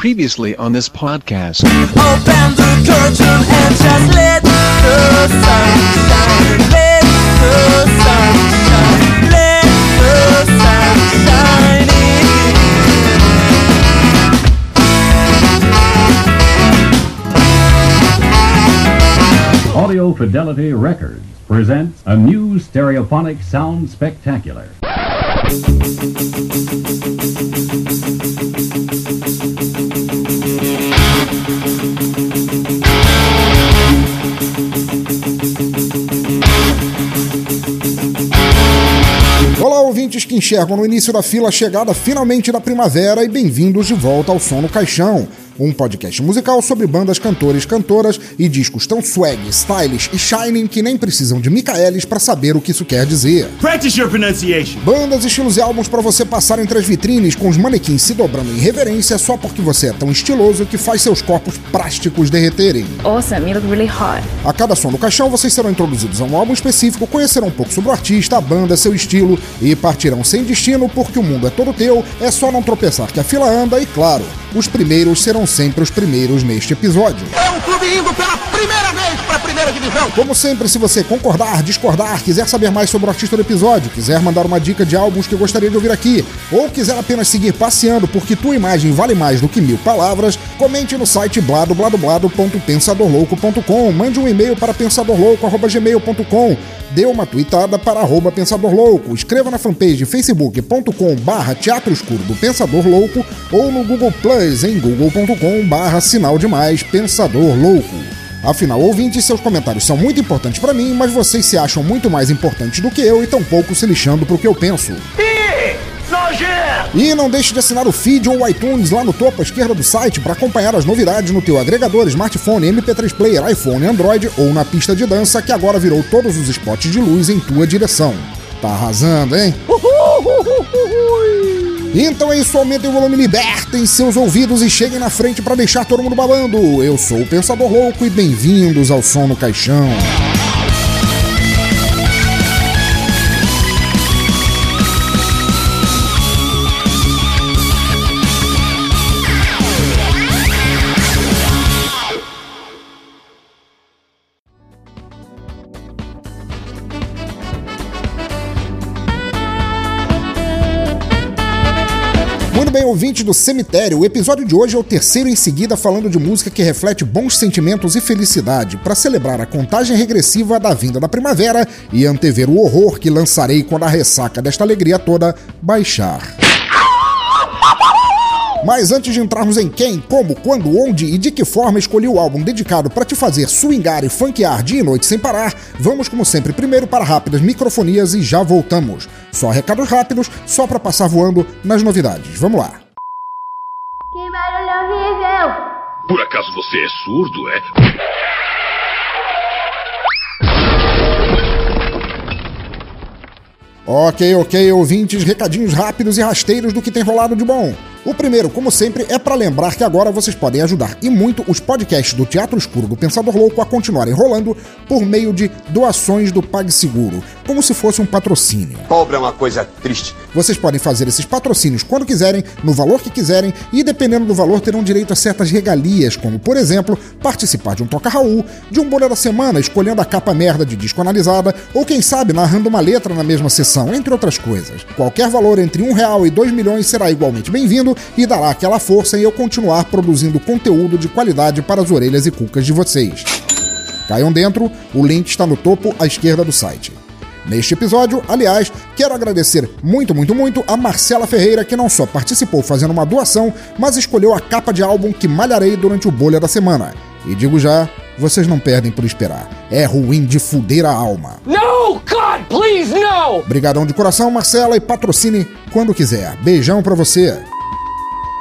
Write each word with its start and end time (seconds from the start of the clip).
Previously 0.00 0.56
on 0.56 0.72
this 0.72 0.88
podcast. 0.88 1.62
Open 1.62 2.54
the 2.56 2.72
curtain 2.88 3.44
and 3.52 3.74
just 3.76 4.14
let 4.16 4.42
the 4.42 5.28
sun 5.28 5.78
shine. 6.08 6.58
Let 6.72 7.04
the 7.42 7.84
sun 8.00 8.32
shine. 8.64 9.28
Let 9.30 9.60
the 10.00 10.16
sun 10.56 10.96
shine 19.66 19.84
Audio 19.84 20.14
Fidelity 20.14 20.72
Records 20.72 21.26
presents 21.46 22.02
a 22.06 22.16
new 22.16 22.58
stereophonic 22.58 23.42
sound 23.42 23.90
spectacular. 23.90 24.70
Ouvintes 40.20 40.24
que 40.24 40.36
enxergam 40.36 40.76
no 40.76 40.84
início 40.84 41.12
da 41.12 41.22
fila 41.22 41.48
a 41.48 41.52
chegada 41.52 41.94
finalmente 41.94 42.52
da 42.52 42.60
primavera 42.60 43.24
e 43.24 43.28
bem-vindos 43.28 43.86
de 43.86 43.94
volta 43.94 44.32
ao 44.32 44.40
Som 44.40 44.60
no 44.60 44.68
Caixão, 44.68 45.26
um 45.64 45.72
podcast 45.72 46.22
musical 46.22 46.62
sobre 46.62 46.86
bandas, 46.86 47.18
cantores, 47.18 47.64
cantoras 47.64 48.18
e 48.38 48.48
discos 48.48 48.86
tão 48.86 49.02
swag, 49.02 49.38
stylish 49.48 50.10
e 50.12 50.18
shining 50.18 50.66
que 50.66 50.82
nem 50.82 50.96
precisam 50.96 51.40
de 51.40 51.50
Michaelis 51.50 52.04
para 52.04 52.18
saber 52.18 52.56
o 52.56 52.60
que 52.60 52.70
isso 52.70 52.84
quer 52.84 53.04
dizer. 53.04 53.48
Practice 53.60 53.98
your 53.98 54.08
pronunciation. 54.08 54.80
Bandas, 54.80 55.24
estilos 55.24 55.56
e 55.56 55.60
álbuns 55.60 55.88
para 55.88 56.00
você 56.00 56.24
passar 56.24 56.58
entre 56.58 56.78
as 56.78 56.86
vitrines 56.86 57.34
com 57.34 57.48
os 57.48 57.56
manequins 57.56 58.02
se 58.02 58.14
dobrando 58.14 58.50
em 58.50 58.58
reverência 58.58 59.18
só 59.18 59.36
porque 59.36 59.60
você 59.60 59.88
é 59.88 59.92
tão 59.92 60.10
estiloso 60.10 60.64
que 60.64 60.78
faz 60.78 61.02
seus 61.02 61.20
corpos 61.20 61.58
plásticos 61.70 62.30
derreterem. 62.30 62.86
Awesome, 63.04 63.50
you 63.50 63.54
look 63.54 63.68
really 63.68 63.88
hot. 63.88 64.22
A 64.44 64.52
cada 64.52 64.74
som 64.74 64.90
do 64.90 64.98
caixão, 64.98 65.28
vocês 65.28 65.52
serão 65.52 65.70
introduzidos 65.70 66.20
a 66.20 66.24
um 66.24 66.36
álbum 66.36 66.52
específico, 66.52 67.06
conhecerão 67.06 67.48
um 67.48 67.52
pouco 67.52 67.72
sobre 67.72 67.90
o 67.90 67.92
artista, 67.92 68.38
a 68.38 68.40
banda, 68.40 68.76
seu 68.76 68.94
estilo 68.94 69.38
e 69.60 69.76
partirão 69.76 70.24
sem 70.24 70.42
destino 70.42 70.88
porque 70.88 71.18
o 71.18 71.22
mundo 71.22 71.46
é 71.46 71.50
todo 71.50 71.72
teu, 71.72 72.04
é 72.20 72.30
só 72.30 72.50
não 72.50 72.62
tropeçar 72.62 73.12
que 73.12 73.20
a 73.20 73.24
fila 73.24 73.48
anda 73.48 73.80
e, 73.80 73.86
claro, 73.86 74.24
os 74.54 74.66
primeiros 74.66 75.22
serão 75.22 75.46
sempre 75.46 75.82
os 75.82 75.90
primeiros 75.90 76.42
neste 76.42 76.72
episódio. 76.72 77.26
É 77.32 77.50
clube 77.60 77.86
indo 77.86 78.12
pela 78.14 78.36
primeira 78.36 78.92
vez 78.92 79.09
primeira 79.60 79.72
divisão. 79.72 80.10
Como 80.12 80.34
sempre, 80.34 80.68
se 80.68 80.78
você 80.78 81.02
concordar, 81.04 81.62
discordar, 81.62 82.22
quiser 82.22 82.48
saber 82.48 82.70
mais 82.70 82.88
sobre 82.90 83.06
o 83.06 83.10
artista 83.10 83.36
do 83.36 83.42
episódio, 83.42 83.90
quiser 83.90 84.18
mandar 84.20 84.46
uma 84.46 84.58
dica 84.58 84.86
de 84.86 84.96
álbuns 84.96 85.26
que 85.26 85.36
gostaria 85.36 85.68
de 85.70 85.76
ouvir 85.76 85.92
aqui, 85.92 86.24
ou 86.50 86.70
quiser 86.70 86.98
apenas 86.98 87.28
seguir 87.28 87.52
passeando 87.52 88.08
porque 88.08 88.34
tua 88.34 88.56
imagem 88.56 88.90
vale 88.92 89.14
mais 89.14 89.40
do 89.40 89.48
que 89.48 89.60
mil 89.60 89.78
palavras, 89.78 90.36
comente 90.58 90.96
no 90.96 91.06
site 91.06 91.40
bladobladoblado.pensadorlouco.com, 91.40 93.92
mande 93.92 94.18
um 94.18 94.26
e-mail 94.26 94.56
para 94.56 94.74
pensadorlouco.gmail.com, 94.74 96.56
dê 96.92 97.04
uma 97.04 97.26
tweetada 97.26 97.78
para 97.78 98.00
arroba 98.00 98.32
Pensador 98.32 98.74
Louco, 98.74 99.14
escreva 99.14 99.50
na 99.50 99.58
fanpage 99.58 100.06
facebook.com 100.06 101.14
barra 101.16 101.54
Teatro 101.54 101.92
Escuro 101.92 102.22
do 102.24 102.34
Pensador 102.34 102.86
Louco 102.86 103.22
ou 103.52 103.70
no 103.70 103.84
Google 103.84 104.12
Plus 104.22 104.64
em 104.64 104.78
google.com 104.78 105.68
barra 105.68 106.00
Sinal 106.00 106.38
Demais 106.38 106.82
Pensador 106.82 107.54
Louco. 107.56 108.19
Afinal, 108.42 108.80
ouvintes, 108.80 109.24
seus 109.24 109.40
comentários 109.40 109.84
são 109.84 109.96
muito 109.96 110.20
importantes 110.20 110.60
para 110.60 110.72
mim, 110.72 110.94
mas 110.94 111.12
vocês 111.12 111.44
se 111.44 111.58
acham 111.58 111.82
muito 111.82 112.08
mais 112.08 112.30
importantes 112.30 112.80
do 112.80 112.90
que 112.90 113.02
eu 113.02 113.22
e 113.22 113.26
tão 113.26 113.42
pouco 113.44 113.74
se 113.74 113.84
lixando 113.86 114.24
pro 114.24 114.38
que 114.38 114.46
eu 114.46 114.54
penso. 114.54 114.92
E 116.94 117.14
não 117.14 117.30
deixe 117.30 117.52
de 117.52 117.58
assinar 117.58 117.86
o 117.86 117.92
feed 117.92 118.28
ou 118.28 118.38
o 118.40 118.48
iTunes 118.48 118.90
lá 118.90 119.04
no 119.04 119.12
topo 119.12 119.40
à 119.40 119.44
esquerda 119.44 119.74
do 119.74 119.82
site 119.82 120.20
para 120.20 120.32
acompanhar 120.32 120.74
as 120.74 120.84
novidades 120.84 121.30
no 121.30 121.42
teu 121.42 121.58
agregador, 121.58 122.08
smartphone, 122.08 122.72
MP3 122.72 123.12
player, 123.14 123.46
iPhone, 123.48 123.86
Android 123.86 124.30
ou 124.36 124.52
na 124.52 124.64
pista 124.64 124.96
de 124.96 125.06
dança 125.06 125.40
que 125.42 125.52
agora 125.52 125.78
virou 125.78 126.02
todos 126.10 126.36
os 126.36 126.48
spots 126.48 126.90
de 126.90 126.98
luz 126.98 127.28
em 127.28 127.38
tua 127.38 127.66
direção. 127.66 128.14
Tá 128.60 128.68
arrasando, 128.68 129.36
hein? 129.36 129.54
Então 131.94 132.32
é 132.32 132.38
isso, 132.38 132.56
aumentem 132.56 132.88
o 132.88 132.92
volume, 132.92 133.16
libertem 133.16 133.84
seus 133.84 134.16
ouvidos 134.16 134.62
e 134.62 134.70
cheguem 134.70 134.98
na 134.98 135.10
frente 135.10 135.42
para 135.42 135.56
deixar 135.56 135.84
todo 135.84 136.02
mundo 136.02 136.14
babando. 136.14 136.82
Eu 136.82 136.96
sou 136.96 137.20
o 137.20 137.26
Pensador 137.26 137.70
Louco 137.70 138.06
e 138.06 138.10
bem-vindos 138.10 138.90
ao 138.90 139.02
Som 139.02 139.26
no 139.26 139.34
Caixão. 139.34 139.88
Ouvinte 162.90 163.22
do 163.22 163.32
Cemitério, 163.32 164.00
o 164.00 164.04
episódio 164.04 164.44
de 164.44 164.52
hoje 164.52 164.74
é 164.74 164.78
o 164.78 164.82
terceiro 164.82 165.28
em 165.28 165.36
seguida 165.36 165.76
falando 165.76 166.10
de 166.10 166.18
música 166.18 166.50
que 166.50 166.60
reflete 166.60 167.04
bons 167.04 167.38
sentimentos 167.38 167.94
e 167.94 168.00
felicidade, 168.00 168.76
para 168.78 168.96
celebrar 168.96 169.40
a 169.40 169.46
contagem 169.46 169.96
regressiva 169.96 170.58
da 170.58 170.74
vinda 170.74 170.98
da 170.98 171.08
primavera 171.08 171.66
e 171.92 172.04
antever 172.04 172.50
o 172.50 172.58
horror 172.58 172.98
que 172.98 173.08
lançarei 173.08 173.62
quando 173.62 173.84
a 173.84 173.88
ressaca 173.88 174.42
desta 174.42 174.64
alegria 174.64 174.98
toda 174.98 175.36
baixar. 175.62 176.59
Mas 178.64 178.92
antes 178.92 179.14
de 179.14 179.20
entrarmos 179.20 179.56
em 179.56 179.68
quem, 179.68 180.00
como, 180.00 180.34
quando, 180.34 180.78
onde 180.78 181.06
e 181.06 181.16
de 181.16 181.30
que 181.30 181.44
forma 181.44 181.78
escolhi 181.78 182.06
o 182.06 182.18
álbum 182.18 182.42
dedicado 182.42 182.90
para 182.90 183.04
te 183.04 183.14
fazer 183.14 183.48
swingar 183.48 184.04
e 184.04 184.08
funkear 184.08 184.62
dia 184.62 184.80
e 184.80 184.82
noite 184.82 185.06
sem 185.06 185.18
parar, 185.18 185.54
vamos 185.78 186.08
como 186.08 186.24
sempre 186.24 186.52
primeiro 186.52 186.86
para 186.86 187.04
rápidas 187.04 187.40
microfonias 187.40 188.14
e 188.14 188.22
já 188.22 188.42
voltamos. 188.42 189.08
Só 189.32 189.50
recados 189.50 189.88
rápidos, 189.88 190.30
só 190.46 190.66
para 190.66 190.78
passar 190.78 191.08
voando 191.08 191.46
nas 191.64 191.82
novidades. 191.82 192.38
Vamos 192.38 192.60
lá. 192.60 192.80
Que 194.12 194.30
barulho 194.30 194.92
horrível! 194.92 195.70
Por 196.08 196.20
acaso 196.20 196.52
você 196.54 196.76
é 196.84 196.88
surdo, 197.04 197.48
é? 197.50 197.60
Ok, 203.86 204.34
ok, 204.36 204.72
ouvintes, 204.72 205.24
recadinhos 205.24 205.72
rápidos 205.72 206.16
e 206.18 206.22
rasteiros 206.22 206.72
do 206.72 206.80
que 206.82 206.92
tem 206.92 207.02
rolado 207.02 207.34
de 207.34 207.44
bom. 207.44 207.74
O 208.02 208.14
primeiro, 208.14 208.48
como 208.48 208.70
sempre, 208.70 209.04
é 209.10 209.18
para 209.18 209.34
lembrar 209.34 209.74
que 209.74 209.84
agora 209.84 210.10
vocês 210.10 210.34
podem 210.34 210.62
ajudar 210.62 210.96
e 211.02 211.10
muito 211.10 211.44
os 211.46 211.60
podcasts 211.60 212.14
do 212.14 212.24
Teatro 212.24 212.56
Escuro 212.56 212.86
do 212.86 212.96
Pensador 212.96 213.36
Louco 213.36 213.60
a 213.60 213.66
continuarem 213.66 214.14
rolando 214.14 214.56
por 214.88 215.04
meio 215.04 215.34
de 215.34 215.50
doações 215.68 216.32
do 216.32 216.42
PagSeguro, 216.42 217.22
como 217.46 217.62
se 217.62 217.74
fosse 217.74 218.00
um 218.00 218.06
patrocínio. 218.06 218.78
Pobre 218.88 219.16
é 219.16 219.18
uma 219.18 219.32
coisa 219.32 219.68
triste. 219.82 220.14
Vocês 220.34 220.56
podem 220.56 220.80
fazer 220.80 221.08
esses 221.08 221.26
patrocínios 221.26 221.82
quando 221.82 222.06
quiserem, 222.06 222.42
no 222.64 222.72
valor 222.72 223.02
que 223.02 223.10
quiserem, 223.10 223.52
e 223.70 223.82
dependendo 223.82 224.24
do 224.24 224.34
valor 224.34 224.60
terão 224.60 224.82
direito 224.82 225.12
a 225.12 225.16
certas 225.16 225.50
regalias, 225.50 226.16
como, 226.16 226.38
por 226.38 226.56
exemplo, 226.56 226.98
participar 227.22 227.74
de 227.74 227.82
um 227.82 227.86
Toca 227.86 228.08
Raul, 228.08 228.44
de 228.70 228.80
um 228.80 228.88
Bolha 228.88 229.10
da 229.10 229.16
Semana 229.16 229.60
escolhendo 229.60 230.00
a 230.00 230.06
capa 230.06 230.32
merda 230.32 230.64
de 230.64 230.74
disco 230.74 231.02
analisada, 231.02 231.54
ou 231.74 231.84
quem 231.84 232.00
sabe 232.00 232.32
narrando 232.32 232.68
uma 232.68 232.80
letra 232.80 233.14
na 233.14 233.22
mesma 233.22 233.50
sessão, 233.50 233.92
entre 233.92 234.10
outras 234.10 234.38
coisas. 234.38 234.86
Qualquer 234.96 235.28
valor 235.28 235.58
entre 235.58 235.82
um 235.82 235.92
real 235.92 236.26
e 236.26 236.30
dois 236.30 236.50
milhões 236.50 236.86
será 236.86 237.10
igualmente 237.10 237.50
bem-vindo 237.50 237.89
e 238.16 238.26
dará 238.26 238.50
aquela 238.50 238.78
força 238.78 239.18
em 239.18 239.22
eu 239.22 239.32
continuar 239.32 239.84
produzindo 239.84 240.40
conteúdo 240.40 240.98
de 240.98 241.08
qualidade 241.08 241.62
para 241.62 241.82
as 241.82 241.90
orelhas 241.90 242.26
e 242.26 242.30
cucas 242.30 242.64
de 242.64 242.72
vocês. 242.72 243.24
Caiam 244.08 244.32
dentro, 244.32 244.70
o 244.94 245.06
link 245.06 245.28
está 245.28 245.46
no 245.46 245.56
topo 245.56 245.94
à 245.98 246.06
esquerda 246.06 246.44
do 246.44 246.52
site. 246.52 246.92
Neste 247.46 247.74
episódio, 247.74 248.22
aliás, 248.28 248.70
quero 248.94 249.14
agradecer 249.14 249.68
muito, 249.82 250.14
muito, 250.14 250.34
muito 250.34 250.62
a 250.66 250.76
Marcela 250.76 251.26
Ferreira, 251.26 251.64
que 251.64 251.76
não 251.76 251.88
só 251.88 252.06
participou 252.06 252.62
fazendo 252.62 252.90
uma 252.90 253.06
doação, 253.06 253.52
mas 253.78 253.96
escolheu 253.96 254.34
a 254.34 254.40
capa 254.40 254.72
de 254.72 254.82
álbum 254.82 255.12
que 255.12 255.26
malharei 255.26 255.76
durante 255.76 256.06
o 256.06 256.10
Bolha 256.10 256.38
da 256.38 256.48
Semana. 256.48 256.92
E 257.26 257.34
digo 257.34 257.58
já, 257.58 257.88
vocês 258.18 258.46
não 258.46 258.58
perdem 258.58 258.92
por 258.92 259.04
esperar. 259.04 259.48
É 259.70 259.84
ruim 259.84 260.24
de 260.24 260.38
fuder 260.38 260.84
a 260.84 260.92
alma. 260.92 261.36
No, 261.46 261.94
God, 261.94 262.46
please, 262.48 262.92
no. 262.92 263.38
Obrigadão 263.38 263.86
de 263.86 263.94
coração, 263.94 264.30
Marcela, 264.30 264.76
e 264.76 264.80
patrocine 264.80 265.46
quando 265.72 265.94
quiser. 265.94 266.36
Beijão 266.42 266.82
pra 266.82 266.94
você. 266.94 267.38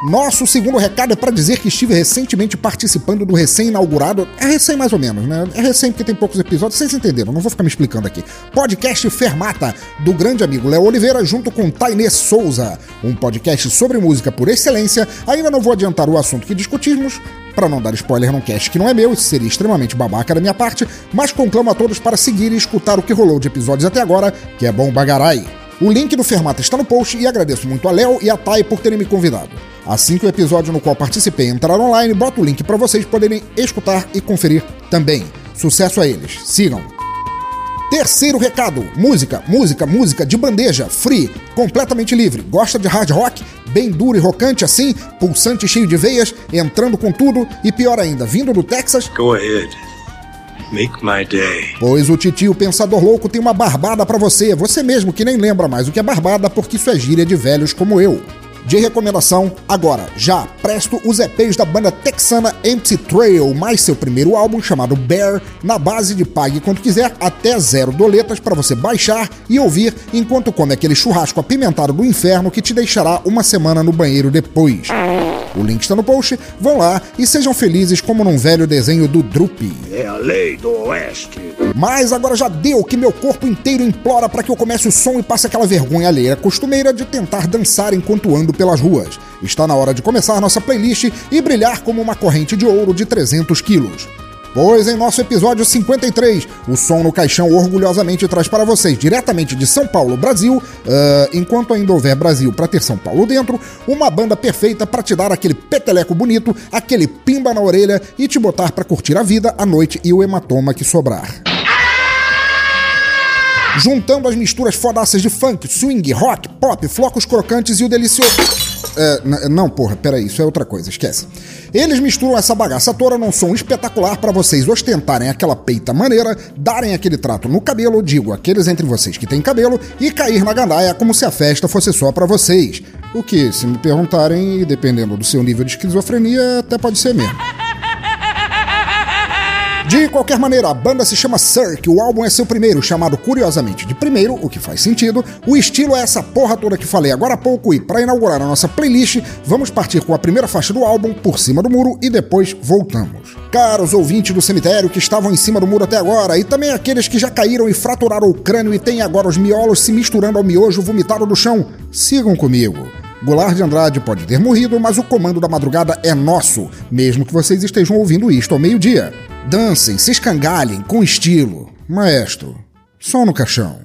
Nosso 0.01 0.47
segundo 0.47 0.77
recado 0.77 1.11
é 1.11 1.15
para 1.15 1.29
dizer 1.29 1.59
que 1.59 1.67
estive 1.67 1.93
recentemente 1.93 2.55
participando 2.55 3.25
do 3.25 3.35
recém-inaugurado. 3.35 4.25
É 4.37 4.45
recém 4.45 4.77
mais 4.77 4.93
ou 4.93 4.99
menos, 4.99 5.27
né? 5.27 5.45
É 5.53 5.61
recém 5.61 5.91
porque 5.91 6.05
tem 6.05 6.15
poucos 6.15 6.39
episódios, 6.39 6.77
vocês 6.77 6.93
entenderam, 6.93 7.33
não 7.33 7.41
vou 7.41 7.49
ficar 7.49 7.63
me 7.63 7.67
explicando 7.67 8.07
aqui. 8.07 8.23
Podcast 8.53 9.09
Fermata, 9.09 9.75
do 9.99 10.13
grande 10.13 10.41
amigo 10.41 10.69
Léo 10.69 10.83
Oliveira, 10.83 11.25
junto 11.25 11.51
com 11.51 11.69
Tainê 11.69 12.09
Souza. 12.09 12.79
Um 13.03 13.13
podcast 13.13 13.69
sobre 13.71 13.97
música 13.97 14.31
por 14.31 14.47
excelência. 14.47 15.05
Ainda 15.27 15.51
não 15.51 15.59
vou 15.59 15.73
adiantar 15.73 16.09
o 16.09 16.17
assunto 16.17 16.47
que 16.47 16.55
discutimos, 16.55 17.19
para 17.53 17.67
não 17.67 17.81
dar 17.81 17.93
spoiler 17.93 18.31
num 18.31 18.39
cast 18.39 18.71
que 18.71 18.79
não 18.79 18.87
é 18.87 18.93
meu, 18.93 19.11
isso 19.11 19.23
seria 19.23 19.49
extremamente 19.49 19.97
babaca 19.97 20.33
da 20.33 20.39
minha 20.39 20.53
parte, 20.53 20.87
mas 21.11 21.33
conclamo 21.33 21.71
a 21.71 21.75
todos 21.75 21.99
para 21.99 22.15
seguir 22.15 22.53
e 22.53 22.55
escutar 22.55 22.97
o 22.97 23.03
que 23.03 23.11
rolou 23.11 23.37
de 23.37 23.49
episódios 23.49 23.83
até 23.83 23.99
agora, 23.99 24.31
que 24.57 24.65
é 24.65 24.71
bom 24.71 24.93
bagarai. 24.93 25.58
O 25.81 25.89
link 25.89 26.13
do 26.13 26.25
Fermata 26.25 26.59
está 26.59 26.75
no 26.75 26.83
post 26.83 27.17
e 27.17 27.25
agradeço 27.25 27.65
muito 27.65 27.87
a 27.87 27.91
Léo 27.91 28.19
e 28.21 28.29
a 28.29 28.35
Thay 28.35 28.65
por 28.65 28.79
terem 28.79 28.97
me 28.99 29.05
convidado. 29.05 29.49
Assim 29.85 30.17
que 30.17 30.25
o 30.25 30.29
episódio 30.29 30.73
no 30.73 30.81
qual 30.81 30.93
participei 30.93 31.47
entrar 31.47 31.79
online, 31.79 32.13
boto 32.13 32.41
o 32.41 32.43
link 32.43 32.63
para 32.63 32.75
vocês 32.75 33.05
poderem 33.05 33.41
escutar 33.55 34.05
e 34.13 34.19
conferir 34.19 34.61
também. 34.91 35.23
Sucesso 35.55 36.01
a 36.01 36.07
eles. 36.07 36.39
Sigam. 36.43 36.81
Terceiro 37.89 38.37
recado: 38.37 38.85
música, 38.97 39.41
música, 39.47 39.85
música 39.85 40.25
de 40.25 40.35
bandeja, 40.35 40.87
free, 40.87 41.31
completamente 41.55 42.13
livre. 42.13 42.41
Gosta 42.41 42.77
de 42.77 42.87
hard 42.89 43.09
rock? 43.11 43.41
Bem 43.69 43.89
duro 43.89 44.17
e 44.17 44.21
rocante 44.21 44.65
assim, 44.65 44.93
pulsante 45.17 45.67
cheio 45.67 45.87
de 45.87 45.95
veias, 45.95 46.33
entrando 46.51 46.97
com 46.97 47.11
tudo 47.11 47.47
e 47.63 47.71
pior 47.71 47.99
ainda, 47.99 48.25
vindo 48.25 48.51
do 48.51 48.63
Texas? 48.63 49.07
Go 49.15 49.33
ahead. 49.33 49.69
Make 50.71 51.03
my 51.03 51.25
day. 51.25 51.75
Pois 51.79 52.09
o 52.09 52.17
titio 52.17 52.53
Pensador 52.53 53.03
Louco 53.03 53.27
tem 53.27 53.41
uma 53.41 53.53
barbada 53.53 54.05
pra 54.05 54.17
você, 54.17 54.53
você 54.55 54.83
mesmo 54.83 55.11
que 55.11 55.25
nem 55.25 55.35
lembra 55.35 55.67
mais 55.67 55.87
o 55.87 55.91
que 55.91 55.99
é 55.99 56.03
barbada 56.03 56.49
porque 56.49 56.75
isso 56.75 56.89
é 56.89 56.95
gíria 56.95 57.25
de 57.25 57.35
velhos 57.35 57.73
como 57.73 57.99
eu. 57.99 58.21
De 58.65 58.77
recomendação, 58.77 59.51
agora, 59.67 60.07
já 60.15 60.47
presto 60.61 61.01
os 61.05 61.19
EPs 61.19 61.55
da 61.55 61.65
banda 61.65 61.91
texana 61.91 62.55
Empty 62.63 62.97
Trail, 62.97 63.53
mais 63.53 63.81
seu 63.81 63.95
primeiro 63.95 64.35
álbum 64.35 64.61
chamado 64.61 64.95
Bear, 64.95 65.41
na 65.63 65.79
base 65.79 66.13
de 66.13 66.25
pague 66.25 66.59
quando 66.59 66.81
quiser, 66.81 67.13
até 67.19 67.57
zero 67.59 67.91
doletas 67.91 68.39
para 68.39 68.55
você 68.55 68.75
baixar 68.75 69.29
e 69.49 69.59
ouvir 69.59 69.93
enquanto 70.13 70.51
come 70.51 70.73
aquele 70.73 70.95
churrasco 70.95 71.39
apimentado 71.39 71.93
do 71.93 72.05
inferno 72.05 72.51
que 72.51 72.61
te 72.61 72.73
deixará 72.73 73.21
uma 73.25 73.43
semana 73.43 73.81
no 73.81 73.91
banheiro 73.91 74.29
depois. 74.29 74.87
O 75.55 75.63
link 75.63 75.81
está 75.81 75.95
no 75.95 76.03
post, 76.03 76.39
vão 76.59 76.77
lá 76.77 77.01
e 77.17 77.25
sejam 77.25 77.53
felizes 77.53 78.01
como 78.01 78.23
num 78.23 78.37
velho 78.37 78.67
desenho 78.67 79.07
do 79.07 79.23
Droopy. 79.23 79.71
É 79.91 80.05
a 80.05 80.15
lei 80.17 80.57
do 80.57 80.69
oeste. 80.87 81.39
Mas 81.75 82.13
agora 82.13 82.35
já 82.35 82.47
deu 82.47 82.83
que 82.83 82.95
meu 82.95 83.11
corpo 83.11 83.47
inteiro 83.47 83.83
implora 83.83 84.29
para 84.29 84.43
que 84.43 84.51
eu 84.51 84.55
comece 84.55 84.87
o 84.87 84.91
som 84.91 85.19
e 85.19 85.23
passe 85.23 85.47
aquela 85.47 85.65
vergonha 85.65 86.07
alheia 86.07 86.35
costumeira 86.35 86.93
de 86.93 87.05
tentar 87.05 87.47
dançar 87.47 87.93
enquanto 87.93 88.35
ando 88.35 88.48
pelas 88.53 88.79
ruas. 88.79 89.19
Está 89.41 89.65
na 89.67 89.75
hora 89.75 89.93
de 89.93 90.01
começar 90.01 90.39
nossa 90.41 90.61
playlist 90.61 91.11
e 91.31 91.41
brilhar 91.41 91.81
como 91.81 92.01
uma 92.01 92.15
corrente 92.15 92.55
de 92.55 92.65
ouro 92.65 92.93
de 92.93 93.05
300 93.05 93.61
quilos. 93.61 94.07
Pois 94.53 94.87
em 94.87 94.97
nosso 94.97 95.21
episódio 95.21 95.63
53, 95.63 96.47
o 96.67 96.75
Som 96.75 97.03
no 97.03 97.11
Caixão 97.11 97.53
orgulhosamente 97.53 98.27
traz 98.27 98.47
para 98.47 98.63
vocês, 98.63 98.97
diretamente 98.97 99.55
de 99.55 99.67
São 99.67 99.85
Paulo, 99.85 100.17
Brasil, 100.17 100.61
ah, 100.87 101.29
enquanto 101.33 101.73
ainda 101.73 101.93
houver 101.93 102.15
Brasil 102.15 102.51
para 102.51 102.67
ter 102.67 102.81
São 102.81 102.97
Paulo 102.97 103.27
dentro, 103.27 103.59
uma 103.87 104.09
banda 104.09 104.35
perfeita 104.35 104.87
para 104.87 105.03
te 105.03 105.15
dar 105.15 105.31
aquele 105.31 105.53
peteleco 105.53 106.15
bonito, 106.15 106.55
aquele 106.71 107.07
pimba 107.07 107.53
na 107.53 107.61
orelha 107.61 108.01
e 108.17 108.27
te 108.27 108.39
botar 108.39 108.71
para 108.71 108.83
curtir 108.83 109.17
a 109.17 109.23
vida, 109.23 109.53
a 109.57 109.65
noite 109.65 110.01
e 110.03 110.11
o 110.11 110.23
hematoma 110.23 110.73
que 110.73 110.83
sobrar. 110.83 111.58
Juntando 113.77 114.27
as 114.27 114.35
misturas 114.35 114.75
fodaças 114.75 115.21
de 115.21 115.29
funk, 115.29 115.67
swing, 115.67 116.11
rock, 116.11 116.49
pop, 116.49 116.87
flocos 116.87 117.25
crocantes 117.25 117.79
e 117.79 117.83
o 117.83 117.89
delicioso. 117.89 118.31
É, 118.97 119.47
não, 119.47 119.69
porra, 119.69 119.95
peraí, 119.95 120.25
isso 120.25 120.41
é 120.41 120.45
outra 120.45 120.65
coisa, 120.65 120.89
esquece. 120.89 121.27
Eles 121.73 121.99
misturam 121.99 122.37
essa 122.37 122.55
bagaça 122.55 122.93
toda 122.93 123.17
num 123.17 123.31
som 123.31 123.53
espetacular 123.53 124.17
pra 124.17 124.31
vocês 124.31 124.67
ostentarem 124.67 125.29
aquela 125.29 125.55
peita 125.55 125.93
maneira, 125.93 126.35
darem 126.57 126.93
aquele 126.93 127.17
trato 127.17 127.47
no 127.47 127.61
cabelo, 127.61 128.01
digo, 128.01 128.33
aqueles 128.33 128.67
entre 128.67 128.85
vocês 128.85 129.17
que 129.17 129.27
têm 129.27 129.41
cabelo, 129.41 129.79
e 129.99 130.11
cair 130.11 130.43
na 130.43 130.53
gandaia 130.53 130.93
como 130.93 131.13
se 131.13 131.23
a 131.25 131.31
festa 131.31 131.67
fosse 131.67 131.93
só 131.93 132.11
pra 132.11 132.25
vocês. 132.25 132.81
O 133.13 133.23
que, 133.23 133.51
se 133.51 133.65
me 133.65 133.77
perguntarem, 133.77 134.63
dependendo 134.65 135.15
do 135.15 135.23
seu 135.23 135.41
nível 135.43 135.63
de 135.63 135.71
esquizofrenia, 135.71 136.59
até 136.59 136.77
pode 136.77 136.97
ser 136.97 137.13
mesmo. 137.13 137.48
De 139.89 140.07
qualquer 140.07 140.37
maneira, 140.37 140.69
a 140.69 140.73
banda 140.73 141.03
se 141.03 141.15
chama 141.15 141.39
Cirque, 141.39 141.89
o 141.89 141.99
álbum 141.99 142.23
é 142.23 142.29
seu 142.29 142.45
primeiro, 142.45 142.79
chamado 142.79 143.17
curiosamente 143.17 143.87
de 143.87 143.95
primeiro, 143.95 144.35
o 144.35 144.47
que 144.47 144.59
faz 144.59 144.81
sentido. 144.81 145.25
O 145.47 145.57
estilo 145.57 145.95
é 145.95 146.01
essa 146.01 146.21
porra 146.21 146.55
toda 146.55 146.77
que 146.77 146.85
falei 146.85 147.11
agora 147.11 147.33
há 147.33 147.37
pouco, 147.37 147.73
e 147.73 147.79
para 147.79 147.99
inaugurar 147.99 148.39
a 148.39 148.45
nossa 148.45 148.67
playlist, 148.67 149.19
vamos 149.43 149.71
partir 149.71 150.01
com 150.01 150.13
a 150.13 150.19
primeira 150.19 150.47
faixa 150.47 150.71
do 150.71 150.85
álbum, 150.85 151.11
Por 151.11 151.39
Cima 151.39 151.63
do 151.63 151.71
Muro, 151.71 151.97
e 152.03 152.09
depois 152.11 152.55
voltamos. 152.61 153.35
Caros 153.51 153.91
ouvintes 153.91 154.31
do 154.31 154.43
cemitério 154.43 154.91
que 154.91 154.99
estavam 154.99 155.31
em 155.31 155.35
cima 155.35 155.59
do 155.59 155.65
muro 155.65 155.85
até 155.85 155.97
agora, 155.97 156.37
e 156.37 156.43
também 156.43 156.69
aqueles 156.69 157.07
que 157.07 157.17
já 157.17 157.31
caíram 157.31 157.67
e 157.67 157.73
fraturaram 157.73 158.29
o 158.29 158.33
crânio 158.35 158.75
e 158.75 158.77
têm 158.77 159.01
agora 159.01 159.27
os 159.27 159.37
miolos 159.37 159.81
se 159.81 159.91
misturando 159.91 160.37
ao 160.37 160.43
miojo 160.43 160.83
vomitado 160.83 161.25
do 161.25 161.35
chão, 161.35 161.65
sigam 161.91 162.35
comigo. 162.35 162.87
Goulart 163.23 163.55
de 163.55 163.63
Andrade 163.63 163.99
pode 163.99 164.27
ter 164.27 164.39
morrido, 164.39 164.79
mas 164.79 164.99
o 164.99 165.03
comando 165.03 165.39
da 165.39 165.47
madrugada 165.47 165.99
é 166.03 166.13
nosso, 166.13 166.69
mesmo 166.91 167.25
que 167.25 167.33
vocês 167.33 167.63
estejam 167.63 167.97
ouvindo 167.97 168.31
isto 168.31 168.53
ao 168.53 168.59
meio-dia. 168.59 169.11
Dancem, 169.47 169.97
se 169.97 170.11
escangalhem, 170.11 170.81
com 170.81 171.03
estilo. 171.03 171.71
Maestro, 171.87 172.55
som 172.99 173.25
no 173.25 173.33
caixão. 173.33 173.79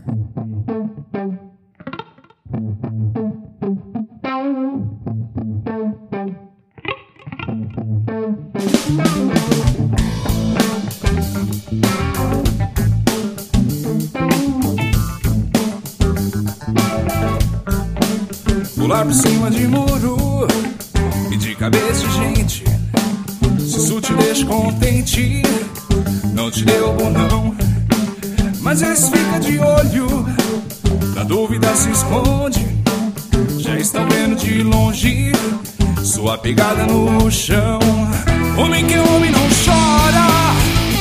Pular 18.77 19.05
por 19.07 19.15
cima 19.15 19.51
de 19.51 19.67
muro 19.67 20.47
e 21.33 21.37
de 21.39 21.55
cabeça 21.55 22.07
de 22.07 22.13
gente. 22.13 22.65
Se 23.59 23.79
isso 23.79 24.01
te 24.01 24.13
deixa 24.15 24.47
contente, 26.55 26.65
não. 26.65 27.55
Mas 28.61 28.83
esse 28.83 29.11
fica 29.11 29.41
de 29.41 29.59
olho, 29.59 30.27
na 31.15 31.25
dúvida 31.25 31.75
se 31.75 31.91
esconde. 31.91 32.65
Já 33.59 33.77
estão 33.79 34.07
vendo 34.09 34.37
de 34.37 34.63
longe 34.63 35.33
sua 36.03 36.39
pegada 36.39 36.87
no 36.87 37.31
chão. 37.31 37.79
Homem 38.57 38.87
que 38.87 38.99
homem 38.99 39.31
não 39.31 39.49
chora, 39.65 40.27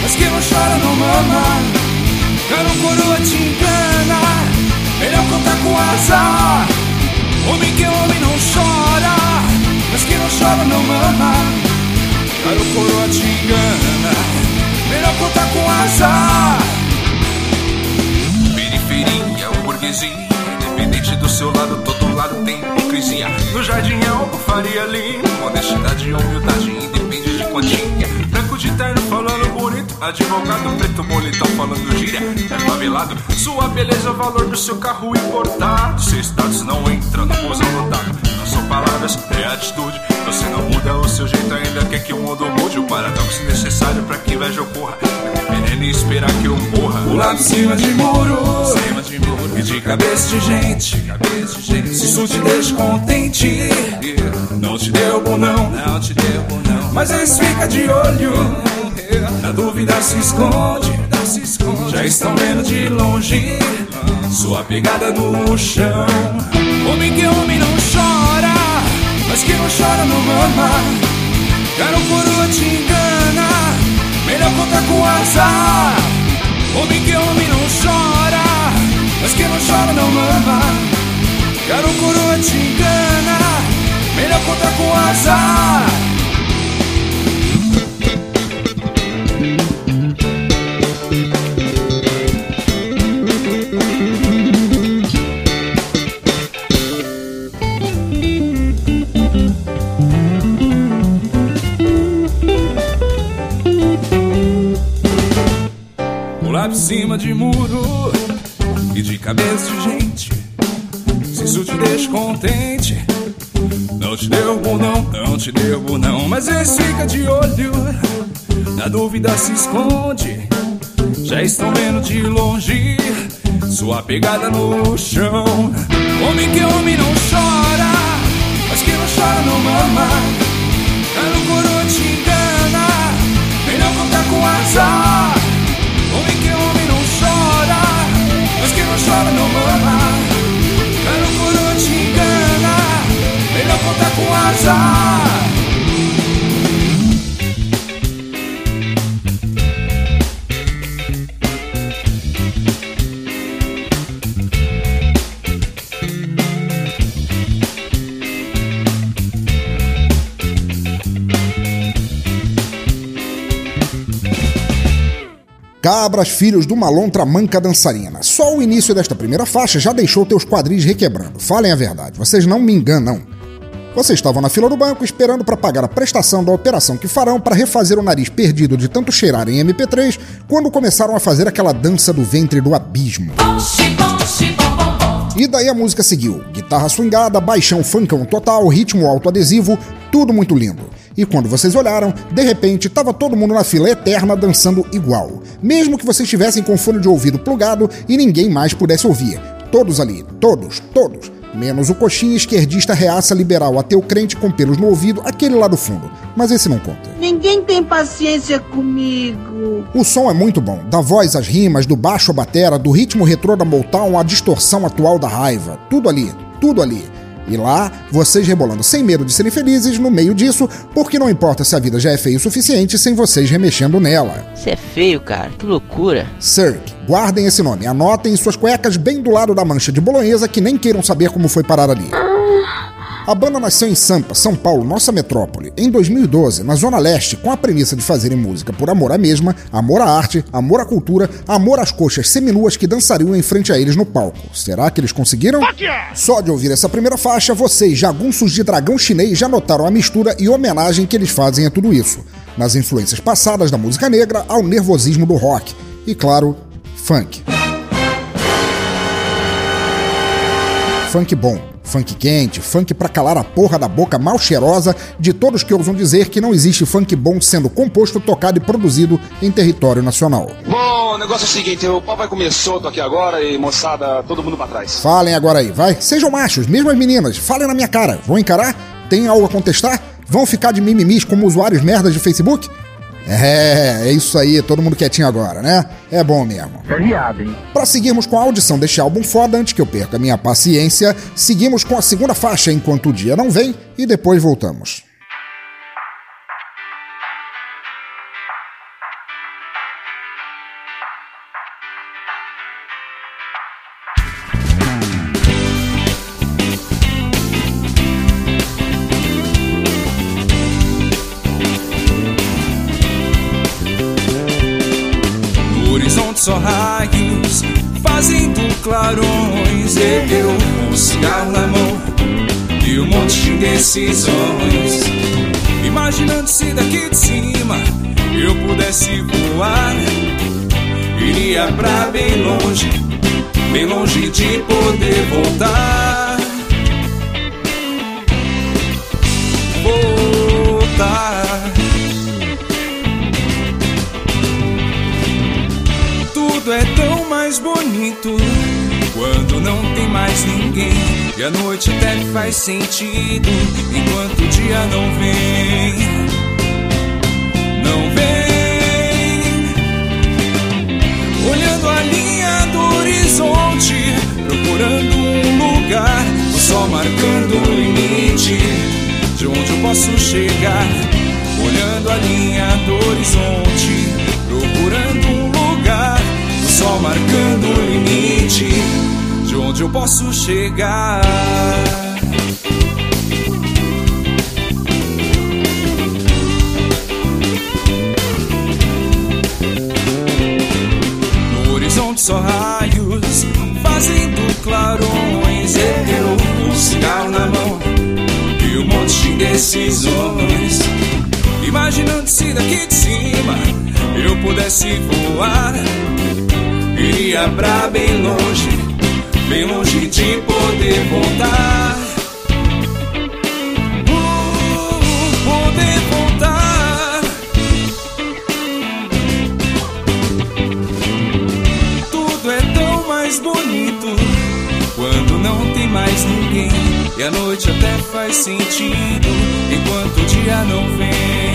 mas 0.02 0.16
que 0.16 0.26
não 0.26 0.40
chora 0.42 0.78
não 0.78 0.96
mama. 0.96 1.44
Caro 2.50 2.70
coroa 2.82 3.18
te 3.18 3.36
engana, 3.36 4.20
melhor 5.00 5.24
contar 5.30 5.58
com 5.64 5.78
azar. 5.78 6.68
Homem 7.50 7.76
que 7.76 7.86
homem 7.86 8.20
não 8.20 8.34
chora, 8.54 9.16
mas 9.92 10.04
que 10.04 10.16
não 10.16 10.28
chora 10.28 10.64
não 10.66 10.84
mama. 10.84 11.34
Caro 12.44 12.66
coroa 12.74 13.08
te 13.10 13.22
engana, 13.22 14.53
com 15.54 15.70
azar. 15.70 16.58
Periferia, 18.56 19.50
burguesia, 19.64 20.28
independente 20.56 21.16
do 21.18 21.30
seu 21.30 21.48
lado, 21.54 21.82
todo 21.84 22.16
lado 22.16 22.44
tem 22.44 22.60
hipocrisia. 22.60 23.28
No 23.54 23.64
jardim 23.64 24.00
é 24.04 24.08
algo 24.08 24.36
faria 24.38 24.86
lindo, 24.86 25.30
honestidade 25.46 26.10
e 26.10 26.14
humildade, 26.14 26.72
independe 26.72 27.38
de 27.38 27.44
quantia. 27.46 28.08
Branco 28.30 28.58
de 28.58 28.72
terno 28.72 29.02
falando 29.04 29.48
bonito, 29.54 29.96
advogado 30.02 30.78
preto 30.78 31.04
bonitão 31.04 31.48
falando 31.56 31.98
gíria. 31.98 32.20
É 32.50 32.60
favelado, 32.60 33.16
sua 33.38 33.68
beleza 33.68 34.12
o 34.12 34.16
valor 34.16 34.48
do 34.48 34.58
seu 34.58 34.78
carro 34.78 35.16
importado. 35.16 36.02
Seu 36.02 36.20
status 36.20 36.64
não 36.64 36.90
entra 36.90 37.26
no 37.26 37.36
busão 37.48 37.84
lotado. 37.84 38.33
Palavras, 38.70 39.18
é 39.32 39.46
atitude. 39.54 40.02
Você 40.26 40.46
não 40.46 40.64
muda 40.64 40.98
o 40.98 41.08
seu 41.08 41.28
jeito, 41.28 41.54
ainda 41.54 41.86
quer 41.86 42.04
que 42.04 42.14
o 42.14 42.20
mundo 42.20 42.46
mude. 42.58 42.80
O 42.80 42.84
paradoxo 42.84 43.44
necessário 43.44 44.04
pra 44.04 44.18
que 44.18 44.34
inveja 44.34 44.62
ocorra. 44.62 44.98
Veneno 45.50 45.84
e 45.84 45.90
esperar 45.92 46.32
que 46.42 46.46
eu 46.46 46.56
morra. 46.56 47.02
Pular 47.02 47.36
por 47.36 47.44
cima 47.44 47.76
de 47.76 47.88
muro, 47.94 48.38
cima 48.66 49.02
de 49.02 49.20
muro. 49.20 49.60
E 49.60 49.62
de 49.62 49.82
cabeça 49.82 50.30
de 50.30 50.40
gente, 50.40 51.02
cabeça 51.02 51.60
de 51.60 51.62
gente. 51.62 51.96
Se 51.96 52.06
isso 52.06 52.28
te 52.28 52.40
deixa 52.40 52.74
contente, 52.76 53.70
não 54.60 54.78
te 54.78 54.92
deu 54.92 55.22
bom 55.22 55.38
não, 55.38 55.70
não 55.70 56.00
te 56.00 56.14
deu 56.14 56.42
bom 56.50 56.60
não. 56.68 56.94
Mas 56.94 57.12
eles 57.12 57.38
fica 57.38 57.68
de 57.68 57.88
olho, 57.90 58.34
na 59.42 59.52
dúvida 59.52 60.02
se 60.02 60.18
esconde, 60.18 60.92
se 61.26 61.42
esconde. 61.42 61.92
Já 61.92 62.06
estão 62.06 62.36
vendo 62.36 62.64
de 62.64 62.90
longe 62.90 63.60
sua 64.34 64.64
pegada 64.64 65.12
no 65.12 65.58
chão. 65.58 66.06
Homem 66.92 67.14
que 67.14 67.26
homem 67.26 67.60
não 67.60 67.80
mas 69.34 69.42
que 69.42 69.54
não 69.54 69.68
chora 69.68 70.06
não 70.06 70.22
mama. 70.22 70.70
Caro 71.76 72.00
coroa 72.02 72.48
te 72.50 72.66
engana, 72.66 73.48
melhor 74.28 74.52
contar 74.52 74.84
com 74.84 75.04
azar. 75.04 75.96
Homem 76.76 77.04
que 77.04 77.16
homem 77.16 77.48
não 77.48 77.66
chora, 77.82 78.44
mas 79.24 79.34
que 79.34 79.44
não 79.46 79.58
chora 79.58 79.92
não 79.92 80.12
mama. 80.12 80.60
Caro 81.68 81.90
coroa 82.00 82.38
te 82.38 82.58
engana, 82.58 83.40
melhor 84.16 84.40
contar 84.42 84.72
com 84.78 84.94
azar. 85.10 86.13
Cima 106.84 107.18
de 107.18 107.34
muro 107.34 108.12
e 108.94 109.02
de 109.02 109.18
cabeça 109.18 109.72
de 109.72 109.84
gente. 109.84 110.30
se 111.34 111.46
isso 111.46 111.64
te 111.64 111.74
deixa 111.78 112.10
contente. 112.10 112.98
Não 113.98 114.18
te 114.18 114.28
derrubo 114.28 114.78
não, 114.78 115.02
não 115.04 115.38
te 115.38 115.50
derrubo 115.54 115.98
não, 115.98 116.28
mas 116.28 116.50
esse 116.50 116.84
fica 116.84 117.06
de 117.06 117.26
olho. 117.26 117.72
Na 118.76 118.90
dúvida 118.90 119.30
se 119.38 119.54
esconde, 119.54 120.46
já 121.24 121.42
estão 121.42 121.74
vendo 121.74 122.02
de 122.02 122.22
longe 122.22 122.98
sua 123.72 124.04
pegada 124.04 124.50
no 124.50 124.98
chão. 124.98 125.46
Homem 126.28 126.52
que 126.52 126.66
homem 126.66 126.98
não 126.98 127.14
chora, 127.32 127.92
mas 128.70 128.82
que 128.82 128.92
não 128.92 129.08
chora 129.16 129.42
não 129.46 129.58
mama. 129.58 130.08
Tá 131.16 131.22
no 131.22 131.46
coroa 131.48 131.86
te 131.86 132.02
engana, 132.02 132.88
melhor 133.68 133.94
contar 133.96 134.24
com 134.30 134.46
azar. 134.46 135.43
Homem 136.16 136.38
que 136.38 136.50
homem 136.50 136.88
não 136.88 137.02
chora, 137.20 137.82
mas 138.60 138.72
que 138.72 138.82
não 138.82 138.96
chora 138.98 139.32
não 139.32 139.48
mama. 139.50 139.98
No 141.22 141.30
coroa 141.40 141.76
te 141.76 141.92
engana, 141.92 142.76
melhor 143.54 143.80
contar 143.80 144.12
com 144.16 144.34
azar. 144.34 145.53
Cabras, 165.84 166.30
filhos 166.30 166.66
de 166.66 166.72
uma 166.72 166.90
lontra 166.90 167.26
manca 167.26 167.60
dançarina. 167.60 168.24
Só 168.24 168.56
o 168.56 168.64
início 168.64 168.96
desta 168.96 169.14
primeira 169.14 169.46
faixa 169.46 169.82
já 169.82 169.92
deixou 169.92 170.26
teus 170.26 170.46
quadris 170.46 170.86
requebrando. 170.86 171.38
Falem 171.42 171.74
a 171.74 171.76
verdade, 171.76 172.18
vocês 172.18 172.46
não 172.46 172.58
me 172.58 172.72
enganam. 172.72 173.22
Vocês 173.94 174.18
estavam 174.18 174.42
na 174.42 174.48
fila 174.48 174.70
do 174.70 174.78
banco 174.78 175.04
esperando 175.04 175.44
para 175.44 175.58
pagar 175.58 175.84
a 175.84 175.90
prestação 175.90 176.42
da 176.42 176.54
operação 176.54 176.96
que 176.96 177.06
farão 177.06 177.38
para 177.38 177.54
refazer 177.54 178.00
o 178.00 178.02
nariz 178.02 178.30
perdido 178.30 178.78
de 178.78 178.88
tanto 178.88 179.12
cheirar 179.12 179.50
em 179.50 179.62
MP3 179.62 180.18
quando 180.48 180.72
começaram 180.72 181.18
a 181.18 181.20
fazer 181.20 181.50
aquela 181.50 181.74
dança 181.74 182.14
do 182.14 182.24
ventre 182.24 182.62
do 182.62 182.74
abismo. 182.74 183.34
E 185.36 185.48
daí 185.48 185.68
a 185.68 185.74
música 185.74 186.04
seguiu. 186.04 186.44
Guitarra 186.54 186.88
swingada, 186.88 187.42
baixão 187.42 187.84
funkão 187.84 188.24
total, 188.24 188.68
ritmo 188.68 189.08
autoadesivo, 189.08 189.78
tudo 190.12 190.32
muito 190.32 190.54
lindo. 190.54 190.84
E 191.18 191.26
quando 191.26 191.50
vocês 191.50 191.74
olharam, 191.74 192.14
de 192.32 192.42
repente 192.44 192.88
estava 192.88 193.12
todo 193.12 193.36
mundo 193.36 193.54
na 193.54 193.64
fila 193.64 193.90
eterna 193.90 194.36
dançando 194.36 194.86
igual. 194.92 195.42
Mesmo 195.62 195.98
que 195.98 196.06
vocês 196.06 196.28
estivessem 196.28 196.62
com 196.62 196.78
fone 196.78 197.00
de 197.00 197.08
ouvido 197.08 197.40
plugado 197.40 197.90
e 198.08 198.16
ninguém 198.16 198.50
mais 198.50 198.74
pudesse 198.74 199.08
ouvir. 199.08 199.40
Todos 199.72 200.00
ali, 200.00 200.24
todos, 200.40 200.80
todos. 200.94 201.32
Menos 201.54 201.90
o 201.90 201.96
coxinha 201.96 202.36
esquerdista 202.36 202.94
reaça 202.94 203.34
liberal 203.36 203.78
ateu 203.78 204.02
crente 204.02 204.36
com 204.36 204.52
pelos 204.52 204.78
no 204.78 204.88
ouvido, 204.88 205.22
aquele 205.24 205.56
lá 205.56 205.68
do 205.68 205.78
fundo. 205.78 206.12
Mas 206.36 206.52
esse 206.52 206.68
não 206.68 206.80
conta. 206.80 207.12
Ninguém 207.20 207.62
tem 207.62 207.84
paciência 207.84 208.60
comigo. 208.60 209.86
O 209.94 210.04
som 210.04 210.30
é 210.30 210.34
muito 210.34 210.60
bom, 210.60 210.84
da 210.90 211.00
voz 211.00 211.36
às 211.36 211.48
rimas, 211.48 211.86
do 211.86 211.96
baixo 211.96 212.32
à 212.32 212.34
batera, 212.34 212.80
do 212.80 212.92
ritmo 212.92 213.24
retrô 213.24 213.56
da 213.56 213.66
Motown 213.66 214.18
à 214.18 214.24
distorção 214.24 214.86
atual 214.86 215.20
da 215.20 215.28
raiva. 215.28 215.80
Tudo 215.90 216.10
ali, 216.10 216.32
tudo 216.60 216.82
ali. 216.82 217.04
E 217.48 217.58
lá, 217.58 217.92
vocês 218.10 218.48
rebolando 218.48 218.82
sem 218.84 219.04
medo 219.04 219.26
de 219.26 219.34
serem 219.34 219.52
felizes 219.52 220.00
no 220.00 220.10
meio 220.10 220.34
disso, 220.34 220.70
porque 220.94 221.20
não 221.20 221.30
importa 221.30 221.64
se 221.64 221.76
a 221.76 221.80
vida 221.80 222.00
já 222.00 222.12
é 222.12 222.18
feia 222.18 222.38
o 222.38 222.40
suficiente 222.40 222.98
sem 222.98 223.14
vocês 223.14 223.50
remexendo 223.50 224.00
nela. 224.00 224.46
Você 224.56 224.72
é 224.72 224.76
feio, 224.78 225.20
cara, 225.20 225.50
que 225.58 225.66
loucura. 225.66 226.26
Cirque, 226.40 226.94
guardem 227.06 227.46
esse 227.46 227.62
nome, 227.62 227.86
anotem 227.86 228.36
suas 228.38 228.56
cuecas 228.56 228.96
bem 228.96 229.22
do 229.22 229.30
lado 229.30 229.54
da 229.54 229.66
mancha 229.66 229.92
de 229.92 230.00
bolonhesa 230.00 230.48
que 230.48 230.62
nem 230.62 230.78
queiram 230.78 231.04
saber 231.04 231.30
como 231.30 231.50
foi 231.50 231.64
parar 231.64 231.90
ali. 231.90 232.10
A 233.26 233.34
banda 233.34 233.58
nasceu 233.58 233.88
em 233.88 233.96
Sampa, 233.96 234.36
São 234.36 234.54
Paulo, 234.54 234.84
nossa 234.84 235.10
metrópole, 235.10 235.72
em 235.78 235.90
2012, 235.90 236.62
na 236.62 236.76
Zona 236.76 236.98
Leste, 237.00 237.38
com 237.38 237.50
a 237.50 237.56
premissa 237.56 237.96
de 237.96 238.02
fazerem 238.02 238.38
música 238.38 238.74
por 238.74 238.90
amor 238.90 239.14
à 239.14 239.18
mesma, 239.18 239.56
amor 239.72 240.02
à 240.02 240.10
arte, 240.10 240.44
amor 240.52 240.82
à 240.82 240.86
cultura, 240.86 241.30
amor 241.48 241.80
às 241.80 241.90
coxas 241.90 242.30
seminuas 242.30 242.76
que 242.76 242.86
dançariam 242.86 243.34
em 243.34 243.42
frente 243.42 243.72
a 243.72 243.80
eles 243.80 243.96
no 243.96 244.06
palco. 244.06 244.54
Será 244.54 244.92
que 244.92 245.00
eles 245.00 245.14
conseguiram? 245.14 245.62
Só 246.14 246.42
de 246.42 246.52
ouvir 246.52 246.72
essa 246.72 246.90
primeira 246.90 247.18
faixa, 247.18 247.54
vocês, 247.54 247.98
jagunços 247.98 248.52
de 248.52 248.62
dragão 248.62 248.98
chinês, 248.98 249.38
já 249.38 249.48
notaram 249.48 249.86
a 249.86 249.92
mistura 249.92 250.36
e 250.38 250.50
homenagem 250.50 251.06
que 251.06 251.16
eles 251.16 251.30
fazem 251.30 251.66
a 251.66 251.72
tudo 251.72 251.94
isso. 251.94 252.20
Nas 252.58 252.76
influências 252.76 253.22
passadas 253.22 253.72
da 253.72 253.78
música 253.78 254.10
negra 254.10 254.44
ao 254.50 254.62
nervosismo 254.62 255.26
do 255.26 255.36
rock. 255.36 255.74
E 256.06 256.14
claro, 256.14 256.58
funk. 256.98 257.42
Funk 261.14 261.36
bom, 261.36 261.60
funk 261.84 262.16
quente, 262.16 262.60
funk 262.60 262.92
pra 262.92 263.08
calar 263.08 263.38
a 263.38 263.44
porra 263.44 263.78
da 263.78 263.88
boca 263.88 264.18
mal 264.18 264.40
cheirosa 264.40 264.96
de 265.20 265.32
todos 265.32 265.62
que 265.62 265.72
ousam 265.72 265.94
dizer 265.94 266.28
que 266.30 266.42
não 266.42 266.52
existe 266.56 266.88
funk 266.88 267.16
bom 267.16 267.40
sendo 267.40 267.70
composto, 267.70 268.20
tocado 268.20 268.58
e 268.58 268.60
produzido 268.60 269.22
em 269.40 269.52
território 269.52 270.02
nacional. 270.02 270.50
Bom, 270.66 271.14
o 271.14 271.18
negócio 271.20 271.46
é 271.46 271.48
o 271.48 271.52
seguinte, 271.52 271.86
o 271.86 272.02
pau 272.02 272.18
vai 272.18 272.28
comer 272.28 272.52
solto 272.52 272.88
aqui 272.88 273.00
agora 273.00 273.44
e 273.44 273.60
moçada, 273.60 274.24
todo 274.24 274.42
mundo 274.42 274.58
pra 274.58 274.66
trás. 274.66 275.02
Falem 275.02 275.36
agora 275.36 275.60
aí, 275.60 275.72
vai. 275.72 275.96
Sejam 276.02 276.32
machos, 276.32 276.66
mesmo 276.66 276.90
as 276.90 276.98
meninas, 276.98 277.38
falem 277.38 277.68
na 277.68 277.76
minha 277.76 277.88
cara. 277.88 278.18
Vão 278.26 278.40
encarar? 278.40 278.76
Tem 279.08 279.28
algo 279.28 279.46
a 279.46 279.50
contestar? 279.50 280.02
Vão 280.28 280.48
ficar 280.48 280.72
de 280.72 280.82
mimimis 280.82 281.24
como 281.24 281.46
usuários 281.46 281.84
merdas 281.84 282.12
de 282.12 282.20
Facebook? 282.20 282.68
É, 283.28 284.08
é 284.08 284.12
isso 284.12 284.38
aí, 284.38 284.62
todo 284.62 284.82
mundo 284.82 284.96
quietinho 284.96 285.28
agora, 285.28 285.62
né? 285.62 285.86
É 286.12 286.24
bom 286.24 286.46
mesmo. 286.46 286.82
Feriado, 286.86 287.42
hein? 287.42 287.56
Para 287.74 287.86
seguirmos 287.86 288.26
com 288.26 288.38
a 288.38 288.44
audição 288.44 288.78
deste 288.78 289.00
álbum 289.00 289.24
foda, 289.24 289.58
antes 289.58 289.74
que 289.74 289.82
eu 289.82 289.86
perca 289.86 290.20
minha 290.20 290.38
paciência, 290.38 291.16
seguimos 291.36 291.84
com 291.84 291.98
a 291.98 292.02
segunda 292.02 292.34
faixa 292.34 292.72
enquanto 292.72 293.10
o 293.10 293.14
dia 293.14 293.36
não 293.36 293.50
vem 293.50 293.74
e 293.98 294.06
depois 294.06 294.42
voltamos. 294.42 295.04
Clarões. 318.84 319.96
Eu 319.96 320.48
com 320.48 320.94
um 320.94 320.98
cigarro 320.98 321.52
na 321.52 321.68
mão 321.68 322.02
e 322.86 323.00
um 323.00 323.08
monte 323.08 323.42
de 323.42 323.52
indecisões. 323.52 325.02
Imaginando 325.86 326.48
se 326.48 326.66
daqui 326.74 327.10
de 327.10 327.18
cima 327.18 327.78
eu 328.36 328.54
pudesse 328.68 329.22
voar, 329.22 329.96
iria 331.20 331.68
pra 331.74 332.12
bem 332.12 332.44
longe, 332.44 332.90
bem 333.72 333.86
longe 333.86 334.30
de 334.30 334.60
poder 334.60 335.26
voltar. 335.30 336.38
Voltar. 339.84 341.74
Tudo 346.34 346.74
é 346.74 346.84
tão 346.96 347.30
mais 347.30 347.60
bonito 347.60 348.36
quando 349.14 349.62
não 349.62 349.78
tem 349.94 350.08
mais 350.08 350.44
ninguém. 350.46 350.94
E 351.38 351.44
a 351.44 351.50
noite 351.50 351.92
até 351.92 352.16
faz 352.34 352.56
sentido 352.56 353.50
enquanto 353.92 354.40
o 354.42 354.48
dia 354.48 354.86
não 354.88 355.04
vem. 355.20 355.94
Não 357.84 358.10
vem. 358.16 358.34
Olhando 361.50 361.90
a 361.90 362.02
linha 362.04 362.66
do 362.72 362.80
horizonte, 362.98 363.96
procurando 364.48 365.16
um 365.16 365.84
lugar, 365.84 366.26
o 366.54 366.60
sol 366.60 366.88
marcando 366.88 367.56
o 367.56 367.74
limite 367.74 368.58
de 369.38 369.48
onde 369.48 369.70
eu 369.70 369.78
posso 369.82 370.18
chegar. 370.18 370.88
Olhando 371.66 372.10
a 372.10 372.18
linha 372.18 372.68
do 372.86 373.10
horizonte, 373.10 373.93
sol 376.84 377.00
marcando 377.00 377.66
o 377.66 377.82
limite 377.86 378.68
de 379.46 379.56
onde 379.56 379.84
eu 379.84 379.90
posso 379.90 380.34
chegar. 380.34 381.22
No 391.66 391.74
horizonte 391.74 392.20
só 392.20 392.42
raios, 392.42 393.46
fazendo 393.82 394.64
clarões. 394.64 395.76
Eu 395.78 396.38
com 396.38 396.70
um 396.70 396.76
cigarro 396.76 397.30
na 397.30 397.48
mão 397.48 397.80
e 398.62 398.78
um 398.78 398.86
monte 398.86 399.22
de 399.22 399.32
indecisões. 399.32 400.80
Imaginando 401.66 402.28
se 402.28 402.52
daqui 402.52 402.88
de 402.88 402.94
cima 402.94 403.56
eu 404.26 404.36
pudesse 404.42 405.00
voar, 405.00 405.74
Iria 406.98 407.50
pra 407.50 407.88
bem 407.90 408.22
longe, 408.22 408.70
bem 409.50 409.66
longe 409.66 410.08
de 410.08 410.38
poder 410.42 411.00
voltar. 411.10 411.98
Uh, 414.10 415.00
poder 415.44 416.00
voltar. 416.12 417.22
Tudo 422.12 422.52
é 422.52 422.62
tão 422.74 423.08
mais 423.08 423.40
bonito 423.40 424.16
quando 424.96 425.38
não 425.40 425.74
tem 425.74 425.88
mais 425.88 426.24
ninguém. 426.26 426.70
E 427.18 427.24
a 427.24 427.32
noite 427.32 427.70
até 427.70 427.98
faz 428.12 428.36
sentido 428.38 429.28
enquanto 429.72 430.18
o 430.18 430.26
dia 430.26 430.64
não 430.66 430.98
vem. 430.98 431.53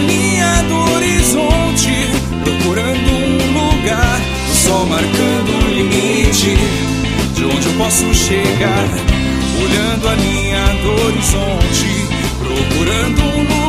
Linha 0.00 0.62
do 0.68 0.76
horizonte, 0.94 1.90
procurando 2.44 3.10
um 3.10 3.52
lugar, 3.52 4.20
o 4.50 4.54
sol 4.54 4.86
marcando 4.86 5.64
o 5.64 5.68
limite 5.68 6.56
de 7.34 7.44
onde 7.44 7.66
eu 7.66 7.72
posso 7.74 8.14
chegar. 8.14 8.88
Olhando 9.62 10.08
a 10.08 10.14
linha 10.14 10.64
do 10.82 11.06
horizonte, 11.06 12.08
procurando 12.38 13.22
um 13.22 13.40
lugar. 13.40 13.59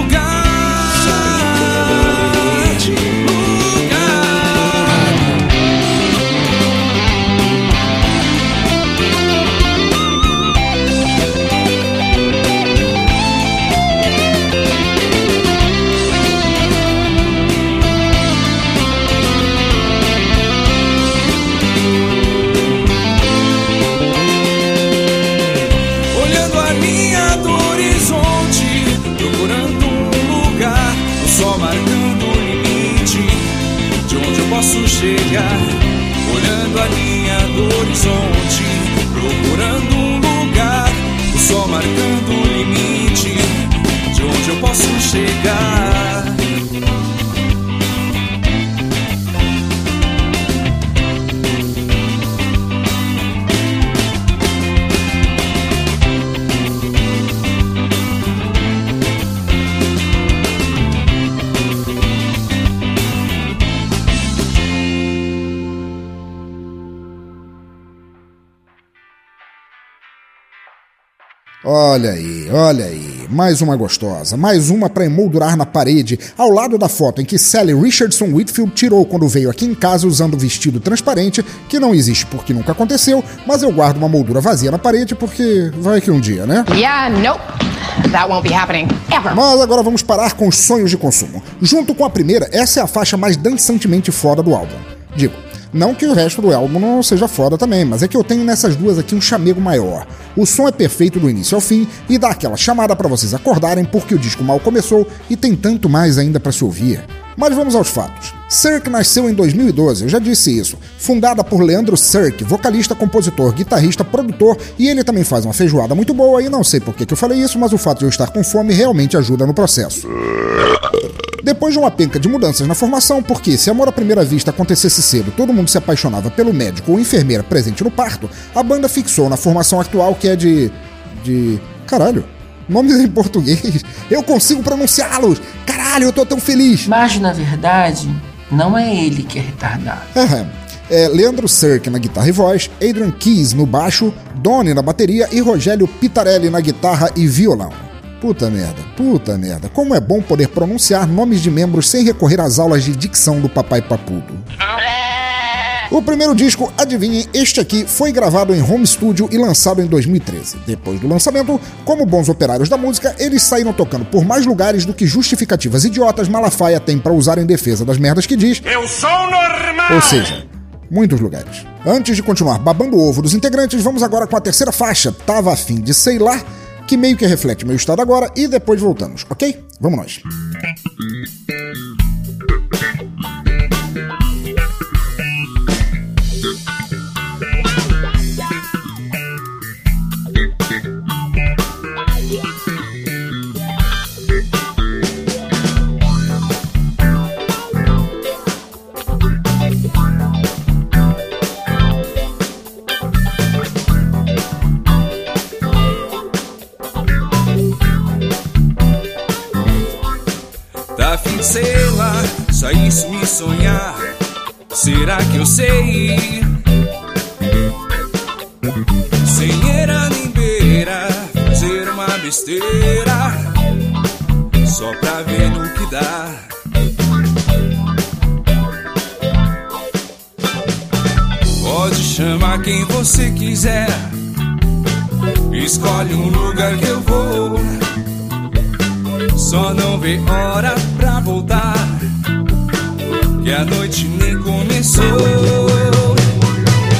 Olha 72.63 72.85
aí, 72.85 73.27
mais 73.27 73.59
uma 73.59 73.75
gostosa, 73.75 74.37
mais 74.37 74.69
uma 74.69 74.87
para 74.87 75.03
emoldurar 75.03 75.57
na 75.57 75.65
parede, 75.65 76.19
ao 76.37 76.51
lado 76.51 76.77
da 76.77 76.87
foto 76.87 77.19
em 77.19 77.25
que 77.25 77.39
Sally 77.39 77.73
Richardson 77.73 78.25
Whitfield 78.25 78.71
tirou 78.73 79.03
quando 79.03 79.27
veio 79.27 79.49
aqui 79.49 79.65
em 79.65 79.73
casa 79.73 80.05
usando 80.05 80.37
vestido 80.37 80.79
transparente, 80.79 81.43
que 81.67 81.79
não 81.79 81.91
existe 81.91 82.23
porque 82.27 82.53
nunca 82.53 82.73
aconteceu, 82.73 83.23
mas 83.47 83.63
eu 83.63 83.71
guardo 83.71 83.97
uma 83.97 84.07
moldura 84.07 84.39
vazia 84.39 84.69
na 84.69 84.77
parede 84.77 85.15
porque 85.15 85.71
vai 85.79 85.99
que 85.99 86.11
um 86.11 86.19
dia, 86.19 86.45
né? 86.45 86.63
Yeah, 86.69 87.09
nope. 87.09 87.41
That 88.11 88.29
won't 88.29 88.47
be 88.47 88.53
happening 88.53 88.87
ever. 89.11 89.35
Mas 89.35 89.59
agora 89.59 89.81
vamos 89.81 90.03
parar 90.03 90.33
com 90.33 90.47
os 90.47 90.57
sonhos 90.57 90.91
de 90.91 90.97
consumo. 90.97 91.41
Junto 91.59 91.95
com 91.95 92.05
a 92.05 92.11
primeira, 92.11 92.47
essa 92.51 92.79
é 92.79 92.83
a 92.83 92.87
faixa 92.87 93.17
mais 93.17 93.35
dançantemente 93.35 94.11
foda 94.11 94.43
do 94.43 94.53
álbum. 94.53 94.77
Digo, 95.15 95.33
não 95.73 95.95
que 95.95 96.05
o 96.05 96.13
resto 96.13 96.41
do 96.41 96.53
álbum 96.53 96.79
não 96.79 97.01
seja 97.01 97.27
foda 97.27 97.57
também, 97.57 97.85
mas 97.85 98.03
é 98.03 98.07
que 98.07 98.17
eu 98.17 98.23
tenho 98.23 98.43
nessas 98.43 98.75
duas 98.75 98.99
aqui 98.99 99.15
um 99.15 99.21
chamego 99.21 99.61
maior. 99.61 100.05
O 100.35 100.45
som 100.45 100.67
é 100.67 100.71
perfeito 100.71 101.19
do 101.19 101.29
início 101.29 101.55
ao 101.55 101.61
fim 101.61 101.87
e 102.09 102.17
dá 102.17 102.29
aquela 102.29 102.57
chamada 102.57 102.95
para 102.95 103.07
vocês 103.07 103.33
acordarem 103.33 103.85
porque 103.85 104.15
o 104.15 104.19
disco 104.19 104.43
mal 104.43 104.59
começou 104.59 105.07
e 105.29 105.37
tem 105.37 105.55
tanto 105.55 105.87
mais 105.87 106.17
ainda 106.17 106.39
para 106.39 106.51
se 106.51 106.63
ouvir. 106.63 107.03
Mas 107.37 107.55
vamos 107.55 107.75
aos 107.75 107.87
fatos. 107.87 108.40
Cirque 108.51 108.89
nasceu 108.89 109.29
em 109.29 109.33
2012, 109.33 110.03
eu 110.03 110.09
já 110.09 110.19
disse 110.19 110.51
isso. 110.59 110.77
Fundada 110.97 111.41
por 111.41 111.61
Leandro 111.61 111.95
Cirque, 111.95 112.43
vocalista, 112.43 112.93
compositor, 112.93 113.53
guitarrista, 113.53 114.03
produtor, 114.03 114.57
e 114.77 114.89
ele 114.89 115.05
também 115.05 115.23
faz 115.23 115.45
uma 115.45 115.53
feijoada 115.53 115.95
muito 115.95 116.13
boa, 116.13 116.43
e 116.43 116.49
não 116.49 116.61
sei 116.61 116.81
por 116.81 116.93
que, 116.93 117.05
que 117.05 117.13
eu 117.13 117.17
falei 117.17 117.39
isso, 117.39 117.57
mas 117.57 117.71
o 117.71 117.77
fato 117.77 117.99
de 117.99 118.05
eu 118.05 118.09
estar 118.09 118.27
com 118.27 118.43
fome 118.43 118.73
realmente 118.73 119.15
ajuda 119.15 119.47
no 119.47 119.53
processo. 119.53 120.05
Depois 121.41 121.73
de 121.73 121.79
uma 121.79 121.89
penca 121.89 122.19
de 122.19 122.27
mudanças 122.27 122.67
na 122.67 122.75
formação, 122.75 123.23
porque 123.23 123.57
se 123.57 123.69
amor 123.69 123.87
à 123.87 123.91
primeira 123.93 124.25
vista 124.25 124.51
acontecesse 124.51 125.01
cedo, 125.01 125.31
todo 125.31 125.53
mundo 125.53 125.69
se 125.69 125.77
apaixonava 125.77 126.29
pelo 126.29 126.53
médico 126.53 126.91
ou 126.91 126.99
enfermeira 126.99 127.43
presente 127.43 127.85
no 127.85 127.89
parto, 127.89 128.29
a 128.53 128.61
banda 128.61 128.89
fixou 128.89 129.29
na 129.29 129.37
formação 129.37 129.79
atual 129.79 130.13
que 130.13 130.27
é 130.27 130.35
de. 130.35 130.69
de. 131.23 131.57
caralho. 131.87 132.25
Nomes 132.67 132.99
em 132.99 133.07
português. 133.07 133.83
Eu 134.09 134.21
consigo 134.23 134.61
pronunciá-los! 134.61 135.41
Caralho, 135.65 136.05
eu 136.05 136.13
tô 136.13 136.25
tão 136.25 136.39
feliz! 136.39 136.87
Mas 136.87 137.19
na 137.19 137.33
verdade, 137.33 138.09
não 138.51 138.77
é 138.77 138.93
ele 138.93 139.23
que 139.23 139.39
é 139.39 139.41
retardado. 139.41 140.01
Aham. 140.15 140.47
É 140.89 141.07
Leandro 141.07 141.47
Cirque 141.47 141.89
na 141.89 141.97
guitarra 141.97 142.27
e 142.27 142.33
voz, 142.33 142.69
Adrian 142.75 143.11
Keys 143.11 143.53
no 143.53 143.65
baixo, 143.65 144.13
Donnie 144.35 144.73
na 144.73 144.81
bateria 144.81 145.29
e 145.31 145.39
Rogério 145.39 145.87
Pitarelli 145.87 146.49
na 146.49 146.59
guitarra 146.59 147.09
e 147.15 147.25
violão. 147.27 147.71
Puta 148.19 148.49
merda, 148.49 148.83
puta 148.95 149.37
merda. 149.37 149.69
Como 149.69 149.95
é 149.95 149.99
bom 149.99 150.21
poder 150.21 150.49
pronunciar 150.49 151.07
nomes 151.07 151.41
de 151.41 151.49
membros 151.49 151.89
sem 151.89 152.03
recorrer 152.03 152.41
às 152.41 152.59
aulas 152.59 152.83
de 152.83 152.95
dicção 152.95 153.39
do 153.39 153.47
papai 153.47 153.81
papudo. 153.81 154.37
O 155.91 156.01
primeiro 156.01 156.33
disco, 156.33 156.71
adivinhem, 156.77 157.25
este 157.33 157.59
aqui 157.59 157.85
foi 157.85 158.13
gravado 158.13 158.55
em 158.55 158.61
home 158.61 158.87
studio 158.87 159.27
e 159.29 159.37
lançado 159.37 159.81
em 159.81 159.85
2013. 159.85 160.59
Depois 160.65 161.01
do 161.01 161.07
lançamento, 161.07 161.59
como 161.83 162.05
bons 162.05 162.29
operários 162.29 162.69
da 162.69 162.77
música, 162.77 163.13
eles 163.19 163.43
saíram 163.43 163.73
tocando 163.73 164.05
por 164.05 164.23
mais 164.23 164.45
lugares 164.45 164.85
do 164.85 164.93
que 164.93 165.05
justificativas 165.05 165.83
idiotas 165.83 166.29
Malafaia 166.29 166.79
tem 166.79 166.97
pra 166.97 167.11
usar 167.11 167.37
em 167.37 167.45
defesa 167.45 167.83
das 167.83 167.97
merdas 167.97 168.25
que 168.25 168.37
diz. 168.37 168.61
Eu 168.63 168.87
sou 168.87 169.09
normal! 169.09 169.95
Ou 169.95 170.01
seja, 170.01 170.47
muitos 170.89 171.19
lugares. 171.19 171.65
Antes 171.85 172.15
de 172.15 172.23
continuar 172.23 172.57
babando 172.59 172.95
o 172.95 173.09
ovo 173.09 173.21
dos 173.21 173.33
integrantes, 173.33 173.83
vamos 173.83 174.01
agora 174.01 174.25
com 174.25 174.37
a 174.37 174.41
terceira 174.41 174.71
faixa, 174.71 175.11
Tava 175.11 175.51
Afim 175.51 175.81
de 175.81 175.93
Sei 175.93 176.17
Lá, 176.17 176.41
que 176.87 176.95
meio 176.95 177.17
que 177.17 177.25
reflete 177.25 177.65
meu 177.65 177.75
estado 177.75 178.01
agora, 178.01 178.31
e 178.33 178.47
depois 178.47 178.79
voltamos, 178.79 179.25
ok? 179.29 179.61
Vamos 179.77 179.99
nós. 179.99 180.21
Só 212.61 212.69
isso 212.69 213.09
me 213.09 213.25
sonhar. 213.25 213.95
Será 214.69 215.17
que 215.17 215.37
eu 215.37 215.45
sei? 215.47 216.43
Sem 219.25 219.71
era 219.79 220.07
nem 220.09 220.27
beira, 220.29 221.07
fazer 221.33 221.89
uma 221.89 222.05
besteira. 222.19 223.33
Só 224.67 224.93
pra 224.97 225.23
ver 225.23 225.49
no 225.49 225.67
que 225.73 225.89
dá. 225.89 226.35
Pode 231.63 231.95
chamar 231.95 232.61
quem 232.61 232.85
você 232.85 233.31
quiser. 233.31 233.89
Escolhe 235.51 236.13
um 236.13 236.29
lugar 236.29 236.77
que 236.77 236.85
eu 236.85 237.01
vou. 237.01 237.59
Só 239.35 239.73
não 239.73 239.97
vê 239.97 240.19
hora 240.29 240.75
pra 240.99 241.19
voltar. 241.21 242.00
Que 243.51 243.55
a 243.55 243.65
noite 243.65 244.07
nem 244.07 244.37
começou. 244.37 245.03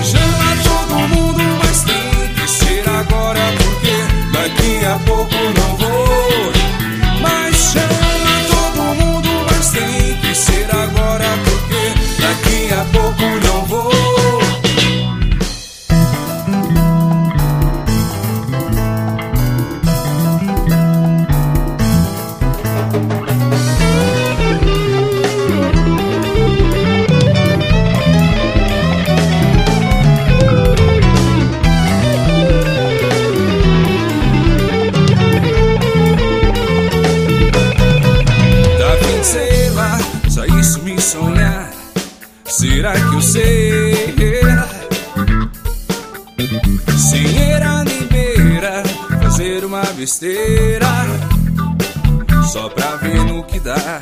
Chama 0.03 0.57
todo 0.65 1.07
mundo, 1.07 1.41
mas 1.63 1.83
tem 1.83 2.33
que 2.35 2.45
ser 2.45 2.83
agora. 2.89 3.39
Porque 3.57 3.95
daqui 4.33 4.85
a 4.85 4.99
pouco 4.99 5.33
não 5.33 5.77
vou. 5.77 6.51
Mas 7.21 7.55
chama 7.55 8.35
todo 8.49 8.83
mundo, 8.95 9.29
mas 9.49 9.71
tem 9.71 10.17
que 10.17 10.35
ser 10.35 10.67
agora. 10.75 11.29
Porque 11.45 12.21
daqui 12.21 12.73
a 12.73 12.83
pouco 12.91 13.23
não 13.47 13.65
vou. 13.65 13.90
Besteira 50.01 50.87
só 52.51 52.67
pra 52.69 52.95
ver 52.95 53.23
no 53.23 53.43
que 53.43 53.59
dá. 53.59 54.01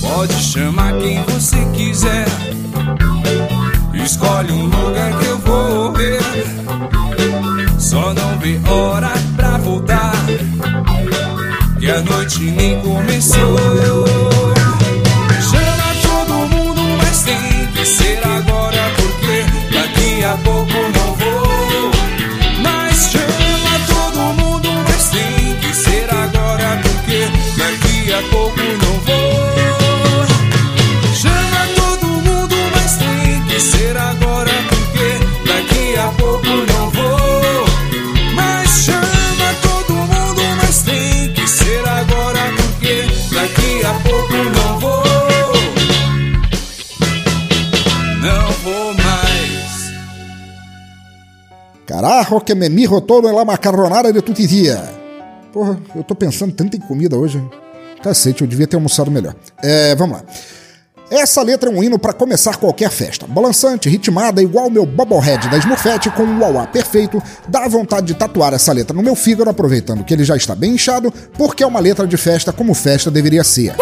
Pode 0.00 0.32
chamar 0.42 0.94
quem 0.94 1.22
você 1.24 1.58
quiser. 1.76 2.24
Escolhe 3.92 4.52
um 4.52 4.64
lugar 4.64 5.18
que 5.18 5.26
eu 5.26 5.38
vou 5.40 5.92
ver. 5.92 6.22
Só 7.78 8.14
não 8.14 8.38
vê 8.38 8.58
hora 8.66 9.12
pra 9.36 9.58
voltar. 9.58 10.14
Que 11.78 11.90
a 11.90 12.00
noite 12.00 12.40
nem 12.40 12.73
Carajo, 52.24 52.40
que 52.40 52.54
me 52.54 52.70
mirro 52.70 53.02
todo 53.02 53.28
en 53.28 53.36
la 53.36 53.44
macarronada 53.44 54.10
de 54.10 54.22
tutti 54.22 54.46
dia. 54.46 54.82
Porra, 55.52 55.78
eu 55.94 56.02
tô 56.02 56.14
pensando 56.14 56.54
tanto 56.54 56.74
em 56.74 56.80
comida 56.80 57.16
hoje. 57.16 57.42
Cacete, 58.02 58.40
eu 58.42 58.46
devia 58.46 58.66
ter 58.66 58.76
almoçado 58.76 59.10
melhor. 59.10 59.34
É, 59.62 59.94
vamos 59.94 60.16
lá. 60.16 60.24
Essa 61.10 61.42
letra 61.42 61.70
é 61.70 61.72
um 61.72 61.82
hino 61.82 61.98
para 61.98 62.14
começar 62.14 62.56
qualquer 62.56 62.90
festa. 62.90 63.26
Balançante, 63.26 63.88
ritmada, 63.88 64.42
igual 64.42 64.70
meu 64.70 64.86
Bubblehead 64.86 65.48
da 65.50 65.58
Smurfette 65.58 66.10
com 66.10 66.22
um 66.22 66.40
uauá 66.40 66.66
perfeito, 66.66 67.22
dá 67.46 67.68
vontade 67.68 68.06
de 68.06 68.14
tatuar 68.14 68.54
essa 68.54 68.72
letra 68.72 68.96
no 68.96 69.02
meu 69.02 69.14
fígado, 69.14 69.50
aproveitando 69.50 70.02
que 70.02 70.14
ele 70.14 70.24
já 70.24 70.34
está 70.34 70.54
bem 70.54 70.72
inchado, 70.72 71.12
porque 71.36 71.62
é 71.62 71.66
uma 71.66 71.78
letra 71.78 72.06
de 72.06 72.16
festa 72.16 72.52
como 72.52 72.72
festa 72.72 73.10
deveria 73.10 73.44
ser. 73.44 73.74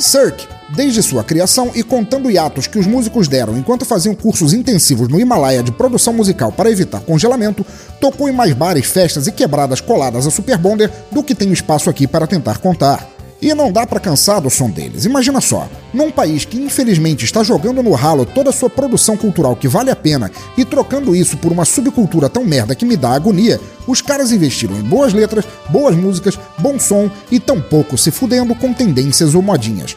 Cirque, 0.00 0.48
desde 0.74 1.02
sua 1.02 1.22
criação 1.22 1.70
e 1.74 1.82
contando 1.82 2.30
hiatos 2.30 2.66
que 2.66 2.78
os 2.78 2.86
músicos 2.86 3.28
deram 3.28 3.56
enquanto 3.56 3.84
faziam 3.84 4.14
cursos 4.14 4.52
intensivos 4.52 5.08
no 5.08 5.20
Himalaia 5.20 5.62
de 5.62 5.70
produção 5.70 6.12
musical 6.12 6.50
para 6.50 6.70
evitar 6.70 7.00
congelamento, 7.00 7.64
tocou 8.00 8.28
em 8.28 8.32
mais 8.32 8.54
bares, 8.54 8.86
festas 8.86 9.26
e 9.26 9.32
quebradas 9.32 9.80
coladas 9.80 10.26
a 10.26 10.30
Super 10.30 10.58
Bonder 10.58 10.90
do 11.12 11.22
que 11.22 11.34
tem 11.34 11.52
espaço 11.52 11.88
aqui 11.88 12.06
para 12.06 12.26
tentar 12.26 12.58
contar. 12.58 13.19
E 13.42 13.54
não 13.54 13.72
dá 13.72 13.86
pra 13.86 13.98
cansar 13.98 14.40
do 14.40 14.50
som 14.50 14.68
deles. 14.68 15.06
Imagina 15.06 15.40
só, 15.40 15.66
num 15.94 16.10
país 16.10 16.44
que 16.44 16.60
infelizmente 16.60 17.24
está 17.24 17.42
jogando 17.42 17.82
no 17.82 17.92
ralo 17.92 18.26
toda 18.26 18.50
a 18.50 18.52
sua 18.52 18.68
produção 18.68 19.16
cultural 19.16 19.56
que 19.56 19.66
vale 19.66 19.90
a 19.90 19.96
pena 19.96 20.30
e 20.58 20.64
trocando 20.64 21.16
isso 21.16 21.38
por 21.38 21.50
uma 21.50 21.64
subcultura 21.64 22.28
tão 22.28 22.44
merda 22.44 22.74
que 22.74 22.84
me 22.84 22.96
dá 22.96 23.10
agonia, 23.10 23.58
os 23.86 24.02
caras 24.02 24.30
investiram 24.30 24.76
em 24.76 24.82
boas 24.82 25.14
letras, 25.14 25.46
boas 25.70 25.96
músicas, 25.96 26.38
bom 26.58 26.78
som 26.78 27.10
e 27.30 27.40
tão 27.40 27.60
pouco 27.60 27.96
se 27.96 28.10
fudendo 28.10 28.54
com 28.54 28.74
tendências 28.74 29.34
ou 29.34 29.40
modinhas. 29.40 29.96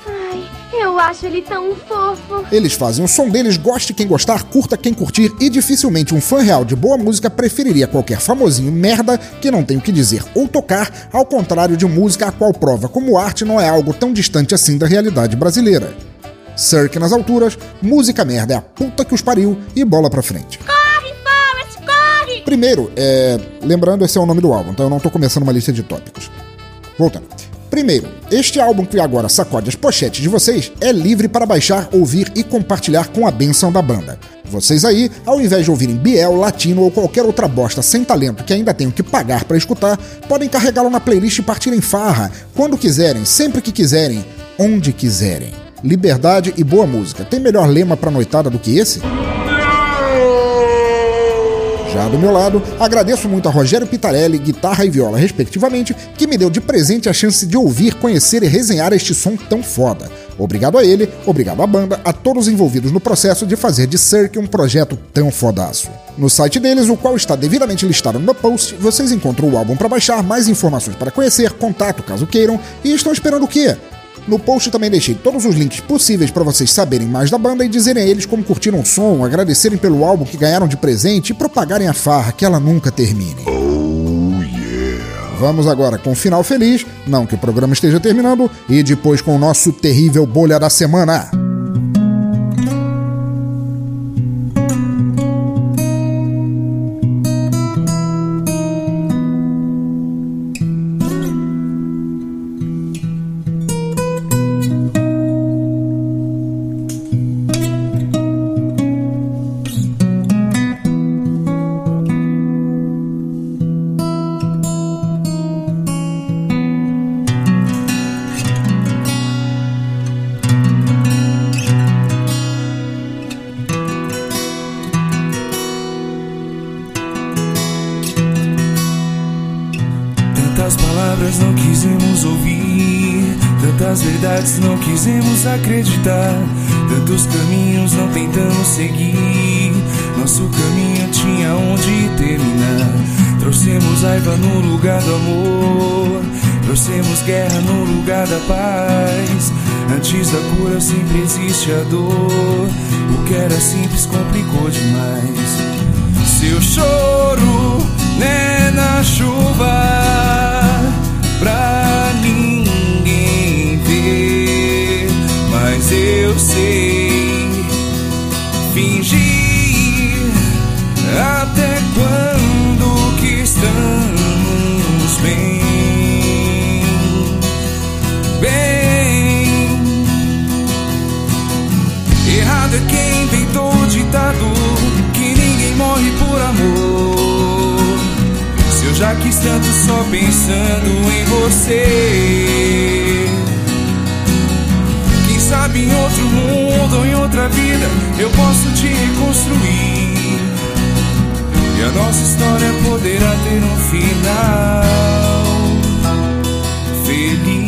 Eu 0.93 0.99
acho 0.99 1.25
ele 1.25 1.41
tão 1.41 1.75
fofo. 1.75 2.45
Eles 2.51 2.73
fazem 2.73 3.03
o 3.03 3.07
som 3.07 3.27
deles, 3.27 3.57
goste 3.57 3.95
quem 3.95 4.05
gostar, 4.05 4.43
curta 4.43 4.77
quem 4.77 4.93
curtir, 4.93 5.33
e 5.39 5.49
dificilmente 5.49 6.13
um 6.13 6.21
fã 6.21 6.39
real 6.39 6.63
de 6.63 6.75
boa 6.75 6.99
música 6.99 7.31
preferiria 7.31 7.87
qualquer 7.87 8.19
famosinho 8.19 8.71
merda 8.71 9.17
que 9.17 9.49
não 9.49 9.63
tem 9.63 9.75
o 9.75 9.81
que 9.81 9.91
dizer 9.91 10.23
ou 10.35 10.47
tocar, 10.47 11.09
ao 11.11 11.25
contrário 11.25 11.75
de 11.75 11.87
música 11.87 12.27
a 12.27 12.31
qual 12.31 12.53
prova 12.53 12.87
como 12.87 13.17
arte 13.17 13.43
não 13.43 13.59
é 13.59 13.67
algo 13.67 13.91
tão 13.91 14.13
distante 14.13 14.53
assim 14.53 14.77
da 14.77 14.85
realidade 14.85 15.35
brasileira. 15.35 15.97
Cirque 16.55 16.99
nas 16.99 17.11
alturas, 17.11 17.57
música 17.81 18.23
merda 18.23 18.53
é 18.53 18.57
a 18.57 18.61
puta 18.61 19.03
que 19.03 19.15
os 19.15 19.21
pariu 19.23 19.57
e 19.75 19.83
bola 19.83 20.11
pra 20.11 20.21
frente. 20.21 20.59
Corre, 20.59 21.11
Forrest, 21.23 21.79
corre! 21.87 22.41
Primeiro, 22.41 22.91
é... 22.95 23.39
lembrando, 23.63 24.05
esse 24.05 24.15
é 24.15 24.21
o 24.21 24.27
nome 24.27 24.41
do 24.41 24.53
álbum, 24.53 24.69
então 24.69 24.85
eu 24.85 24.91
não 24.91 24.99
tô 24.99 25.09
começando 25.09 25.41
uma 25.41 25.51
lista 25.51 25.73
de 25.73 25.81
tópicos. 25.81 26.29
Voltando. 26.99 27.42
Primeiro, 27.73 28.07
este 28.29 28.59
álbum 28.59 28.85
que 28.85 28.99
agora 28.99 29.27
sacode 29.27 29.67
as 29.67 29.73
pochetes 29.73 30.21
de 30.21 30.29
vocês 30.29 30.71
é 30.79 30.91
livre 30.91 31.27
para 31.27 31.43
baixar, 31.43 31.89
ouvir 31.91 32.31
e 32.35 32.43
compartilhar 32.43 33.07
com 33.07 33.25
a 33.25 33.31
benção 33.31 33.71
da 33.71 33.81
banda. 33.81 34.19
Vocês 34.45 34.85
aí, 34.85 35.09
ao 35.25 35.41
invés 35.41 35.65
de 35.65 35.71
ouvirem 35.71 35.95
Biel, 35.95 36.35
Latino 36.35 36.83
ou 36.83 36.91
qualquer 36.91 37.23
outra 37.23 37.47
bosta 37.47 37.81
sem 37.81 38.03
talento 38.03 38.43
que 38.43 38.53
ainda 38.53 38.75
tenham 38.75 38.91
que 38.91 39.01
pagar 39.01 39.45
para 39.45 39.57
escutar, 39.57 39.97
podem 40.29 40.47
carregá-lo 40.47 40.91
na 40.91 40.99
playlist 40.99 41.39
e 41.39 41.41
partir 41.41 41.73
em 41.73 41.81
farra, 41.81 42.31
quando 42.53 42.77
quiserem, 42.77 43.25
sempre 43.25 43.59
que 43.59 43.71
quiserem, 43.71 44.23
onde 44.59 44.93
quiserem. 44.93 45.51
Liberdade 45.83 46.53
e 46.55 46.63
boa 46.63 46.85
música. 46.85 47.25
Tem 47.25 47.39
melhor 47.39 47.67
lema 47.67 47.97
pra 47.97 48.11
noitada 48.11 48.51
do 48.51 48.59
que 48.59 48.77
esse? 48.77 49.01
Do 52.09 52.19
meu 52.19 52.31
lado, 52.31 52.61
agradeço 52.79 53.27
muito 53.29 53.47
a 53.47 53.51
Rogério 53.51 53.87
Pitarelli, 53.87 54.37
guitarra 54.37 54.85
e 54.85 54.89
viola, 54.89 55.17
respectivamente, 55.17 55.95
que 56.17 56.27
me 56.27 56.37
deu 56.37 56.49
de 56.49 56.59
presente 56.61 57.09
a 57.09 57.13
chance 57.13 57.45
de 57.45 57.57
ouvir, 57.57 57.95
conhecer 57.95 58.43
e 58.43 58.47
resenhar 58.47 58.93
este 58.93 59.13
som 59.13 59.35
tão 59.35 59.63
foda. 59.63 60.09
Obrigado 60.37 60.77
a 60.77 60.83
ele, 60.83 61.09
obrigado 61.25 61.61
à 61.61 61.67
banda, 61.67 61.99
a 62.03 62.11
todos 62.11 62.47
envolvidos 62.47 62.91
no 62.91 62.99
processo 62.99 63.45
de 63.45 63.55
fazer 63.55 63.87
de 63.87 63.97
Cirque 63.97 64.39
um 64.39 64.47
projeto 64.47 64.97
tão 65.13 65.31
fodaço. 65.31 65.89
No 66.17 66.29
site 66.29 66.59
deles, 66.59 66.89
o 66.89 66.97
qual 66.97 67.15
está 67.15 67.35
devidamente 67.35 67.85
listado 67.85 68.19
no 68.19 68.33
post, 68.33 68.75
vocês 68.75 69.11
encontram 69.11 69.49
o 69.49 69.57
álbum 69.57 69.75
para 69.75 69.89
baixar, 69.89 70.23
mais 70.23 70.47
informações 70.47 70.95
para 70.95 71.11
conhecer, 71.11 71.51
contato 71.53 72.03
caso 72.03 72.27
queiram, 72.27 72.59
e 72.83 72.93
estão 72.93 73.13
esperando 73.13 73.43
o 73.43 73.47
quê? 73.47 73.75
No 74.27 74.39
post 74.39 74.71
também 74.71 74.89
deixei 74.89 75.15
todos 75.15 75.45
os 75.45 75.55
links 75.55 75.79
possíveis 75.81 76.31
para 76.31 76.43
vocês 76.43 76.71
saberem 76.71 77.07
mais 77.07 77.29
da 77.29 77.37
banda 77.37 77.65
e 77.65 77.69
dizerem 77.69 78.03
a 78.03 78.05
eles 78.05 78.25
como 78.25 78.43
curtiram 78.43 78.79
o 78.79 78.85
som, 78.85 79.23
agradecerem 79.23 79.77
pelo 79.77 80.05
álbum 80.05 80.25
que 80.25 80.37
ganharam 80.37 80.67
de 80.67 80.77
presente 80.77 81.31
e 81.31 81.33
propagarem 81.33 81.87
a 81.87 81.93
farra 81.93 82.31
que 82.31 82.45
ela 82.45 82.59
nunca 82.59 82.91
termine. 82.91 83.43
Oh, 83.45 84.41
yeah. 84.41 85.35
Vamos 85.39 85.67
agora 85.67 85.97
com 85.97 86.11
o 86.11 86.15
final 86.15 86.43
feliz, 86.43 86.85
não 87.05 87.25
que 87.25 87.35
o 87.35 87.37
programa 87.37 87.73
esteja 87.73 87.99
terminando, 87.99 88.49
e 88.69 88.81
depois 88.81 89.21
com 89.21 89.35
o 89.35 89.39
nosso 89.39 89.73
terrível 89.73 90.25
bolha 90.25 90.59
da 90.59 90.69
semana. 90.69 91.42
Tantos 136.03 137.25
caminhos 137.27 137.93
não 137.93 138.07
tentamos 138.09 138.67
seguir. 138.67 139.73
Nosso 140.17 140.49
caminho 140.49 141.09
tinha 141.11 141.55
onde 141.55 142.09
terminar. 142.17 142.93
Trouxemos 143.39 144.03
raiva 144.03 144.35
no 144.37 144.59
lugar 144.71 145.01
do 145.01 145.15
amor, 145.15 146.21
trouxemos 146.63 147.21
guerra 147.23 147.59
no 147.61 147.83
lugar 147.85 148.27
da 148.27 148.39
paz. 148.47 149.51
Antes 149.93 150.31
da 150.31 150.39
cura 150.55 150.79
sempre 150.79 151.21
existe 151.21 151.71
a 151.71 151.83
dor. 151.89 152.69
O 153.11 153.23
que 153.25 153.33
era 153.33 153.59
simples 153.59 154.05
complicou 154.05 154.69
demais. 154.69 155.73
Seu 156.25 156.61
choro, 156.61 157.85
né, 158.17 158.71
na 158.71 159.03
chuva, 159.03 160.61
pra 161.39 162.11
ninguém 162.21 162.52
eu 166.33 166.39
sei 166.39 167.65
fingir 168.73 170.17
até 171.41 171.79
quando 171.93 173.15
que 173.17 173.41
estamos 173.43 175.17
bem, 175.21 175.61
bem. 178.41 179.77
Errado 182.35 182.75
é 182.75 182.81
quem 182.89 183.23
inventou 183.23 183.71
o 183.71 183.87
ditado 183.87 184.53
que 185.13 185.35
ninguém 185.35 185.75
morre 185.75 186.11
por 186.17 186.41
amor. 186.41 187.99
Se 188.71 188.85
eu 188.85 188.95
já 188.95 189.13
quis 189.15 189.35
tanto 189.35 189.67
só 189.67 190.03
pensando 190.09 190.89
em 191.11 191.25
você. 191.25 193.02
Sabe 195.73 195.85
em 195.85 195.95
outro 195.95 196.23
mundo 196.29 196.97
ou 196.97 197.05
em 197.05 197.15
outra 197.15 197.49
vida 197.49 197.87
eu 198.19 198.29
posso 198.29 198.71
te 198.73 198.85
reconstruir. 198.85 200.39
E 201.79 201.83
a 201.83 201.89
nossa 201.89 202.21
história 202.21 202.71
poderá 202.83 203.35
ter 203.43 203.63
um 203.63 203.77
final 203.89 204.83
feliz. 207.03 207.62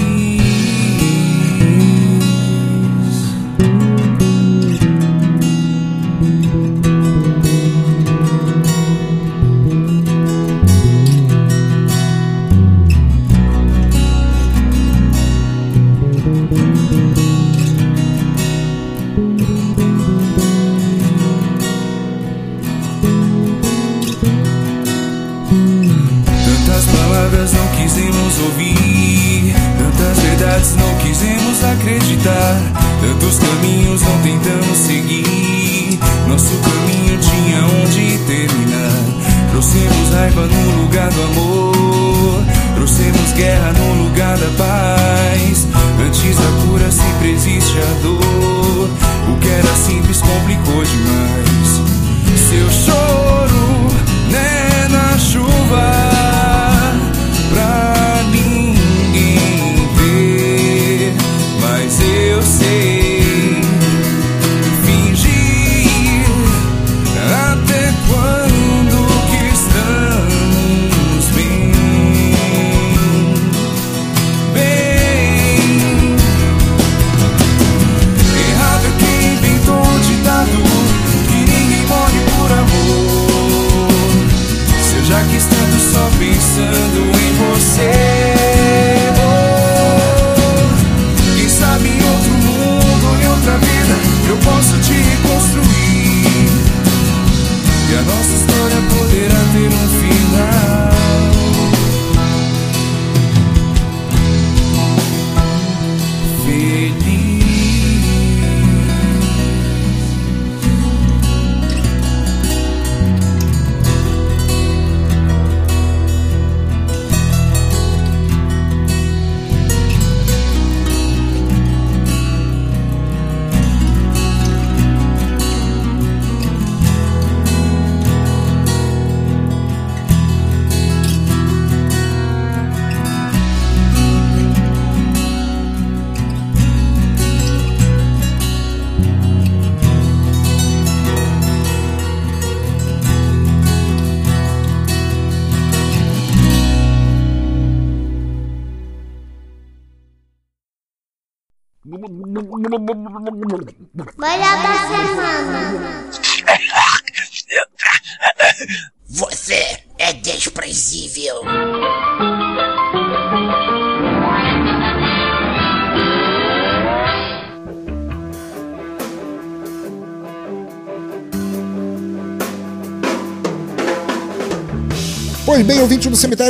Acreditar, 32.25 32.55
tantos 33.01 33.39
caminhos 33.39 33.74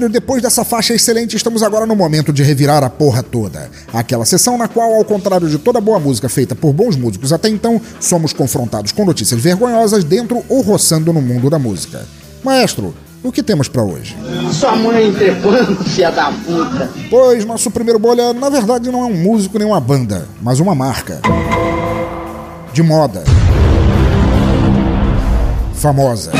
depois 0.10 0.42
dessa 0.42 0.64
faixa 0.64 0.94
excelente, 0.94 1.36
estamos 1.36 1.64
agora 1.64 1.86
no 1.86 1.96
momento 1.96 2.34
de 2.34 2.44
revirar 2.44 2.84
a 2.84 2.90
porra 2.90 3.24
toda. 3.24 3.70
Aquela 3.94 4.26
sessão 4.26 4.58
na 4.58 4.68
qual, 4.68 4.94
ao 4.94 5.06
contrário 5.06 5.50
de 5.50 5.58
toda 5.58 5.82
boa 5.82 6.00
música 6.00 6.30
feita 6.30 6.56
por 6.56 6.74
bons 6.74 6.96
músicos 6.96 7.32
até 7.32 7.50
então, 7.50 7.80
somos 8.00 8.34
confrontados 8.34 8.92
com 8.92 9.06
notícias 9.06 9.40
vergonhosas 9.40 10.04
dentro 10.04 10.44
ou 10.50 10.62
roçando 10.62 11.14
no 11.14 11.22
mundo 11.22 11.50
da 11.50 11.60
música. 11.60 12.06
Maestro, 12.44 12.94
o 13.24 13.32
que 13.32 13.42
temos 13.42 13.68
pra 13.68 13.82
hoje? 13.84 14.16
Sua 14.54 14.76
mãe 14.76 15.12
trepando, 15.12 15.76
filha 15.90 16.12
da 16.12 16.32
puta. 16.32 16.90
Pois 17.10 17.44
nosso 17.44 17.72
primeiro 17.72 17.98
bolha, 17.98 18.34
na 18.34 18.50
verdade, 18.50 18.92
não 18.92 19.02
é 19.02 19.06
um 19.06 19.16
músico 19.16 19.58
nem 19.58 19.68
uma 19.68 19.80
banda, 19.80 20.28
mas 20.42 20.60
uma 20.60 20.76
marca. 20.76 21.22
De 22.72 22.84
moda. 22.84 23.24
Famosa. 25.74 26.32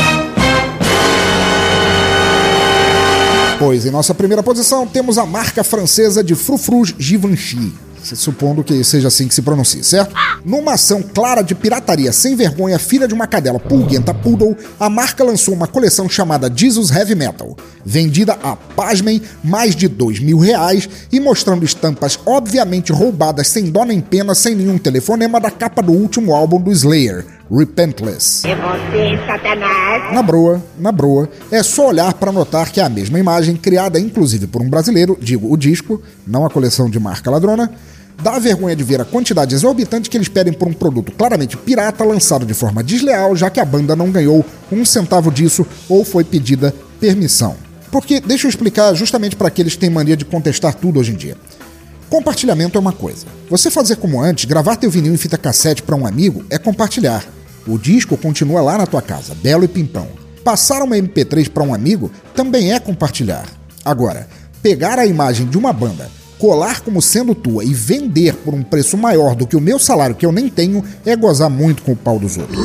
Pois 3.58 3.86
em 3.86 3.92
nossa 3.92 4.14
primeira 4.14 4.44
posição 4.44 4.86
temos 4.86 5.18
a 5.18 5.26
marca 5.26 5.64
francesa 5.64 6.24
de 6.24 6.36
frufrus 6.36 6.94
Givenchy. 6.98 7.74
Supondo 8.04 8.64
que 8.64 8.84
seja 8.84 9.08
assim 9.08 9.28
que 9.28 9.34
se 9.34 9.42
pronuncie, 9.42 9.84
certo? 9.84 10.14
Numa 10.44 10.74
ação 10.74 11.02
clara 11.02 11.42
de 11.42 11.56
pirataria 11.56 12.12
sem 12.12 12.36
vergonha, 12.36 12.78
filha 12.78 13.08
de 13.08 13.16
uma 13.16 13.26
cadela 13.26 13.58
pulguenta 13.58 14.14
poodle, 14.14 14.56
a 14.80 14.88
marca 14.90 15.24
lançou 15.24 15.56
uma 15.56 15.66
coleção 15.66 16.08
chamada 16.08 16.52
Jesus 16.54 16.92
Heavy 16.92 17.16
Metal, 17.16 17.58
vendida 17.84 18.38
a, 18.44 18.56
pasmem, 18.56 19.22
mais 19.44 19.76
de 19.76 19.88
dois 19.88 20.20
mil 20.20 20.38
reais 20.38 20.88
e 21.12 21.20
mostrando 21.20 21.66
estampas 21.66 22.20
obviamente 22.28 22.92
roubadas 22.92 23.48
sem 23.48 23.72
dó 23.72 23.84
nem 23.84 24.00
pena, 24.02 24.36
sem 24.36 24.54
nenhum 24.54 24.78
telefonema 24.78 25.40
da 25.40 25.50
capa 25.50 25.82
do 25.82 25.94
último 25.94 26.36
álbum 26.36 26.62
do 26.62 26.72
Slayer, 26.72 27.26
Repentless. 27.52 28.48
É 28.48 28.56
você, 28.56 29.26
Satanás. 29.26 30.14
Na 30.14 30.24
broa, 30.24 30.64
na 30.78 30.92
broa, 30.92 31.30
é 31.52 31.62
só 31.62 31.90
olhar 31.90 32.14
para 32.14 32.32
notar 32.32 32.72
que 32.72 32.80
é 32.80 32.84
a 32.84 32.90
mesma 32.90 33.20
imagem, 33.20 33.56
criada 33.56 34.00
inclusive 34.00 34.48
por 34.48 34.62
um 34.62 34.70
brasileiro, 34.70 35.18
digo 35.22 35.52
o 35.52 35.58
disco, 35.58 36.02
não 36.26 36.46
a 36.46 36.50
coleção 36.50 36.90
de 36.90 37.00
marca 37.00 37.30
ladrona, 37.30 37.72
dá 38.22 38.40
vergonha 38.40 38.76
de 38.76 38.84
ver 38.84 39.02
a 39.02 39.06
quantidade 39.06 39.54
exorbitante 39.54 40.10
que 40.10 40.18
eles 40.18 40.28
pedem 40.28 40.54
por 40.54 40.68
um 40.68 40.74
produto 40.74 41.12
claramente 41.12 41.58
pirata 41.58 42.04
lançado 42.04 42.46
de 42.46 42.54
forma 42.54 42.84
desleal, 42.84 43.36
já 43.36 43.50
que 43.50 43.60
a 43.60 43.66
banda 43.66 43.96
não 43.96 44.12
ganhou 44.12 44.44
um 44.72 44.84
centavo 44.84 45.32
disso 45.32 45.66
ou 45.88 46.04
foi 46.04 46.24
pedida 46.24 46.74
permissão. 47.00 47.56
Porque, 47.92 48.20
deixa 48.20 48.48
eu 48.48 48.50
explicar 48.50 48.94
justamente 48.94 49.36
para 49.36 49.48
aqueles 49.48 49.74
que 49.74 49.80
têm 49.80 49.90
mania 49.90 50.18
de 50.18 50.26
contestar 50.26 50.74
tudo 50.74 51.00
hoje 51.00 51.12
em 51.12 51.16
dia. 51.16 51.38
Compartilhamento 52.10 52.78
é 52.78 52.82
uma 52.82 52.94
coisa. 52.94 53.26
Você 53.50 53.72
fazer 53.72 53.96
como 53.98 54.22
antes, 54.22 54.46
gravar 54.46 54.76
teu 54.76 54.90
vinil 54.90 55.14
em 55.14 55.18
fita 55.18 55.38
cassete 55.38 55.82
para 55.82 55.96
um 55.96 56.06
amigo, 56.06 56.46
é 56.50 56.58
compartilhar. 56.58 57.26
O 57.68 57.78
disco 57.78 58.16
continua 58.16 58.62
lá 58.62 58.78
na 58.78 58.86
tua 58.86 59.02
casa, 59.02 59.34
belo 59.36 59.64
e 59.64 59.68
pimpão. 59.68 60.08
Passar 60.44 60.84
uma 60.84 60.96
MP3 60.96 61.50
para 61.50 61.64
um 61.64 61.74
amigo 61.74 62.12
também 62.36 62.74
é 62.74 62.80
compartilhar. 62.80 63.48
Agora, 63.84 64.28
pegar 64.62 65.00
a 65.00 65.06
imagem 65.06 65.48
de 65.48 65.58
uma 65.58 65.74
banda, 65.74 66.10
colar 66.46 66.82
como 66.82 67.02
sendo 67.02 67.34
tua 67.34 67.64
e 67.64 67.74
vender 67.74 68.36
por 68.36 68.54
um 68.54 68.62
preço 68.62 68.96
maior 68.96 69.34
do 69.34 69.48
que 69.48 69.56
o 69.56 69.62
meu 69.62 69.80
salário 69.80 70.14
que 70.14 70.24
eu 70.24 70.32
nem 70.32 70.48
tenho 70.48 70.84
é 71.04 71.16
gozar 71.16 71.50
muito 71.50 71.82
com 71.82 71.94
o 71.94 71.96
pau 71.96 72.20
dos 72.20 72.38
outros. 72.38 72.60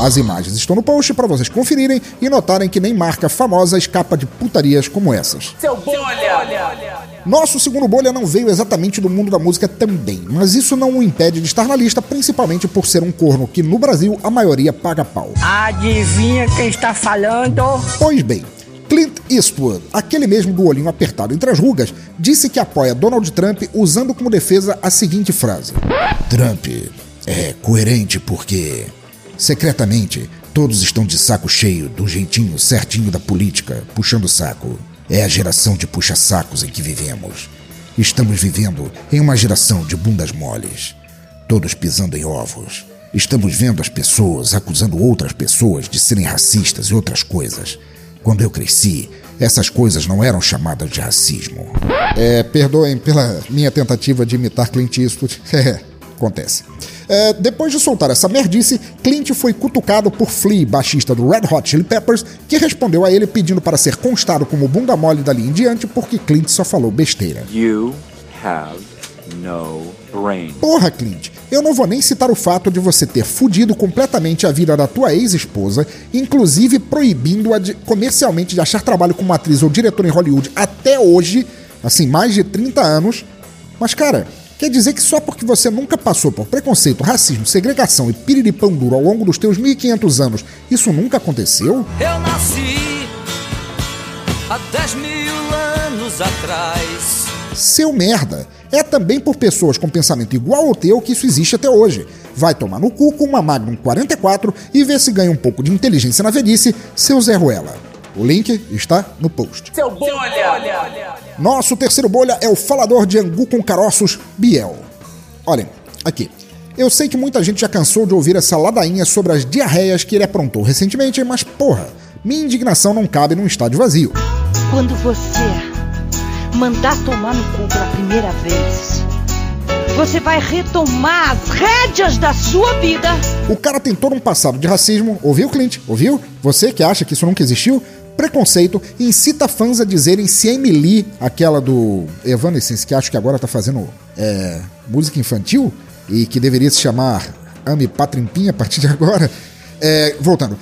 As 0.00 0.16
imagens 0.16 0.54
estão 0.54 0.76
no 0.76 0.82
post 0.82 1.12
para 1.12 1.26
vocês 1.26 1.48
conferirem 1.48 2.00
e 2.22 2.28
notarem 2.28 2.68
que 2.68 2.78
nem 2.78 2.94
marca 2.94 3.28
famosa 3.28 3.76
escapa 3.76 4.16
de 4.16 4.26
putarias 4.26 4.86
como 4.86 5.12
essas. 5.12 5.56
Seu 5.60 5.76
bolha! 5.76 6.94
Nosso 7.26 7.58
segundo 7.58 7.88
bolha 7.88 8.12
não 8.12 8.24
veio 8.26 8.48
exatamente 8.48 9.00
do 9.00 9.10
mundo 9.10 9.28
da 9.28 9.40
música 9.40 9.66
também, 9.66 10.22
mas 10.30 10.54
isso 10.54 10.76
não 10.76 10.98
o 10.98 11.02
impede 11.02 11.40
de 11.40 11.46
estar 11.46 11.66
na 11.66 11.74
lista, 11.74 12.00
principalmente 12.00 12.68
por 12.68 12.86
ser 12.86 13.02
um 13.02 13.10
corno 13.10 13.48
que 13.48 13.62
no 13.62 13.76
Brasil 13.76 14.20
a 14.22 14.30
maioria 14.30 14.72
paga 14.72 15.04
pau. 15.04 15.32
Adivinha 15.42 16.46
quem 16.54 16.68
está 16.68 16.94
falando? 16.94 17.62
Pois 17.98 18.22
bem, 18.22 18.44
Clint 18.88 19.18
Eastwood, 19.30 19.82
aquele 19.92 20.26
mesmo 20.26 20.52
do 20.52 20.66
olhinho 20.66 20.88
apertado 20.88 21.34
entre 21.34 21.50
as 21.50 21.58
rugas, 21.58 21.92
disse 22.18 22.48
que 22.48 22.60
apoia 22.60 22.94
Donald 22.94 23.30
Trump 23.32 23.62
usando 23.72 24.14
como 24.14 24.30
defesa 24.30 24.78
a 24.82 24.90
seguinte 24.90 25.32
frase: 25.32 25.72
Trump 26.28 26.66
é 27.26 27.54
coerente 27.62 28.20
porque, 28.20 28.86
secretamente, 29.36 30.28
todos 30.52 30.82
estão 30.82 31.04
de 31.04 31.18
saco 31.18 31.48
cheio 31.48 31.88
do 31.88 32.06
jeitinho 32.06 32.58
certinho 32.58 33.10
da 33.10 33.18
política, 33.18 33.82
puxando 33.94 34.28
saco. 34.28 34.78
É 35.08 35.22
a 35.22 35.28
geração 35.28 35.76
de 35.76 35.86
puxa-sacos 35.86 36.62
em 36.62 36.68
que 36.68 36.80
vivemos. 36.80 37.50
Estamos 37.96 38.40
vivendo 38.40 38.90
em 39.12 39.20
uma 39.20 39.36
geração 39.36 39.84
de 39.84 39.96
bundas 39.96 40.32
moles, 40.32 40.94
todos 41.46 41.74
pisando 41.74 42.16
em 42.16 42.24
ovos. 42.24 42.86
Estamos 43.12 43.54
vendo 43.54 43.80
as 43.80 43.88
pessoas 43.88 44.54
acusando 44.54 44.98
outras 44.98 45.32
pessoas 45.32 45.88
de 45.88 46.00
serem 46.00 46.24
racistas 46.24 46.86
e 46.86 46.94
outras 46.94 47.22
coisas. 47.22 47.78
Quando 48.24 48.40
eu 48.40 48.50
cresci, 48.50 49.08
essas 49.38 49.68
coisas 49.68 50.06
não 50.06 50.24
eram 50.24 50.40
chamadas 50.40 50.90
de 50.90 51.00
racismo. 51.00 51.66
É, 52.16 52.42
perdoem 52.42 52.96
pela 52.96 53.40
minha 53.50 53.70
tentativa 53.70 54.24
de 54.24 54.34
imitar 54.34 54.70
Clint 54.70 54.98
Eastwood. 54.98 55.40
É, 55.54 55.80
acontece. 56.16 56.64
É, 57.08 57.34
depois 57.34 57.70
de 57.70 57.78
soltar 57.78 58.08
essa 58.10 58.28
merdice, 58.28 58.80
Clint 59.02 59.30
foi 59.34 59.52
cutucado 59.52 60.10
por 60.10 60.30
Flea, 60.30 60.66
baixista 60.66 61.14
do 61.14 61.28
Red 61.28 61.42
Hot 61.50 61.68
Chili 61.68 61.84
Peppers, 61.84 62.24
que 62.48 62.56
respondeu 62.56 63.04
a 63.04 63.12
ele 63.12 63.26
pedindo 63.26 63.60
para 63.60 63.76
ser 63.76 63.96
constado 63.96 64.46
como 64.46 64.66
bunda 64.66 64.96
mole 64.96 65.22
dali 65.22 65.46
em 65.46 65.52
diante 65.52 65.86
porque 65.86 66.18
Clint 66.18 66.48
só 66.48 66.64
falou 66.64 66.90
besteira. 66.90 67.44
You 67.52 67.94
have 68.42 68.93
no 69.36 69.92
brain. 70.12 70.52
Porra, 70.60 70.90
Clint, 70.90 71.30
eu 71.50 71.62
não 71.62 71.74
vou 71.74 71.86
nem 71.86 72.00
citar 72.00 72.30
o 72.30 72.34
fato 72.34 72.70
de 72.70 72.80
você 72.80 73.06
ter 73.06 73.24
fudido 73.24 73.74
completamente 73.74 74.46
a 74.46 74.52
vida 74.52 74.76
da 74.76 74.86
tua 74.86 75.14
ex-esposa, 75.14 75.86
inclusive 76.12 76.78
proibindo-a 76.78 77.58
de, 77.58 77.74
comercialmente 77.74 78.54
de 78.54 78.60
achar 78.60 78.82
trabalho 78.82 79.14
como 79.14 79.32
atriz 79.32 79.62
ou 79.62 79.70
diretora 79.70 80.08
em 80.08 80.10
Hollywood 80.10 80.50
até 80.54 80.98
hoje, 80.98 81.46
assim, 81.82 82.06
mais 82.06 82.34
de 82.34 82.44
30 82.44 82.80
anos. 82.80 83.24
Mas, 83.78 83.94
cara, 83.94 84.26
quer 84.58 84.70
dizer 84.70 84.92
que 84.92 85.02
só 85.02 85.20
porque 85.20 85.44
você 85.44 85.70
nunca 85.70 85.96
passou 85.96 86.30
por 86.30 86.46
preconceito, 86.46 87.02
racismo, 87.02 87.46
segregação 87.46 88.10
e 88.10 88.12
piriripão 88.12 88.72
duro 88.72 88.94
ao 88.94 89.02
longo 89.02 89.24
dos 89.24 89.38
teus 89.38 89.58
1500 89.58 90.20
anos, 90.20 90.44
isso 90.70 90.92
nunca 90.92 91.16
aconteceu? 91.16 91.86
Eu 92.00 92.20
nasci 92.20 93.08
há 94.48 94.58
10 94.72 94.94
mil 94.94 95.34
anos 95.86 96.20
atrás. 96.20 97.23
Seu 97.54 97.92
merda! 97.92 98.46
É 98.72 98.82
também 98.82 99.20
por 99.20 99.36
pessoas 99.36 99.78
com 99.78 99.88
pensamento 99.88 100.34
igual 100.34 100.66
ao 100.66 100.74
teu 100.74 101.00
que 101.00 101.12
isso 101.12 101.26
existe 101.26 101.54
até 101.54 101.70
hoje. 101.70 102.06
Vai 102.34 102.54
tomar 102.54 102.80
no 102.80 102.90
cu 102.90 103.12
com 103.12 103.24
uma 103.24 103.40
Magnum 103.40 103.76
44 103.76 104.52
e 104.72 104.82
ver 104.82 104.98
se 104.98 105.12
ganha 105.12 105.30
um 105.30 105.36
pouco 105.36 105.62
de 105.62 105.70
inteligência 105.70 106.24
na 106.24 106.30
velhice, 106.30 106.74
seu 106.96 107.20
Zé 107.20 107.36
Ruela. 107.36 107.76
O 108.16 108.24
link 108.24 108.60
está 108.70 109.04
no 109.20 109.30
post. 109.30 109.70
Seu 109.72 109.90
bolha! 109.90 111.14
Nosso 111.38 111.76
terceiro 111.76 112.08
bolha 112.08 112.36
é 112.40 112.48
o 112.48 112.56
falador 112.56 113.06
de 113.06 113.18
angu 113.18 113.46
com 113.46 113.62
caroços, 113.62 114.18
Biel. 114.36 114.76
Olhem, 115.46 115.68
aqui. 116.04 116.30
Eu 116.76 116.90
sei 116.90 117.08
que 117.08 117.16
muita 117.16 117.42
gente 117.42 117.60
já 117.60 117.68
cansou 117.68 118.04
de 118.04 118.14
ouvir 118.14 118.34
essa 118.34 118.56
ladainha 118.56 119.04
sobre 119.04 119.32
as 119.32 119.44
diarreias 119.44 120.02
que 120.02 120.16
ele 120.16 120.24
aprontou 120.24 120.62
recentemente, 120.62 121.22
mas 121.22 121.44
porra, 121.44 121.86
minha 122.24 122.42
indignação 122.42 122.92
não 122.92 123.06
cabe 123.06 123.36
num 123.36 123.46
estádio 123.46 123.78
vazio. 123.78 124.12
Quando 124.72 124.94
você 124.96 125.73
mandar 126.54 126.96
tomar 127.04 127.34
no 127.34 127.44
cu 127.52 127.68
pela 127.68 127.86
primeira 127.86 128.30
vez, 128.32 129.02
você 129.96 130.20
vai 130.20 130.40
retomar 130.40 131.32
as 131.32 131.48
rédeas 131.50 132.18
da 132.18 132.32
sua 132.32 132.80
vida. 132.80 133.08
O 133.48 133.56
cara 133.56 133.78
tem 133.78 133.94
todo 133.94 134.14
um 134.14 134.20
passado 134.20 134.58
de 134.58 134.66
racismo, 134.66 135.18
ouviu, 135.22 135.48
Clint? 135.48 135.78
Ouviu? 135.86 136.20
Você 136.42 136.72
que 136.72 136.82
acha 136.82 137.04
que 137.04 137.12
isso 137.12 137.26
nunca 137.26 137.42
existiu? 137.42 137.82
Preconceito 138.16 138.80
incita 138.98 139.48
fãs 139.48 139.80
a 139.80 139.84
dizerem 139.84 140.26
se 140.26 140.48
Emily, 140.48 141.06
aquela 141.20 141.60
do 141.60 142.04
Evanescence, 142.24 142.86
que 142.86 142.94
acho 142.94 143.10
que 143.10 143.16
agora 143.16 143.38
tá 143.38 143.46
fazendo 143.46 143.88
é, 144.16 144.60
música 144.88 145.18
infantil 145.18 145.72
e 146.08 146.24
que 146.26 146.38
deveria 146.38 146.70
se 146.70 146.80
chamar 146.80 147.26
Ame 147.66 147.88
Patrimpinha 147.88 148.50
a 148.50 148.54
partir 148.54 148.80
de 148.80 148.86
agora. 148.86 149.30
É, 149.80 150.14
voltando, 150.20 150.56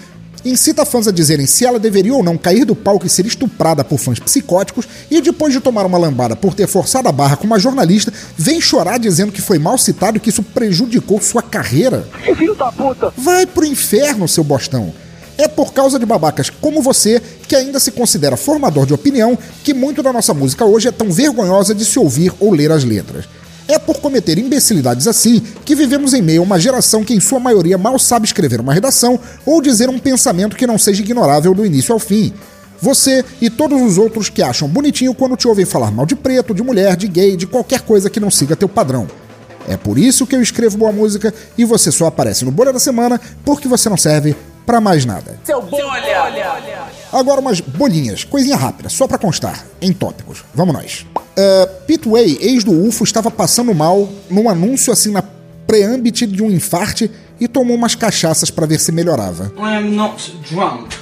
incita 0.45 0.85
fãs 0.85 1.07
a 1.07 1.13
dizerem 1.13 1.47
se 1.47 1.65
ela 1.65 1.79
deveria 1.79 2.15
ou 2.15 2.23
não 2.23 2.37
cair 2.37 2.65
do 2.65 2.75
palco 2.75 3.07
e 3.07 3.11
ser 3.11 3.27
estuprada 3.27 3.85
por 3.85 3.99
fãs 3.99 4.19
psicóticos, 4.19 4.87
e 5.11 5.21
depois 5.21 5.53
de 5.53 5.61
tomar 5.61 5.87
uma 5.87 5.99
lambada 5.99 6.37
por 6.37 6.55
ter 6.55 6.67
forçado 6.67 7.09
a 7.09 7.13
barra 7.13 7.37
com 7.37 7.47
uma 7.47 7.59
jornalista, 7.59 8.13
vem 8.37 8.61
chorar 8.61 8.99
dizendo 8.99 9.33
que 9.33 9.43
foi 9.43 9.59
mal 9.59 9.79
citado 9.79 10.17
e 10.17 10.21
que 10.21 10.31
isso 10.31 10.43
prejudicou 10.43 11.21
sua 11.21 11.43
carreira. 11.43 12.07
Filho 12.37 12.55
da 12.55 12.71
puta! 12.73 13.13
Vai 13.17 13.47
pro 13.47 13.65
inferno, 13.65 14.29
seu 14.29 14.45
bostão! 14.45 14.93
É 15.39 15.49
por 15.49 15.73
causa 15.73 15.99
de 15.99 16.07
babacas 16.07 16.51
como 16.51 16.83
você, 16.83 17.21
que 17.49 17.57
ainda 17.57 17.81
se 17.81 17.91
considera 17.91 18.37
formador 18.37 18.87
de 18.87 18.95
opinião, 18.95 19.37
que 19.65 19.73
muito 19.73 20.03
da 20.03 20.13
nossa 20.13 20.35
música 20.35 20.65
hoje 20.65 20.89
é 20.89 20.93
tão 20.93 21.11
vergonhosa 21.11 21.75
de 21.75 21.85
se 21.85 21.99
ouvir 21.99 22.33
ou 22.39 22.53
ler 22.53 22.71
as 22.71 22.85
letras. 22.85 23.25
É 23.73 23.79
por 23.79 23.97
cometer 24.01 24.37
imbecilidades 24.37 25.09
assim 25.09 25.41
que 25.65 25.75
vivemos 25.75 26.13
em 26.13 26.21
meio 26.21 26.43
a 26.43 26.45
uma 26.45 26.61
geração 26.61 27.03
que, 27.03 27.15
em 27.15 27.21
sua 27.21 27.41
maioria, 27.41 27.79
mal 27.79 27.99
sabe 27.99 28.27
escrever 28.27 28.61
uma 28.61 28.75
redação 28.75 29.19
ou 29.47 29.63
dizer 29.63 29.89
um 29.89 29.99
pensamento 29.99 30.57
que 30.57 30.67
não 30.67 30.77
seja 30.77 31.01
ignorável 31.01 31.55
do 31.55 31.65
início 31.65 31.91
ao 31.91 31.99
fim. 31.99 32.35
Você 32.83 33.25
e 33.41 33.49
todos 33.49 33.81
os 33.81 33.97
outros 33.97 34.29
que 34.29 34.43
acham 34.43 34.69
bonitinho 34.69 35.15
quando 35.15 35.39
te 35.39 35.49
ouvem 35.49 35.65
falar 35.65 35.91
mal 35.91 36.05
de 36.05 36.15
preto, 36.15 36.55
de 36.55 36.63
mulher, 36.63 36.97
de 36.97 37.09
gay, 37.09 37.35
de 37.35 37.47
qualquer 37.47 37.81
coisa 37.81 38.11
que 38.11 38.21
não 38.21 38.31
siga 38.31 38.55
teu 38.55 38.69
padrão. 38.69 39.09
É 39.67 39.79
por 39.79 39.97
isso 39.97 40.27
que 40.27 40.37
eu 40.37 40.43
escrevo 40.43 40.77
boa 40.77 40.93
música 40.93 41.33
e 41.57 41.65
você 41.65 41.91
só 41.91 42.05
aparece 42.05 42.45
no 42.45 42.51
Bolha 42.51 42.75
da 42.75 42.79
Semana 42.79 43.19
porque 43.43 43.69
você 43.69 43.89
não 43.89 43.97
serve 43.97 44.37
pra 44.67 44.83
mais 44.83 45.07
nada. 45.07 45.41
Seu 45.45 45.63
bolha! 45.63 46.93
Agora 47.11 47.41
umas 47.41 47.61
bolinhas, 47.61 48.23
coisinha 48.23 48.57
rápida, 48.57 48.91
só 48.91 49.09
pra 49.09 49.17
constar, 49.17 49.65
em 49.81 49.95
tópicos. 49.95 50.45
Vamos 50.55 50.75
nós. 50.75 51.07
Uh, 51.17 51.72
Pete 51.87 52.09
Way, 52.09 52.39
ex 52.41 52.65
do 52.65 52.73
UFO, 52.73 53.05
estava 53.05 53.31
passando 53.31 53.75
mal 53.75 54.09
num 54.31 54.49
anúncio 54.49 54.93
assim 54.93 55.11
na 55.11 55.23
preâmbito 55.67 56.27
de 56.27 56.43
um 56.43 56.51
infarte 56.51 57.11
e 57.41 57.49
tomou 57.49 57.77
umas 57.77 57.95
cachaças 57.95 58.51
pra 58.51 58.67
ver 58.67 58.79
se 58.79 58.93
melhorava. 58.93 59.53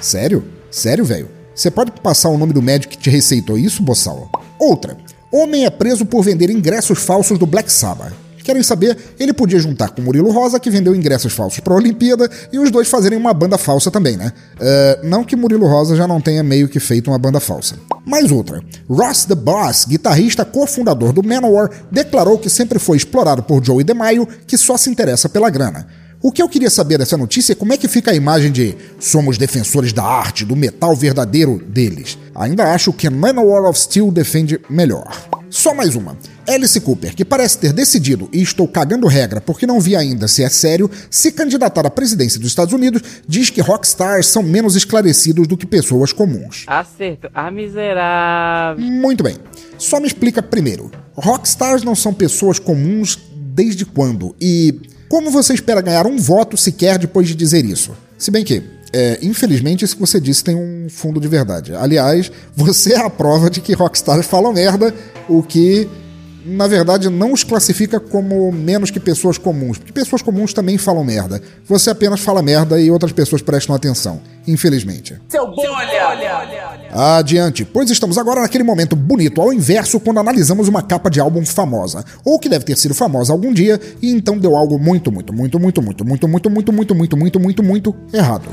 Sério? 0.01 0.45
Sério, 0.71 1.05
velho? 1.05 1.29
Você 1.55 1.71
pode 1.71 1.91
passar 2.01 2.29
o 2.29 2.39
nome 2.39 2.53
do 2.53 2.63
médico 2.63 2.93
que 2.93 2.99
te 2.99 3.11
receitou 3.11 3.59
isso, 3.59 3.83
Bossal? 3.83 4.31
Outra. 4.59 4.97
Homem 5.33 5.65
é 5.65 5.71
preso 5.71 6.07
por 6.07 6.23
vender 6.23 6.51
ingressos 6.51 6.99
falsos 6.99 7.39
do 7.39 7.47
Black 7.47 7.71
Sabbath. 7.71 8.13
Querem 8.51 8.65
saber? 8.65 8.97
Ele 9.17 9.33
podia 9.33 9.61
juntar 9.61 9.91
com 9.91 10.03
Murilo 10.03 10.33
Rosa, 10.33 10.59
que 10.59 10.69
vendeu 10.69 10.93
ingressos 10.93 11.33
falsos 11.33 11.61
para 11.61 11.73
a 11.73 11.77
Olimpíada, 11.77 12.29
e 12.53 12.59
os 12.59 12.69
dois 12.69 12.89
fazerem 12.89 13.17
uma 13.17 13.33
banda 13.33 13.57
falsa 13.57 13.93
também, 13.93 14.17
né? 14.17 14.33
Uh, 14.57 15.07
não 15.07 15.23
que 15.23 15.37
Murilo 15.37 15.69
Rosa 15.69 15.95
já 15.95 16.05
não 16.05 16.21
tenha 16.21 16.43
meio 16.43 16.69
que 16.69 16.81
feito 16.81 17.13
uma 17.13 17.19
banda 17.19 17.39
falsa. 17.39 17.77
Mais 18.05 18.33
outra. 18.33 18.61
Ross 18.89 19.25
the 19.25 19.37
Boss, 19.37 19.85
guitarrista 19.85 20.45
cofundador 20.45 21.13
do 21.13 21.23
Manowar, 21.23 21.71
declarou 21.93 22.39
que 22.39 22.51
sempre 22.51 22.81
foi 22.81 22.97
explorado 22.97 23.41
por 23.41 23.65
Joey 23.65 23.85
DeMaio, 23.85 24.27
que 24.49 24.59
só 24.59 24.77
se 24.77 24.91
interessa 24.91 25.29
pela 25.29 25.49
grana. 25.49 25.87
O 26.21 26.33
que 26.33 26.43
eu 26.43 26.49
queria 26.49 26.71
saber 26.71 26.99
dessa 26.99 27.17
notícia 27.17 27.53
é 27.53 27.55
como 27.55 27.73
é 27.73 27.77
que 27.77 27.87
fica 27.87 28.11
a 28.11 28.17
imagem 28.17 28.51
de 28.51 28.77
somos 28.99 29.39
defensores 29.39 29.93
da 29.93 30.03
arte, 30.03 30.45
do 30.45 30.57
metal 30.57 30.97
verdadeiro 30.97 31.63
deles. 31.69 32.19
Ainda 32.35 32.75
acho 32.75 32.93
que 32.93 33.09
Manowar 33.09 33.71
of 33.71 33.79
Steel 33.79 34.11
defende 34.11 34.61
melhor. 34.69 35.07
Só 35.49 35.73
mais 35.73 35.95
uma. 35.95 36.17
Alice 36.51 36.81
Cooper, 36.81 37.15
que 37.15 37.25
parece 37.25 37.59
ter 37.59 37.73
decidido, 37.73 38.29
e 38.33 38.43
estou 38.43 38.67
cagando 38.67 39.07
regra 39.07 39.41
porque 39.41 39.67
não 39.67 39.79
vi 39.79 39.95
ainda 39.95 40.27
se 40.27 40.43
é 40.43 40.49
sério, 40.49 40.91
se 41.09 41.31
candidatar 41.31 41.87
à 41.87 41.91
presidência 41.91 42.41
dos 42.41 42.49
Estados 42.49 42.75
Unidos, 42.75 43.03
diz 43.27 43.51
que 43.51 43.61
rockstars 43.61 44.27
são 44.27 44.43
menos 44.43 44.75
esclarecidos 44.75 45.47
do 45.47 45.57
que 45.57 45.67
pessoas 45.67 46.13
comuns. 46.13 46.65
Acerto. 46.67 47.31
A 47.33 47.51
miserável. 47.51 48.85
Muito 48.85 49.23
bem. 49.23 49.37
Só 49.79 50.01
me 50.01 50.07
explica 50.07 50.43
primeiro. 50.43 50.91
Rockstars 51.15 51.85
não 51.85 51.95
são 51.95 52.13
pessoas 52.13 52.59
comuns 52.59 53.19
desde 53.55 53.85
quando? 53.85 54.35
E 54.41 54.81
como 55.09 55.31
você 55.31 55.55
espera 55.55 55.81
ganhar 55.81 56.07
um 56.07 56.17
voto 56.17 56.57
sequer 56.57 56.99
depois 56.99 57.29
de 57.29 57.35
dizer 57.35 57.65
isso? 57.65 57.93
Se 58.19 58.31
bem 58.31 58.45
que, 58.45 58.63
é, 58.93 59.19
infelizmente, 59.23 59.85
isso 59.85 59.95
que 59.95 60.01
você 60.01 60.21
disse 60.21 60.43
tem 60.43 60.57
um 60.57 60.89
fundo 60.89 61.21
de 61.21 61.29
verdade. 61.29 61.75
Aliás, 61.75 62.31
você 62.55 62.95
é 62.95 62.99
a 62.99 63.11
prova 63.11 63.49
de 63.49 63.61
que 63.61 63.73
rockstars 63.73 64.27
falam 64.27 64.53
merda, 64.53 64.95
o 65.29 65.43
que 65.43 65.89
na 66.45 66.67
verdade, 66.67 67.09
não 67.09 67.33
os 67.33 67.45
classifica 67.45 68.01
como 68.01 68.51
menos 68.51 68.91
que 68.91 69.01
pessoas 69.01 69.39
comuns, 69.39 69.79
porque 69.79 69.93
pessoas 69.93 70.23
comuns 70.23 70.53
também 70.53 70.79
falam 70.79 71.05
merda. 71.05 71.41
Você 71.67 71.91
apenas 71.91 72.21
fala 72.21 72.43
merda 72.43 72.81
e 72.81 72.91
outras 72.91 73.13
pessoas 73.13 73.43
prestam 73.43 73.75
atenção, 73.75 74.21
infelizmente. 74.47 75.21
Seu 75.29 75.47
bom 75.47 75.63
olha! 75.69 77.19
Adiante, 77.19 77.65
pois 77.65 77.91
estamos 77.91 78.19
agora 78.19 78.41
naquele 78.41 78.65
momento 78.65 78.97
bonito 78.97 79.41
ao 79.41 79.53
inverso 79.53 80.01
quando 80.01 80.21
analisamos 80.21 80.69
uma 80.69 80.83
capa 80.83 81.11
de 81.11 81.21
álbum 81.21 81.45
famosa, 81.45 82.05
ou 82.25 82.39
que 82.39 82.49
deve 82.49 82.65
ter 82.65 82.77
sido 82.77 82.95
famosa 82.95 83.33
algum 83.33 83.53
dia 83.53 83.81
e 84.03 84.11
então 84.11 84.39
deu 84.39 84.57
algo 84.57 84.79
muito, 84.79 85.13
muito, 85.13 85.33
muito, 85.33 85.59
muito, 85.59 85.83
muito, 85.83 86.05
muito, 86.05 86.29
muito, 86.29 86.51
muito, 86.51 86.73
muito, 86.73 86.95
muito, 86.95 87.17
muito, 87.17 87.41
muito, 87.41 87.63
muito 87.63 87.97
errado. 88.13 88.49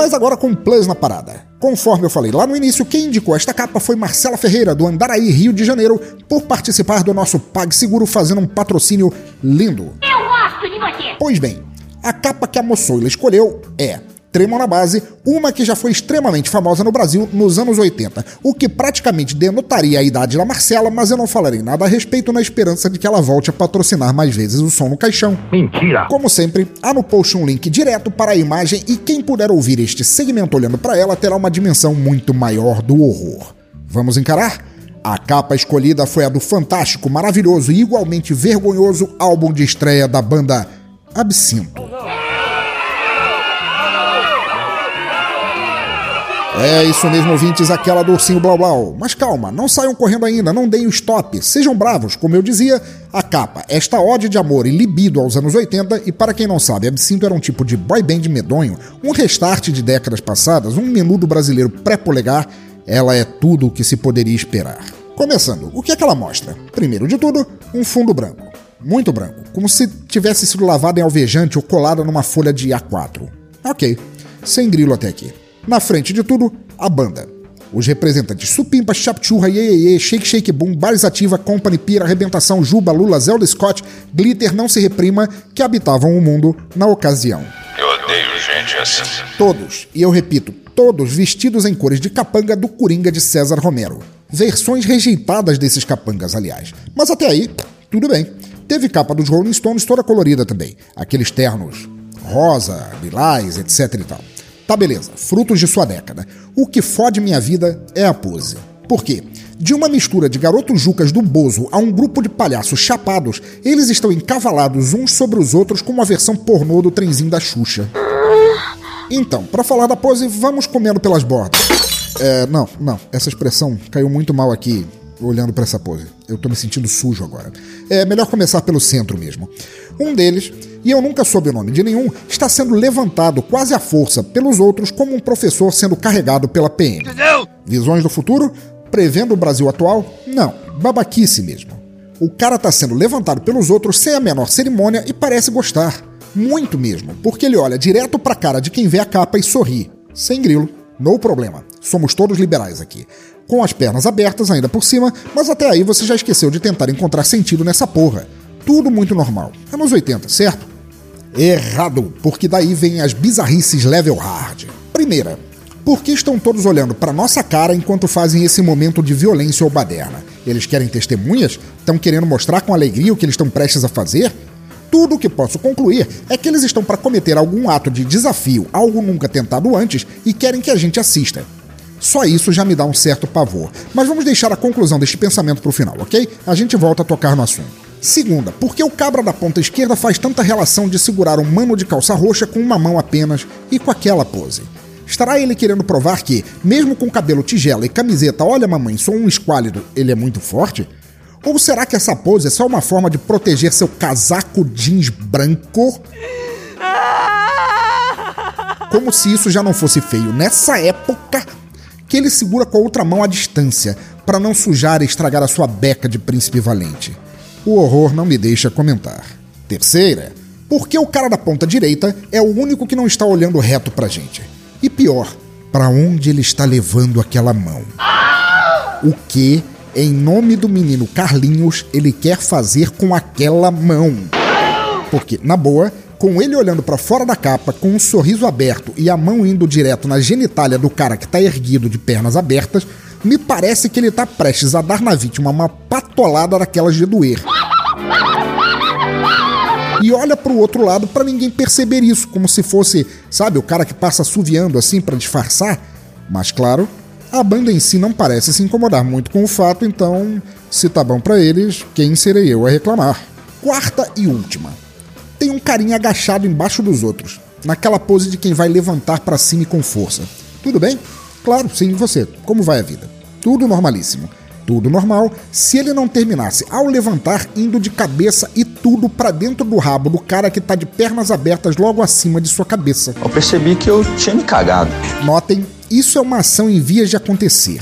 Mas 0.00 0.14
agora 0.14 0.34
com 0.34 0.46
um 0.46 0.54
plus 0.54 0.86
na 0.86 0.94
parada. 0.94 1.46
Conforme 1.60 2.06
eu 2.06 2.10
falei 2.10 2.32
lá 2.32 2.46
no 2.46 2.56
início, 2.56 2.86
quem 2.86 3.04
indicou 3.04 3.36
esta 3.36 3.52
capa 3.52 3.78
foi 3.78 3.96
Marcela 3.96 4.38
Ferreira, 4.38 4.74
do 4.74 4.86
Andaraí, 4.86 5.30
Rio 5.30 5.52
de 5.52 5.62
Janeiro, 5.62 6.00
por 6.26 6.40
participar 6.40 7.04
do 7.04 7.12
nosso 7.12 7.38
PagSeguro 7.38 8.06
fazendo 8.06 8.40
um 8.40 8.46
patrocínio 8.46 9.12
lindo. 9.44 9.92
Eu 10.00 10.26
gosto 10.26 10.70
de 10.70 10.78
você! 10.78 11.16
Pois 11.18 11.38
bem, 11.38 11.62
a 12.02 12.14
capa 12.14 12.48
que 12.48 12.58
a 12.58 12.62
moçoila 12.62 13.06
escolheu 13.06 13.60
é 13.76 14.00
Tremor 14.32 14.60
na 14.60 14.66
Base, 14.66 15.02
uma 15.26 15.52
que 15.52 15.64
já 15.64 15.74
foi 15.74 15.90
extremamente 15.90 16.48
famosa 16.48 16.84
no 16.84 16.92
Brasil 16.92 17.28
nos 17.32 17.58
anos 17.58 17.78
80, 17.78 18.24
o 18.42 18.54
que 18.54 18.68
praticamente 18.68 19.34
denotaria 19.34 19.98
a 19.98 20.02
idade 20.02 20.36
da 20.36 20.44
Marcela, 20.44 20.90
mas 20.90 21.10
eu 21.10 21.16
não 21.16 21.26
falarei 21.26 21.62
nada 21.62 21.84
a 21.84 21.88
respeito 21.88 22.32
na 22.32 22.40
esperança 22.40 22.88
de 22.88 22.98
que 22.98 23.06
ela 23.06 23.20
volte 23.20 23.50
a 23.50 23.52
patrocinar 23.52 24.14
mais 24.14 24.34
vezes 24.34 24.60
o 24.60 24.70
som 24.70 24.88
no 24.88 24.96
caixão. 24.96 25.36
Mentira! 25.50 26.06
Como 26.08 26.28
sempre, 26.28 26.68
há 26.80 26.94
no 26.94 27.02
post 27.02 27.36
um 27.36 27.44
link 27.44 27.68
direto 27.68 28.10
para 28.10 28.32
a 28.32 28.36
imagem 28.36 28.82
e 28.86 28.96
quem 28.96 29.20
puder 29.20 29.50
ouvir 29.50 29.80
este 29.80 30.04
segmento 30.04 30.56
olhando 30.56 30.78
para 30.78 30.96
ela 30.96 31.16
terá 31.16 31.34
uma 31.34 31.50
dimensão 31.50 31.94
muito 31.94 32.32
maior 32.32 32.82
do 32.82 33.02
horror. 33.02 33.54
Vamos 33.86 34.16
encarar? 34.16 34.64
A 35.02 35.18
capa 35.18 35.54
escolhida 35.54 36.06
foi 36.06 36.24
a 36.24 36.28
do 36.28 36.38
fantástico, 36.38 37.08
maravilhoso 37.08 37.72
e 37.72 37.80
igualmente 37.80 38.34
vergonhoso 38.34 39.08
álbum 39.18 39.52
de 39.52 39.64
estreia 39.64 40.06
da 40.06 40.20
banda 40.20 40.68
Absinto. 41.14 41.79
É 46.62 46.84
isso 46.84 47.08
mesmo, 47.08 47.32
ouvintes, 47.32 47.70
aquela 47.70 48.02
do 48.02 48.12
ursinho 48.12 48.38
Blau 48.38 48.58
Blau. 48.58 48.94
Mas 49.00 49.14
calma, 49.14 49.50
não 49.50 49.66
saiam 49.66 49.94
correndo 49.94 50.26
ainda, 50.26 50.52
não 50.52 50.68
deem 50.68 50.86
o 50.86 50.90
stop. 50.90 51.42
Sejam 51.42 51.74
bravos, 51.74 52.16
como 52.16 52.36
eu 52.36 52.42
dizia, 52.42 52.82
a 53.10 53.22
capa, 53.22 53.64
esta 53.66 53.98
ode 53.98 54.28
de 54.28 54.36
amor 54.36 54.66
e 54.66 54.70
libido 54.70 55.20
aos 55.20 55.38
anos 55.38 55.54
80, 55.54 56.02
e 56.04 56.12
para 56.12 56.34
quem 56.34 56.46
não 56.46 56.58
sabe, 56.58 56.86
Absinto 56.86 57.24
era 57.24 57.34
um 57.34 57.40
tipo 57.40 57.64
de 57.64 57.78
boy 57.78 58.02
band 58.02 58.28
medonho, 58.28 58.76
um 59.02 59.10
restart 59.10 59.70
de 59.70 59.82
décadas 59.82 60.20
passadas, 60.20 60.76
um 60.76 60.84
menudo 60.84 61.26
brasileiro 61.26 61.70
pré-polegar, 61.70 62.46
ela 62.86 63.16
é 63.16 63.24
tudo 63.24 63.68
o 63.68 63.70
que 63.70 63.82
se 63.82 63.96
poderia 63.96 64.36
esperar. 64.36 64.84
Começando, 65.16 65.70
o 65.72 65.82
que 65.82 65.92
é 65.92 65.96
que 65.96 66.04
ela 66.04 66.14
mostra? 66.14 66.54
Primeiro 66.72 67.08
de 67.08 67.16
tudo, 67.16 67.46
um 67.72 67.82
fundo 67.82 68.12
branco. 68.12 68.46
Muito 68.78 69.10
branco, 69.10 69.44
como 69.54 69.66
se 69.66 69.88
tivesse 70.06 70.46
sido 70.46 70.66
lavado 70.66 71.00
em 71.00 71.02
alvejante 71.02 71.56
ou 71.56 71.64
colada 71.64 72.04
numa 72.04 72.22
folha 72.22 72.52
de 72.52 72.68
A4. 72.68 73.30
Ok, 73.64 73.98
sem 74.44 74.68
grilo 74.68 74.92
até 74.92 75.08
aqui. 75.08 75.39
Na 75.66 75.80
frente 75.80 76.12
de 76.12 76.22
tudo, 76.22 76.52
a 76.78 76.88
banda. 76.88 77.28
Os 77.72 77.86
representantes 77.86 78.50
Supimpa, 78.50 78.92
Chapchurra, 78.92 79.48
Yeyeye, 79.48 79.98
Shake 80.00 80.26
Shake 80.26 80.50
Boom, 80.50 80.74
Bares 80.74 81.04
Ativa, 81.04 81.38
Company, 81.38 81.78
Pira, 81.78 82.04
Arrebentação, 82.04 82.64
Juba, 82.64 82.90
Lula, 82.90 83.20
Zelda 83.20 83.46
Scott, 83.46 83.84
Glitter, 84.12 84.54
Não 84.54 84.68
Se 84.68 84.80
Reprima, 84.80 85.28
que 85.54 85.62
habitavam 85.62 86.16
o 86.16 86.20
mundo 86.20 86.56
na 86.74 86.86
ocasião. 86.86 87.44
Eu 87.78 87.86
odeio 87.86 88.30
gente 88.40 88.76
assim. 88.76 89.02
Todos, 89.38 89.86
e 89.94 90.02
eu 90.02 90.10
repito, 90.10 90.52
todos 90.74 91.12
vestidos 91.12 91.64
em 91.64 91.74
cores 91.74 92.00
de 92.00 92.10
capanga 92.10 92.56
do 92.56 92.66
Coringa 92.66 93.12
de 93.12 93.20
César 93.20 93.60
Romero. 93.60 94.00
Versões 94.28 94.84
rejeitadas 94.84 95.58
desses 95.58 95.84
capangas, 95.84 96.34
aliás. 96.34 96.72
Mas 96.94 97.10
até 97.10 97.26
aí, 97.26 97.48
tudo 97.90 98.08
bem. 98.08 98.26
Teve 98.66 98.88
capa 98.88 99.14
dos 99.14 99.28
Rolling 99.28 99.52
Stones 99.52 99.84
toda 99.84 100.02
colorida 100.02 100.44
também. 100.44 100.76
Aqueles 100.96 101.30
ternos 101.30 101.88
rosa, 102.24 102.90
lilás, 103.02 103.58
etc 103.58 103.94
e 103.94 104.04
tal. 104.04 104.20
Tá 104.70 104.76
beleza, 104.76 105.10
frutos 105.16 105.58
de 105.58 105.66
sua 105.66 105.84
década. 105.84 106.24
O 106.54 106.64
que 106.64 106.80
fode 106.80 107.20
minha 107.20 107.40
vida 107.40 107.84
é 107.92 108.06
a 108.06 108.14
pose. 108.14 108.56
Por 108.88 109.02
quê? 109.02 109.20
De 109.58 109.74
uma 109.74 109.88
mistura 109.88 110.28
de 110.28 110.38
garotos 110.38 110.80
jucas 110.80 111.10
do 111.10 111.20
Bozo 111.20 111.66
a 111.72 111.78
um 111.78 111.90
grupo 111.90 112.22
de 112.22 112.28
palhaços 112.28 112.78
chapados, 112.78 113.42
eles 113.64 113.90
estão 113.90 114.12
encavalados 114.12 114.94
uns 114.94 115.10
sobre 115.10 115.40
os 115.40 115.54
outros 115.54 115.82
como 115.82 116.00
a 116.00 116.04
versão 116.04 116.36
pornô 116.36 116.80
do 116.80 116.90
trenzinho 116.92 117.28
da 117.28 117.40
Xuxa. 117.40 117.90
Então, 119.10 119.42
para 119.42 119.64
falar 119.64 119.88
da 119.88 119.96
pose, 119.96 120.28
vamos 120.28 120.68
comendo 120.68 121.00
pelas 121.00 121.24
bordas. 121.24 121.62
É, 122.20 122.46
não, 122.46 122.68
não, 122.78 123.00
essa 123.10 123.28
expressão 123.28 123.76
caiu 123.90 124.08
muito 124.08 124.32
mal 124.32 124.52
aqui 124.52 124.86
olhando 125.20 125.52
para 125.52 125.64
essa 125.64 125.78
pose. 125.78 126.06
Eu 126.28 126.38
tô 126.38 126.48
me 126.48 126.56
sentindo 126.56 126.86
sujo 126.86 127.24
agora. 127.24 127.52
É 127.88 128.04
melhor 128.04 128.26
começar 128.26 128.60
pelo 128.62 128.80
centro 128.80 129.18
mesmo. 129.18 129.48
Um 130.00 130.14
deles, 130.14 130.50
e 130.82 130.90
eu 130.90 131.02
nunca 131.02 131.24
soube 131.24 131.50
o 131.50 131.52
nome 131.52 131.70
de 131.72 131.82
nenhum, 131.82 132.08
está 132.26 132.48
sendo 132.48 132.74
levantado 132.74 133.42
quase 133.42 133.74
à 133.74 133.78
força 133.78 134.22
pelos 134.22 134.58
outros 134.58 134.90
como 134.90 135.14
um 135.14 135.20
professor 135.20 135.72
sendo 135.72 135.94
carregado 135.94 136.48
pela 136.48 136.70
PM. 136.70 137.04
Visões 137.66 138.02
do 138.02 138.08
futuro? 138.08 138.50
Prevendo 138.90 139.34
o 139.34 139.36
Brasil 139.36 139.68
atual? 139.68 140.04
Não, 140.26 140.54
babaquice 140.80 141.42
mesmo. 141.42 141.78
O 142.18 142.30
cara 142.30 142.58
tá 142.58 142.72
sendo 142.72 142.94
levantado 142.94 143.42
pelos 143.42 143.70
outros 143.70 143.98
sem 143.98 144.14
a 144.14 144.20
menor 144.20 144.48
cerimônia 144.48 145.04
e 145.06 145.12
parece 145.12 145.50
gostar. 145.50 146.02
Muito 146.34 146.78
mesmo, 146.78 147.14
porque 147.22 147.46
ele 147.46 147.56
olha 147.56 147.78
direto 147.78 148.18
pra 148.18 148.34
cara 148.34 148.60
de 148.60 148.70
quem 148.70 148.88
vê 148.88 149.00
a 149.00 149.04
capa 149.04 149.38
e 149.38 149.42
sorri. 149.42 149.90
Sem 150.14 150.40
grilo, 150.40 150.68
no 150.98 151.18
problema. 151.18 151.64
Somos 151.80 152.14
todos 152.14 152.38
liberais 152.38 152.80
aqui. 152.80 153.06
Com 153.46 153.64
as 153.64 153.72
pernas 153.72 154.06
abertas 154.06 154.50
ainda 154.50 154.68
por 154.68 154.84
cima, 154.84 155.12
mas 155.34 155.50
até 155.50 155.68
aí 155.68 155.82
você 155.82 156.04
já 156.04 156.14
esqueceu 156.14 156.50
de 156.50 156.60
tentar 156.60 156.88
encontrar 156.88 157.24
sentido 157.24 157.64
nessa 157.64 157.86
porra. 157.86 158.28
Tudo 158.70 158.88
muito 158.88 159.16
normal. 159.16 159.50
Anos 159.72 159.90
80, 159.90 160.28
certo? 160.28 160.64
Errado, 161.36 162.14
porque 162.22 162.46
daí 162.46 162.72
vem 162.72 163.00
as 163.00 163.12
bizarrices 163.12 163.84
level 163.84 164.14
hard. 164.14 164.66
Primeira, 164.92 165.36
por 165.84 166.04
que 166.04 166.12
estão 166.12 166.38
todos 166.38 166.64
olhando 166.66 166.94
para 166.94 167.12
nossa 167.12 167.42
cara 167.42 167.74
enquanto 167.74 168.06
fazem 168.06 168.44
esse 168.44 168.62
momento 168.62 169.02
de 169.02 169.12
violência 169.12 169.64
ou 169.64 169.70
baderna? 169.70 170.22
Eles 170.46 170.66
querem 170.66 170.86
testemunhas? 170.86 171.58
Estão 171.80 171.98
querendo 171.98 172.28
mostrar 172.28 172.60
com 172.60 172.72
alegria 172.72 173.12
o 173.12 173.16
que 173.16 173.24
eles 173.24 173.32
estão 173.32 173.50
prestes 173.50 173.82
a 173.82 173.88
fazer? 173.88 174.32
Tudo 174.88 175.16
o 175.16 175.18
que 175.18 175.28
posso 175.28 175.58
concluir 175.58 176.06
é 176.28 176.36
que 176.36 176.48
eles 176.48 176.62
estão 176.62 176.84
para 176.84 176.96
cometer 176.96 177.36
algum 177.36 177.68
ato 177.68 177.90
de 177.90 178.04
desafio, 178.04 178.68
algo 178.72 179.02
nunca 179.02 179.28
tentado 179.28 179.74
antes, 179.74 180.06
e 180.24 180.32
querem 180.32 180.60
que 180.60 180.70
a 180.70 180.76
gente 180.76 181.00
assista. 181.00 181.44
Só 181.98 182.22
isso 182.22 182.52
já 182.52 182.64
me 182.64 182.76
dá 182.76 182.84
um 182.84 182.94
certo 182.94 183.26
pavor. 183.26 183.68
Mas 183.92 184.06
vamos 184.06 184.24
deixar 184.24 184.52
a 184.52 184.56
conclusão 184.56 185.00
deste 185.00 185.16
pensamento 185.16 185.60
para 185.60 185.70
o 185.70 185.72
final, 185.72 185.96
ok? 185.98 186.28
A 186.46 186.54
gente 186.54 186.76
volta 186.76 187.02
a 187.02 187.04
tocar 187.04 187.34
no 187.34 187.42
assunto. 187.42 187.79
Segunda, 188.00 188.50
por 188.50 188.74
que 188.74 188.82
o 188.82 188.90
cabra 188.90 189.22
da 189.22 189.32
ponta 189.32 189.60
esquerda 189.60 189.94
faz 189.94 190.18
tanta 190.18 190.42
relação 190.42 190.88
de 190.88 190.98
segurar 190.98 191.38
um 191.38 191.44
mano 191.44 191.76
de 191.76 191.84
calça 191.84 192.14
roxa 192.14 192.46
com 192.46 192.58
uma 192.58 192.78
mão 192.78 192.98
apenas 192.98 193.46
e 193.70 193.78
com 193.78 193.90
aquela 193.90 194.24
pose? 194.24 194.62
Estará 195.06 195.38
ele 195.38 195.54
querendo 195.54 195.84
provar 195.84 196.22
que, 196.22 196.44
mesmo 196.64 196.96
com 196.96 197.10
cabelo 197.10 197.42
tigela 197.42 197.84
e 197.84 197.90
camiseta, 197.90 198.42
olha 198.44 198.66
mamãe, 198.66 198.96
sou 198.96 199.14
um 199.14 199.28
esquálido, 199.28 199.84
ele 199.94 200.12
é 200.12 200.14
muito 200.14 200.40
forte? 200.40 200.88
Ou 201.44 201.58
será 201.58 201.84
que 201.84 201.96
essa 201.96 202.16
pose 202.16 202.46
é 202.46 202.50
só 202.50 202.64
uma 202.64 202.80
forma 202.80 203.10
de 203.10 203.18
proteger 203.18 203.72
seu 203.72 203.88
casaco 203.88 204.64
jeans 204.64 205.10
branco? 205.10 206.00
Como 208.90 209.12
se 209.12 209.32
isso 209.32 209.50
já 209.50 209.62
não 209.62 209.74
fosse 209.74 210.00
feio 210.00 210.32
nessa 210.32 210.78
época, 210.78 211.44
que 212.08 212.16
ele 212.16 212.30
segura 212.30 212.64
com 212.64 212.78
a 212.78 212.80
outra 212.80 213.04
mão 213.04 213.22
à 213.22 213.26
distância, 213.26 213.96
para 214.24 214.40
não 214.40 214.54
sujar 214.54 215.02
e 215.02 215.04
estragar 215.04 215.42
a 215.42 215.48
sua 215.48 215.66
beca 215.66 216.08
de 216.08 216.18
príncipe 216.18 216.60
valente. 216.60 217.16
O 217.64 217.76
horror 217.76 218.14
não 218.14 218.24
me 218.24 218.38
deixa 218.38 218.70
comentar. 218.70 219.24
Terceira, 219.68 220.32
por 220.68 220.88
que 220.88 220.98
o 220.98 221.06
cara 221.06 221.28
da 221.28 221.36
ponta 221.36 221.66
direita 221.66 222.14
é 222.32 222.40
o 222.40 222.46
único 222.46 222.86
que 222.86 222.96
não 222.96 223.06
está 223.06 223.24
olhando 223.24 223.58
reto 223.58 223.90
pra 223.90 224.08
gente? 224.08 224.42
E 224.82 224.88
pior, 224.88 225.34
para 225.70 225.88
onde 225.88 226.30
ele 226.30 226.40
está 226.40 226.64
levando 226.64 227.20
aquela 227.20 227.52
mão? 227.52 227.82
O 229.02 229.12
que, 229.28 229.62
em 229.94 230.10
nome 230.10 230.56
do 230.56 230.68
menino 230.68 231.06
Carlinhos, 231.06 231.84
ele 231.92 232.12
quer 232.12 232.38
fazer 232.38 232.90
com 232.90 233.14
aquela 233.14 233.70
mão? 233.70 234.16
Porque, 235.10 235.40
na 235.42 235.56
boa, 235.56 235.92
com 236.18 236.40
ele 236.40 236.54
olhando 236.54 236.82
para 236.82 236.98
fora 236.98 237.24
da 237.24 237.34
capa, 237.34 237.72
com 237.72 237.88
um 237.88 237.98
sorriso 237.98 238.46
aberto 238.46 238.92
e 238.96 239.08
a 239.08 239.16
mão 239.16 239.44
indo 239.44 239.66
direto 239.66 240.06
na 240.06 240.20
genitália 240.20 240.78
do 240.78 240.90
cara 240.90 241.16
que 241.16 241.26
tá 241.26 241.40
erguido 241.40 241.88
de 241.88 241.98
pernas 241.98 242.36
abertas, 242.36 242.86
me 243.22 243.36
parece 243.38 243.88
que 243.88 244.00
ele 244.00 244.10
tá 244.10 244.26
prestes 244.26 244.74
a 244.74 244.80
dar 244.80 245.00
na 245.00 245.14
vítima 245.14 245.50
uma 245.50 245.68
patolada 245.68 246.58
daquelas 246.58 246.94
de 246.94 247.06
doer. 247.06 247.40
E 250.02 250.12
olha 250.12 250.36
pro 250.36 250.56
outro 250.56 250.84
lado 250.84 251.06
para 251.06 251.24
ninguém 251.24 251.50
perceber 251.50 252.02
isso, 252.02 252.28
como 252.28 252.48
se 252.48 252.62
fosse, 252.62 253.06
sabe, 253.30 253.58
o 253.58 253.62
cara 253.62 253.84
que 253.84 253.92
passa 253.92 254.22
assoviando 254.22 254.78
assim 254.78 255.00
para 255.00 255.16
disfarçar. 255.16 255.78
Mas 256.30 256.50
claro, 256.50 256.88
a 257.30 257.42
banda 257.42 257.70
em 257.70 257.78
si 257.78 257.98
não 257.98 258.12
parece 258.12 258.52
se 258.52 258.62
incomodar 258.62 259.04
muito 259.04 259.30
com 259.30 259.44
o 259.44 259.48
fato, 259.48 259.84
então, 259.84 260.42
se 260.70 260.88
tá 260.88 261.04
bom 261.04 261.20
para 261.20 261.38
eles, 261.38 261.84
quem 261.94 262.16
serei 262.16 262.52
eu 262.52 262.66
a 262.66 262.70
reclamar? 262.70 263.20
Quarta 263.60 264.10
e 264.16 264.26
última. 264.26 264.72
Tem 265.38 265.50
um 265.50 265.58
carinha 265.58 265.96
agachado 265.96 266.46
embaixo 266.46 266.82
dos 266.82 267.02
outros, 267.02 267.38
naquela 267.64 267.98
pose 267.98 268.30
de 268.30 268.38
quem 268.38 268.54
vai 268.54 268.68
levantar 268.68 269.20
para 269.20 269.36
cima 269.36 269.62
e 269.62 269.66
com 269.66 269.82
força. 269.82 270.22
Tudo 270.62 270.80
bem? 270.80 270.98
Claro, 271.44 271.70
sim, 271.74 271.92
você. 271.92 272.26
Como 272.44 272.62
vai 272.62 272.80
a 272.80 272.82
vida? 272.82 273.08
Tudo 273.40 273.66
normalíssimo. 273.66 274.28
Tudo 274.66 274.88
normal 274.88 275.32
se 275.50 275.78
ele 275.78 275.92
não 275.92 276.06
terminasse 276.06 276.64
ao 276.70 276.86
levantar 276.86 277.48
indo 277.56 277.80
de 277.80 277.90
cabeça 277.90 278.48
e 278.54 278.64
tudo 278.64 279.08
pra 279.08 279.30
dentro 279.30 279.64
do 279.64 279.78
rabo 279.78 280.08
do 280.08 280.18
cara 280.18 280.50
que 280.50 280.60
tá 280.60 280.74
de 280.74 280.86
pernas 280.86 281.30
abertas 281.30 281.76
logo 281.76 282.02
acima 282.02 282.40
de 282.40 282.48
sua 282.48 282.64
cabeça. 282.64 283.14
Eu 283.20 283.28
percebi 283.28 283.74
que 283.74 283.90
eu 283.90 284.04
tinha 284.16 284.34
me 284.36 284.44
cagado. 284.44 284.90
Notem, 285.24 285.66
isso 285.90 286.18
é 286.18 286.20
uma 286.20 286.38
ação 286.38 286.70
em 286.70 286.80
vias 286.80 287.10
de 287.10 287.16
acontecer. 287.16 287.80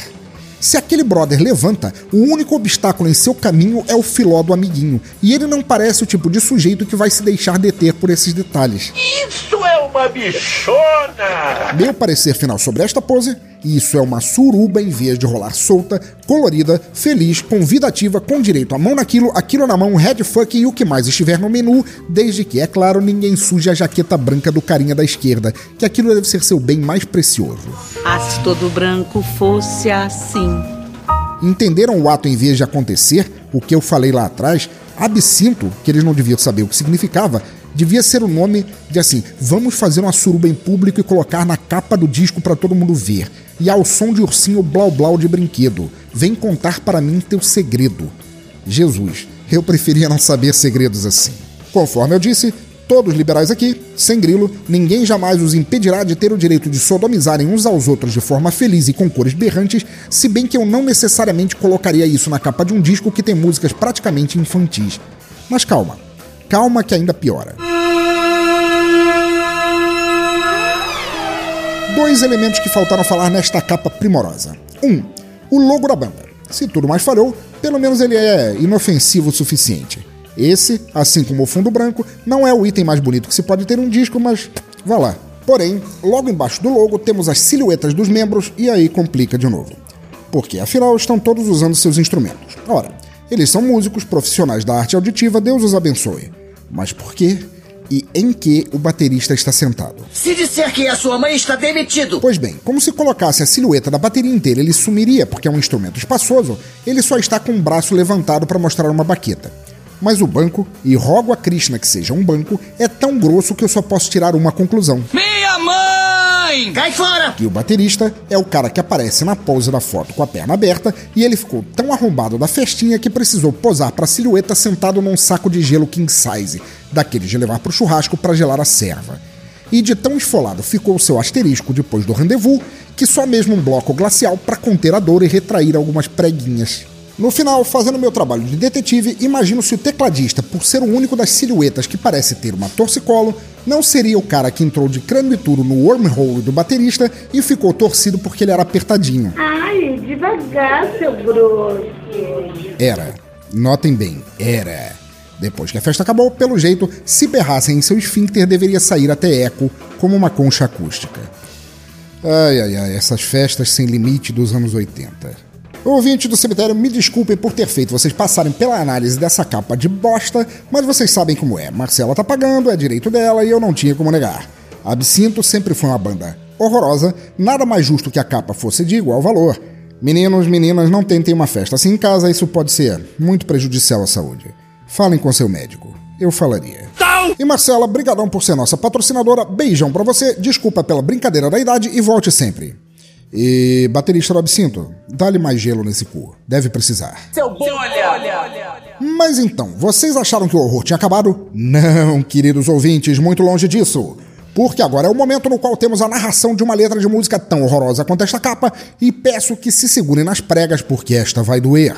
Se 0.60 0.76
aquele 0.76 1.04
brother 1.04 1.40
levanta, 1.40 1.92
o 2.12 2.18
único 2.18 2.54
obstáculo 2.54 3.08
em 3.08 3.14
seu 3.14 3.34
caminho 3.34 3.84
é 3.86 3.94
o 3.94 4.02
filó 4.02 4.42
do 4.42 4.52
amiguinho, 4.52 5.00
e 5.22 5.32
ele 5.32 5.46
não 5.46 5.62
parece 5.62 6.02
o 6.02 6.06
tipo 6.06 6.28
de 6.28 6.40
sujeito 6.40 6.84
que 6.84 6.96
vai 6.96 7.10
se 7.10 7.22
deixar 7.22 7.58
deter 7.58 7.94
por 7.94 8.10
esses 8.10 8.32
detalhes. 8.32 8.92
Isso 9.28 9.56
é 9.64 9.78
uma 9.78 10.08
bichona! 10.08 11.72
Meu 11.76 11.94
parecer 11.94 12.34
final 12.34 12.58
sobre 12.58 12.82
esta 12.82 13.00
pose, 13.00 13.36
isso 13.64 13.96
é 13.96 14.00
uma 14.00 14.20
suruba 14.20 14.80
em 14.80 14.88
vez 14.88 15.18
de 15.18 15.26
rolar 15.26 15.52
solta, 15.54 16.00
colorida, 16.26 16.80
feliz, 16.92 17.40
convidativa, 17.40 18.20
com 18.20 18.40
direito 18.40 18.74
a 18.74 18.78
mão 18.78 18.94
naquilo, 18.94 19.30
aquilo 19.34 19.66
na 19.66 19.76
mão, 19.76 19.96
headfuck 19.96 20.56
e 20.56 20.66
o 20.66 20.72
que 20.72 20.84
mais 20.84 21.06
estiver 21.06 21.38
no 21.38 21.50
menu, 21.50 21.84
desde 22.08 22.44
que, 22.44 22.60
é 22.60 22.66
claro, 22.66 23.00
ninguém 23.00 23.34
suje 23.36 23.70
a 23.70 23.74
jaqueta 23.74 24.16
branca 24.16 24.52
do 24.52 24.62
carinha 24.62 24.94
da 24.94 25.04
esquerda, 25.04 25.52
que 25.76 25.84
aquilo 25.84 26.14
deve 26.14 26.28
ser 26.28 26.42
seu 26.42 26.60
bem 26.60 26.78
mais 26.78 27.04
precioso. 27.04 27.68
Ah, 28.04 28.20
se 28.20 28.40
todo 28.40 28.70
branco 28.70 29.22
fosse 29.36 29.90
assim. 29.90 30.48
Entenderam 31.42 32.00
o 32.00 32.08
ato 32.08 32.28
em 32.28 32.36
vez 32.36 32.56
de 32.56 32.64
acontecer? 32.64 33.30
O 33.52 33.60
que 33.60 33.74
eu 33.74 33.80
falei 33.80 34.12
lá 34.12 34.26
atrás? 34.26 34.68
Absinto, 34.96 35.72
que 35.84 35.90
eles 35.90 36.02
não 36.02 36.12
deviam 36.12 36.38
saber 36.38 36.62
o 36.62 36.68
que 36.68 36.76
significava, 36.76 37.42
devia 37.74 38.02
ser 38.02 38.22
o 38.22 38.28
nome 38.28 38.66
de 38.90 38.98
assim: 38.98 39.22
vamos 39.40 39.74
fazer 39.74 40.00
uma 40.00 40.12
suruba 40.12 40.48
em 40.48 40.54
público 40.54 41.00
e 41.00 41.04
colocar 41.04 41.46
na 41.46 41.56
capa 41.56 41.96
do 41.96 42.08
disco 42.08 42.40
para 42.40 42.56
todo 42.56 42.74
mundo 42.74 42.94
ver. 42.94 43.30
E 43.60 43.68
ao 43.68 43.84
som 43.84 44.12
de 44.12 44.22
ursinho 44.22 44.62
blau 44.62 44.90
blau 44.90 45.18
de 45.18 45.26
brinquedo. 45.28 45.90
Vem 46.12 46.34
contar 46.34 46.80
para 46.80 47.00
mim 47.00 47.20
teu 47.20 47.40
segredo. 47.40 48.10
Jesus, 48.66 49.26
eu 49.50 49.62
preferia 49.62 50.08
não 50.08 50.18
saber 50.18 50.54
segredos 50.54 51.06
assim. 51.06 51.32
Conforme 51.72 52.14
eu 52.14 52.18
disse, 52.18 52.52
todos 52.86 53.14
liberais 53.14 53.50
aqui, 53.50 53.80
sem 53.96 54.18
grilo, 54.18 54.50
ninguém 54.68 55.04
jamais 55.04 55.40
os 55.40 55.54
impedirá 55.54 56.02
de 56.02 56.16
ter 56.16 56.32
o 56.32 56.38
direito 56.38 56.70
de 56.70 56.78
sodomizarem 56.78 57.46
uns 57.46 57.66
aos 57.66 57.86
outros 57.86 58.12
de 58.12 58.20
forma 58.20 58.50
feliz 58.50 58.88
e 58.88 58.92
com 58.92 59.08
cores 59.08 59.34
berrantes, 59.34 59.84
se 60.08 60.28
bem 60.28 60.46
que 60.46 60.56
eu 60.56 60.64
não 60.64 60.82
necessariamente 60.82 61.56
colocaria 61.56 62.06
isso 62.06 62.30
na 62.30 62.38
capa 62.38 62.64
de 62.64 62.72
um 62.72 62.80
disco 62.80 63.12
que 63.12 63.22
tem 63.22 63.34
músicas 63.34 63.72
praticamente 63.72 64.38
infantis. 64.38 64.98
Mas 65.50 65.64
calma, 65.64 65.98
calma 66.48 66.82
que 66.82 66.94
ainda 66.94 67.12
piora. 67.12 67.56
Dois 71.98 72.22
elementos 72.22 72.60
que 72.60 72.68
faltaram 72.68 73.02
falar 73.02 73.28
nesta 73.28 73.60
capa 73.60 73.90
primorosa. 73.90 74.56
Um, 74.84 75.02
o 75.50 75.58
logo 75.58 75.88
da 75.88 75.96
banda. 75.96 76.28
Se 76.48 76.68
tudo 76.68 76.86
mais 76.86 77.02
falhou, 77.02 77.36
pelo 77.60 77.76
menos 77.76 78.00
ele 78.00 78.14
é 78.14 78.54
inofensivo 78.54 79.30
o 79.30 79.32
suficiente. 79.32 80.06
Esse, 80.36 80.80
assim 80.94 81.24
como 81.24 81.42
o 81.42 81.46
fundo 81.46 81.72
branco, 81.72 82.06
não 82.24 82.46
é 82.46 82.54
o 82.54 82.64
item 82.64 82.84
mais 82.84 83.00
bonito 83.00 83.28
que 83.28 83.34
se 83.34 83.42
pode 83.42 83.64
ter 83.64 83.80
um 83.80 83.88
disco, 83.88 84.20
mas 84.20 84.48
vá 84.86 84.96
lá. 84.96 85.16
Porém, 85.44 85.82
logo 86.00 86.30
embaixo 86.30 86.62
do 86.62 86.68
logo 86.68 87.00
temos 87.00 87.28
as 87.28 87.40
silhuetas 87.40 87.92
dos 87.92 88.08
membros 88.08 88.52
e 88.56 88.70
aí 88.70 88.88
complica 88.88 89.36
de 89.36 89.48
novo. 89.48 89.72
Porque 90.30 90.60
afinal 90.60 90.94
estão 90.94 91.18
todos 91.18 91.48
usando 91.48 91.74
seus 91.74 91.98
instrumentos. 91.98 92.56
Ora, 92.68 92.92
eles 93.28 93.50
são 93.50 93.60
músicos 93.60 94.04
profissionais 94.04 94.64
da 94.64 94.78
arte 94.78 94.94
auditiva, 94.94 95.40
Deus 95.40 95.64
os 95.64 95.74
abençoe. 95.74 96.30
Mas 96.70 96.92
por 96.92 97.12
quê? 97.12 97.40
E 97.90 98.06
em 98.14 98.32
que 98.32 98.66
o 98.72 98.78
baterista 98.78 99.32
está 99.32 99.50
sentado? 99.50 100.04
Se 100.12 100.34
disser 100.34 100.72
que 100.72 100.86
a 100.86 100.94
sua 100.94 101.18
mãe 101.18 101.34
está 101.34 101.56
demitido. 101.56 102.20
Pois 102.20 102.36
bem, 102.36 102.60
como 102.64 102.80
se 102.80 102.92
colocasse 102.92 103.42
a 103.42 103.46
silhueta 103.46 103.90
da 103.90 103.96
bateria 103.98 104.32
inteira, 104.32 104.60
ele 104.60 104.72
sumiria, 104.72 105.24
porque 105.24 105.48
é 105.48 105.50
um 105.50 105.58
instrumento 105.58 105.96
espaçoso, 105.96 106.58
ele 106.86 107.02
só 107.02 107.16
está 107.16 107.40
com 107.40 107.52
o 107.52 107.62
braço 107.62 107.94
levantado 107.94 108.46
para 108.46 108.58
mostrar 108.58 108.90
uma 108.90 109.04
baqueta. 109.04 109.50
Mas 110.00 110.20
o 110.20 110.26
banco, 110.26 110.66
e 110.84 110.94
rogo 110.94 111.32
a 111.32 111.36
Krishna 111.36 111.78
que 111.78 111.86
seja 111.86 112.14
um 112.14 112.22
banco, 112.22 112.60
é 112.78 112.86
tão 112.86 113.18
grosso 113.18 113.54
que 113.54 113.64
eu 113.64 113.68
só 113.68 113.82
posso 113.82 114.10
tirar 114.10 114.36
uma 114.36 114.52
conclusão. 114.52 115.02
Minha 115.12 115.58
mãe! 115.58 116.27
Cai 116.72 116.92
fora! 116.92 117.32
Que 117.32 117.44
o 117.44 117.50
baterista 117.50 118.14
é 118.30 118.38
o 118.38 118.44
cara 118.44 118.70
que 118.70 118.80
aparece 118.80 119.22
na 119.22 119.36
pose 119.36 119.70
da 119.70 119.80
foto 119.80 120.14
com 120.14 120.22
a 120.22 120.26
perna 120.26 120.54
aberta 120.54 120.94
e 121.14 121.22
ele 121.22 121.36
ficou 121.36 121.62
tão 121.76 121.92
arrombado 121.92 122.38
da 122.38 122.48
festinha 122.48 122.98
que 122.98 123.10
precisou 123.10 123.52
posar 123.52 123.92
para 123.92 124.06
a 124.06 124.08
silhueta 124.08 124.54
sentado 124.54 125.02
num 125.02 125.14
saco 125.14 125.50
de 125.50 125.60
gelo 125.60 125.86
king 125.86 126.10
size, 126.10 126.62
daquele 126.90 127.26
de 127.26 127.36
levar 127.36 127.58
pro 127.58 127.70
churrasco 127.70 128.16
para 128.16 128.32
gelar 128.32 128.62
a 128.62 128.64
serva. 128.64 129.20
E 129.70 129.82
de 129.82 129.94
tão 129.94 130.16
esfolado 130.16 130.62
ficou 130.62 130.96
o 130.96 130.98
seu 130.98 131.20
asterisco 131.20 131.74
depois 131.74 132.06
do 132.06 132.14
rendezvous, 132.14 132.62
que 132.96 133.04
só 133.04 133.26
mesmo 133.26 133.54
um 133.54 133.60
bloco 133.60 133.92
glacial 133.92 134.38
para 134.38 134.56
conter 134.56 134.94
a 134.94 135.00
dor 135.00 135.22
e 135.22 135.26
retrair 135.26 135.76
algumas 135.76 136.08
preguinhas. 136.08 136.86
No 137.18 137.32
final, 137.32 137.64
fazendo 137.64 137.98
meu 137.98 138.12
trabalho 138.12 138.44
de 138.44 138.56
detetive, 138.56 139.16
imagino 139.20 139.60
se 139.60 139.74
o 139.74 139.78
tecladista, 139.78 140.40
por 140.40 140.64
ser 140.64 140.82
o 140.82 140.86
único 140.86 141.16
das 141.16 141.30
silhuetas 141.30 141.84
que 141.84 141.96
parece 141.96 142.36
ter 142.36 142.54
uma 142.54 142.68
torcicolo, 142.68 143.34
não 143.66 143.82
seria 143.82 144.16
o 144.16 144.22
cara 144.22 144.52
que 144.52 144.62
entrou 144.62 144.88
de 144.88 145.00
crânio 145.00 145.34
e 145.34 145.36
tudo 145.36 145.64
no 145.64 145.74
wormhole 145.74 146.40
do 146.42 146.52
baterista 146.52 147.10
e 147.34 147.42
ficou 147.42 147.72
torcido 147.72 148.18
porque 148.18 148.44
ele 148.44 148.52
era 148.52 148.62
apertadinho. 148.62 149.32
Ai, 149.36 149.98
devagar, 149.98 150.96
seu 150.96 151.12
grosso. 151.24 151.86
Era. 152.78 153.14
Notem 153.52 153.94
bem, 153.94 154.22
era. 154.38 154.92
Depois 155.40 155.72
que 155.72 155.78
a 155.78 155.80
festa 155.80 156.04
acabou, 156.04 156.30
pelo 156.30 156.56
jeito, 156.56 156.88
se 157.04 157.26
berrassem 157.26 157.78
em 157.78 157.82
seu 157.82 157.98
esfíncter, 157.98 158.46
deveria 158.46 158.78
sair 158.78 159.10
até 159.10 159.42
eco, 159.42 159.70
como 159.98 160.14
uma 160.14 160.30
concha 160.30 160.66
acústica. 160.66 161.20
Ai, 162.22 162.60
ai, 162.60 162.76
ai, 162.76 162.96
essas 162.96 163.22
festas 163.22 163.70
sem 163.70 163.86
limite 163.86 164.32
dos 164.32 164.54
anos 164.54 164.74
80. 164.74 165.47
Ouvinte 165.88 166.28
do 166.28 166.36
cemitério, 166.36 166.74
me 166.74 166.90
desculpem 166.90 167.34
por 167.34 167.50
ter 167.50 167.66
feito 167.66 167.92
vocês 167.92 168.12
passarem 168.12 168.52
pela 168.52 168.78
análise 168.78 169.18
dessa 169.18 169.42
capa 169.42 169.74
de 169.74 169.88
bosta, 169.88 170.46
mas 170.70 170.84
vocês 170.84 171.10
sabem 171.10 171.34
como 171.34 171.58
é. 171.58 171.70
Marcela 171.70 172.14
tá 172.14 172.22
pagando, 172.22 172.70
é 172.70 172.76
direito 172.76 173.10
dela 173.10 173.42
e 173.42 173.48
eu 173.48 173.58
não 173.58 173.72
tinha 173.72 173.94
como 173.94 174.10
negar. 174.10 174.46
Absinto 174.84 175.42
sempre 175.42 175.72
foi 175.72 175.88
uma 175.88 175.96
banda 175.96 176.38
horrorosa, 176.58 177.14
nada 177.38 177.64
mais 177.64 177.86
justo 177.86 178.10
que 178.10 178.18
a 178.18 178.24
capa 178.24 178.52
fosse 178.52 178.84
de 178.84 178.96
igual 178.96 179.22
valor. 179.22 179.58
Meninos, 180.02 180.46
meninas, 180.46 180.90
não 180.90 181.02
tentem 181.02 181.32
uma 181.32 181.46
festa 181.46 181.76
assim 181.76 181.94
em 181.94 181.96
casa, 181.96 182.30
isso 182.30 182.46
pode 182.46 182.70
ser 182.70 183.02
muito 183.18 183.46
prejudicial 183.46 184.02
à 184.02 184.06
saúde. 184.06 184.54
Falem 184.86 185.18
com 185.18 185.32
seu 185.32 185.48
médico. 185.48 185.88
Eu 186.20 186.30
falaria. 186.30 186.86
E 187.38 187.44
Marcela, 187.46 187.86
brigadão 187.86 188.28
por 188.28 188.42
ser 188.42 188.54
nossa 188.54 188.76
patrocinadora. 188.76 189.46
Beijão 189.46 189.90
pra 189.90 190.04
você, 190.04 190.34
desculpa 190.34 190.84
pela 190.84 191.00
brincadeira 191.00 191.48
da 191.48 191.58
idade 191.58 191.88
e 191.90 192.00
volte 192.02 192.30
sempre. 192.30 192.76
E 193.32 193.88
baterista 193.88 194.32
do 194.32 194.38
Absinto, 194.38 194.94
dá-lhe 195.08 195.38
mais 195.38 195.60
gelo 195.60 195.84
nesse 195.84 196.04
cu. 196.04 196.34
Deve 196.46 196.70
precisar. 196.70 197.28
Seu 197.32 197.50
bom 197.50 197.66
olha! 197.72 198.96
Mas 199.00 199.38
então, 199.38 199.74
vocês 199.76 200.16
acharam 200.16 200.48
que 200.48 200.56
o 200.56 200.60
horror 200.60 200.82
tinha 200.82 200.96
acabado? 200.96 201.48
Não, 201.52 202.22
queridos 202.22 202.68
ouvintes, 202.68 203.18
muito 203.18 203.42
longe 203.42 203.68
disso. 203.68 204.16
Porque 204.54 204.82
agora 204.82 205.06
é 205.06 205.10
o 205.10 205.14
momento 205.14 205.48
no 205.48 205.58
qual 205.58 205.76
temos 205.76 206.02
a 206.02 206.08
narração 206.08 206.54
de 206.54 206.62
uma 206.64 206.74
letra 206.74 206.98
de 206.98 207.06
música 207.06 207.38
tão 207.38 207.62
horrorosa 207.62 208.04
quanto 208.04 208.24
esta 208.24 208.40
capa, 208.40 208.72
e 209.00 209.12
peço 209.12 209.56
que 209.56 209.70
se 209.70 209.88
segurem 209.88 210.24
nas 210.24 210.40
pregas, 210.40 210.82
porque 210.82 211.14
esta 211.14 211.42
vai 211.42 211.60
doer. 211.60 211.94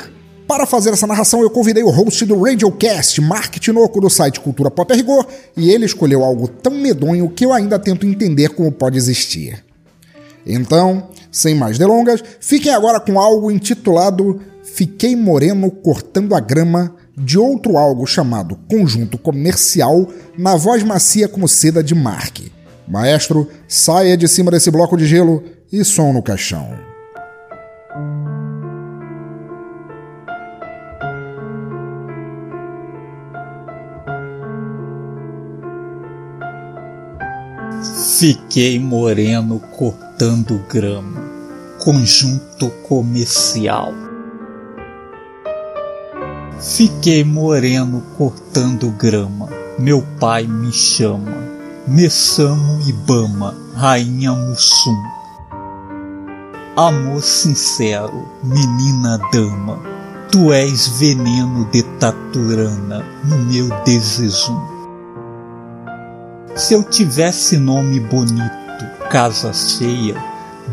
Para 0.46 0.66
fazer 0.66 0.90
essa 0.90 1.06
narração, 1.06 1.42
eu 1.42 1.48
convidei 1.48 1.84
o 1.84 1.90
host 1.90 2.26
do 2.26 2.42
Radiocast, 2.42 3.20
Mark 3.20 3.54
Tinoco, 3.60 4.00
do 4.00 4.10
site 4.10 4.40
Cultura 4.40 4.68
Pop 4.68 4.92
a 4.92 4.96
Rigor, 4.96 5.24
e 5.56 5.70
ele 5.70 5.86
escolheu 5.86 6.24
algo 6.24 6.48
tão 6.48 6.72
medonho 6.72 7.30
que 7.30 7.46
eu 7.46 7.52
ainda 7.52 7.78
tento 7.78 8.04
entender 8.04 8.48
como 8.50 8.72
pode 8.72 8.98
existir. 8.98 9.64
Então, 10.46 11.08
sem 11.30 11.54
mais 11.54 11.78
delongas, 11.78 12.22
fiquem 12.40 12.72
agora 12.72 12.98
com 13.00 13.18
algo 13.20 13.50
intitulado 13.50 14.40
Fiquei 14.62 15.16
Moreno 15.16 15.70
Cortando 15.70 16.34
a 16.34 16.40
Grama, 16.40 16.94
de 17.16 17.38
outro 17.38 17.76
algo 17.76 18.06
chamado 18.06 18.56
Conjunto 18.68 19.18
Comercial, 19.18 20.08
na 20.38 20.56
voz 20.56 20.82
macia 20.82 21.28
como 21.28 21.48
seda 21.48 21.82
de 21.82 21.94
Mark. 21.94 22.40
Maestro, 22.88 23.48
saia 23.68 24.16
de 24.16 24.26
cima 24.26 24.50
desse 24.50 24.70
bloco 24.70 24.96
de 24.96 25.06
gelo 25.06 25.42
e 25.72 25.84
som 25.84 26.12
no 26.12 26.22
caixão. 26.22 26.68
Fiquei 37.82 38.78
moreno 38.78 39.58
cortando 39.58 40.62
grama. 40.68 41.18
Conjunto 41.78 42.68
comercial. 42.86 43.94
Fiquei 46.60 47.24
moreno 47.24 48.02
cortando 48.18 48.90
grama. 48.90 49.48
Meu 49.78 50.02
pai 50.18 50.46
me 50.46 50.70
chama. 50.70 51.32
Messamo 51.88 52.80
Ibama, 52.86 53.56
Rainha 53.74 54.34
Mussum. 54.34 55.02
Amor 56.76 57.22
sincero, 57.22 58.28
menina 58.42 59.16
dama. 59.32 59.78
Tu 60.30 60.52
és 60.52 60.86
veneno 60.98 61.64
de 61.72 61.82
taturana 61.98 63.02
no 63.24 63.38
meu 63.38 63.68
desejo. 63.84 64.79
Se 66.56 66.74
eu 66.74 66.82
tivesse 66.82 67.56
nome 67.56 68.00
bonito, 68.00 68.40
casa 69.10 69.52
cheia, 69.52 70.14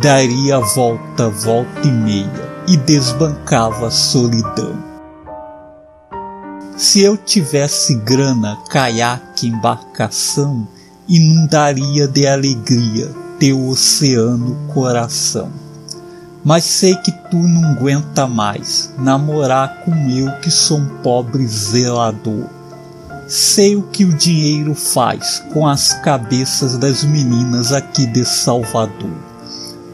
daria 0.02 0.60
volta, 0.60 1.30
volta 1.30 1.88
e 1.88 1.92
meia, 1.92 2.50
e 2.68 2.76
desbancava 2.78 3.88
a 3.88 3.92
solidão. 3.92 4.84
Se 6.76 7.02
eu 7.02 7.16
tivesse 7.16 7.96
grana, 7.96 8.58
caiaque, 8.70 9.48
embarcação, 9.48 10.68
inundaria 11.08 12.08
de 12.08 12.28
alegria 12.28 13.10
teu 13.40 13.68
oceano 13.68 14.56
coração. 14.74 15.52
Mas 16.44 16.64
sei 16.64 16.96
que 16.96 17.12
tu 17.12 17.38
não 17.38 17.72
aguenta 17.72 18.28
mais 18.28 18.94
namorar 18.98 19.84
com 19.84 20.10
eu 20.10 20.32
que 20.40 20.50
sou 20.50 20.78
um 20.78 20.88
pobre 21.02 21.46
zelador. 21.46 22.57
Sei 23.28 23.76
o 23.76 23.82
que 23.82 24.06
o 24.06 24.14
dinheiro 24.14 24.74
faz 24.74 25.44
com 25.52 25.68
as 25.68 25.92
cabeças 26.02 26.78
das 26.78 27.04
meninas 27.04 27.74
aqui 27.74 28.06
de 28.06 28.24
Salvador. 28.24 29.12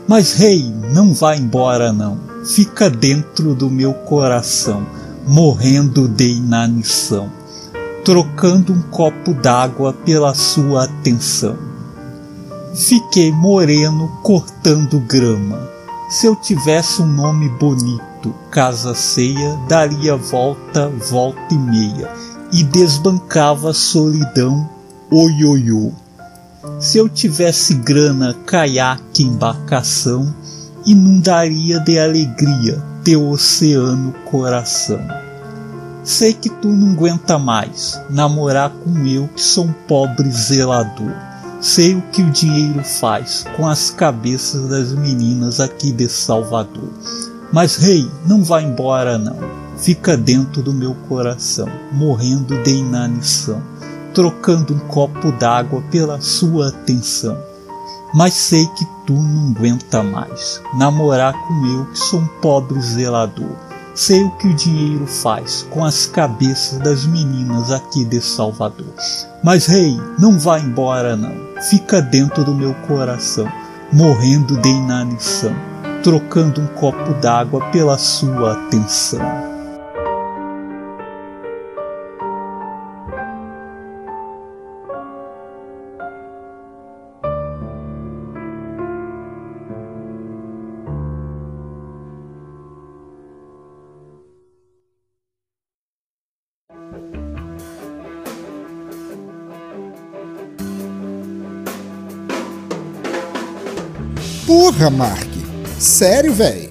Mas 0.07 0.33
rei, 0.33 0.71
não 0.93 1.15
vá 1.15 1.35
embora 1.35 1.91
não. 1.91 2.19
Fica 2.45 2.91
dentro 2.91 3.55
do 3.55 3.71
meu 3.71 3.91
coração, 3.91 4.85
morrendo 5.27 6.07
de 6.07 6.33
inanição, 6.33 7.27
trocando 8.05 8.71
um 8.71 8.83
copo 8.83 9.33
d'água 9.33 9.93
pela 9.93 10.35
sua 10.35 10.83
atenção. 10.83 11.57
Fiquei 12.75 13.31
moreno 13.31 14.09
cortando 14.21 14.99
grama. 14.99 15.59
Se 16.07 16.27
eu 16.27 16.35
tivesse 16.35 17.01
um 17.01 17.07
nome 17.07 17.49
bonito, 17.49 18.35
casa 18.51 18.93
ceia, 18.93 19.57
daria 19.67 20.15
volta, 20.15 20.87
volta 21.09 21.51
e 21.51 21.57
meia 21.57 22.32
e 22.53 22.63
desbancava 22.63 23.71
a 23.71 23.73
solidão, 23.73 24.69
oioiô. 25.11 25.91
Se 26.79 26.99
eu 26.99 27.09
tivesse 27.09 27.73
grana, 27.73 28.35
caiaque, 28.45 29.23
embarcação, 29.23 30.33
inundaria 30.85 31.79
de 31.79 31.97
alegria 31.97 32.81
teu 33.03 33.27
oceano 33.27 34.13
coração. 34.29 35.01
Sei 36.03 36.33
que 36.33 36.49
tu 36.49 36.67
não 36.67 36.91
aguenta 36.91 37.39
mais 37.39 37.99
namorar 38.09 38.69
com 38.69 39.07
eu 39.07 39.27
que 39.29 39.41
sou 39.41 39.65
um 39.65 39.73
pobre 39.87 40.29
zelador. 40.29 41.11
Sei 41.59 41.95
o 41.95 42.01
que 42.11 42.21
o 42.21 42.29
dinheiro 42.29 42.83
faz 42.83 43.45
com 43.55 43.67
as 43.67 43.89
cabeças 43.89 44.67
das 44.67 44.91
meninas 44.91 45.59
aqui 45.59 45.91
de 45.91 46.07
Salvador. 46.07 46.91
Mas 47.51 47.77
rei, 47.77 48.09
não 48.27 48.43
vá 48.43 48.61
embora 48.61 49.17
não. 49.17 49.62
Fica 49.83 50.17
dentro 50.17 50.63
do 50.63 50.73
meu 50.73 50.95
coração, 51.07 51.67
morrendo 51.91 52.63
de 52.63 52.71
inanição, 52.71 53.61
trocando 54.13 54.73
um 54.73 54.79
copo 54.79 55.31
d'água 55.33 55.83
pela 55.91 56.19
sua 56.19 56.69
atenção 56.69 57.37
mas 58.13 58.33
sei 58.33 58.67
que 58.67 58.85
tu 59.07 59.13
não 59.13 59.49
aguenta 59.49 60.03
mais 60.03 60.61
namorar 60.77 61.33
com 61.33 61.65
eu 61.65 61.85
que 61.85 61.97
sou 61.97 62.19
um 62.19 62.27
pobre 62.41 62.79
zelador. 62.79 63.55
Sei 63.95 64.23
o 64.23 64.31
que 64.31 64.47
o 64.47 64.53
dinheiro 64.53 65.05
faz 65.05 65.65
com 65.69 65.83
as 65.83 66.05
cabeças 66.05 66.79
das 66.79 67.05
meninas 67.05 67.71
aqui 67.71 68.05
de 68.05 68.21
Salvador. 68.21 68.93
Mas 69.43 69.65
rei, 69.65 69.99
não 70.19 70.37
vá 70.37 70.59
embora 70.59 71.15
não. 71.15 71.33
Fica 71.69 72.01
dentro 72.01 72.43
do 72.43 72.53
meu 72.53 72.73
coração, 72.87 73.47
morrendo 73.91 74.57
de 74.57 74.69
inanição, 74.69 75.55
trocando 76.03 76.61
um 76.61 76.67
copo 76.67 77.13
d'água 77.15 77.65
pela 77.71 77.97
sua 77.97 78.53
atenção. 78.53 79.52
Porra, 104.83 104.89
Mark. 104.89 105.29
Sério, 105.79 106.33
velho? 106.33 106.69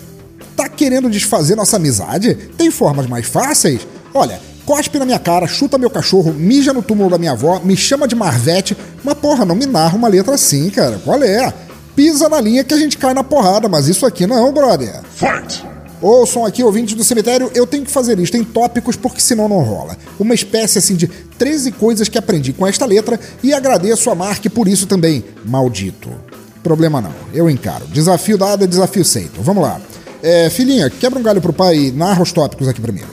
Tá 0.54 0.68
querendo 0.68 1.08
desfazer 1.08 1.56
nossa 1.56 1.76
amizade? 1.76 2.34
Tem 2.58 2.70
formas 2.70 3.06
mais 3.06 3.26
fáceis? 3.26 3.86
Olha, 4.12 4.38
cospe 4.66 4.98
na 4.98 5.06
minha 5.06 5.18
cara, 5.18 5.46
chuta 5.46 5.78
meu 5.78 5.88
cachorro, 5.88 6.30
mija 6.30 6.74
no 6.74 6.82
túmulo 6.82 7.08
da 7.08 7.16
minha 7.16 7.32
avó, 7.32 7.58
me 7.64 7.74
chama 7.74 8.06
de 8.06 8.14
Marvete, 8.14 8.76
mas 9.02 9.14
porra, 9.14 9.46
não 9.46 9.54
me 9.54 9.64
narra 9.64 9.96
uma 9.96 10.08
letra 10.08 10.34
assim, 10.34 10.68
cara. 10.68 11.00
Qual 11.02 11.22
é? 11.22 11.54
Pisa 11.96 12.28
na 12.28 12.38
linha 12.38 12.62
que 12.62 12.74
a 12.74 12.76
gente 12.76 12.98
cai 12.98 13.14
na 13.14 13.24
porrada, 13.24 13.66
mas 13.66 13.88
isso 13.88 14.04
aqui 14.04 14.26
não, 14.26 14.52
brother. 14.52 15.00
Fight! 15.14 15.64
Ouçam 16.02 16.44
aqui, 16.44 16.62
ouvintes 16.62 16.94
do 16.94 17.04
cemitério, 17.04 17.50
eu 17.54 17.66
tenho 17.66 17.84
que 17.84 17.90
fazer 17.90 18.18
isto 18.18 18.36
em 18.36 18.44
tópicos 18.44 18.94
porque 18.94 19.22
senão 19.22 19.48
não 19.48 19.62
rola. 19.62 19.96
Uma 20.20 20.34
espécie 20.34 20.76
assim 20.76 20.96
de 20.96 21.06
13 21.06 21.72
coisas 21.72 22.10
que 22.10 22.18
aprendi 22.18 22.52
com 22.52 22.66
esta 22.66 22.84
letra 22.84 23.18
e 23.42 23.54
agradeço 23.54 24.10
a 24.10 24.14
Mark 24.14 24.44
por 24.50 24.68
isso 24.68 24.86
também, 24.86 25.24
maldito. 25.46 26.10
Problema 26.62 27.00
não, 27.00 27.12
eu 27.34 27.50
encaro. 27.50 27.86
Desafio 27.86 28.38
dado 28.38 28.64
é 28.64 28.66
desafio 28.66 29.04
feito. 29.04 29.42
Vamos 29.42 29.62
lá. 29.62 29.80
É, 30.22 30.48
filhinha, 30.48 30.88
quebra 30.88 31.18
um 31.18 31.22
galho 31.22 31.40
pro 31.40 31.52
pai 31.52 31.76
e 31.76 31.90
narra 31.90 32.22
os 32.22 32.30
tópicos 32.30 32.68
aqui 32.68 32.80
primeiro. 32.80 33.08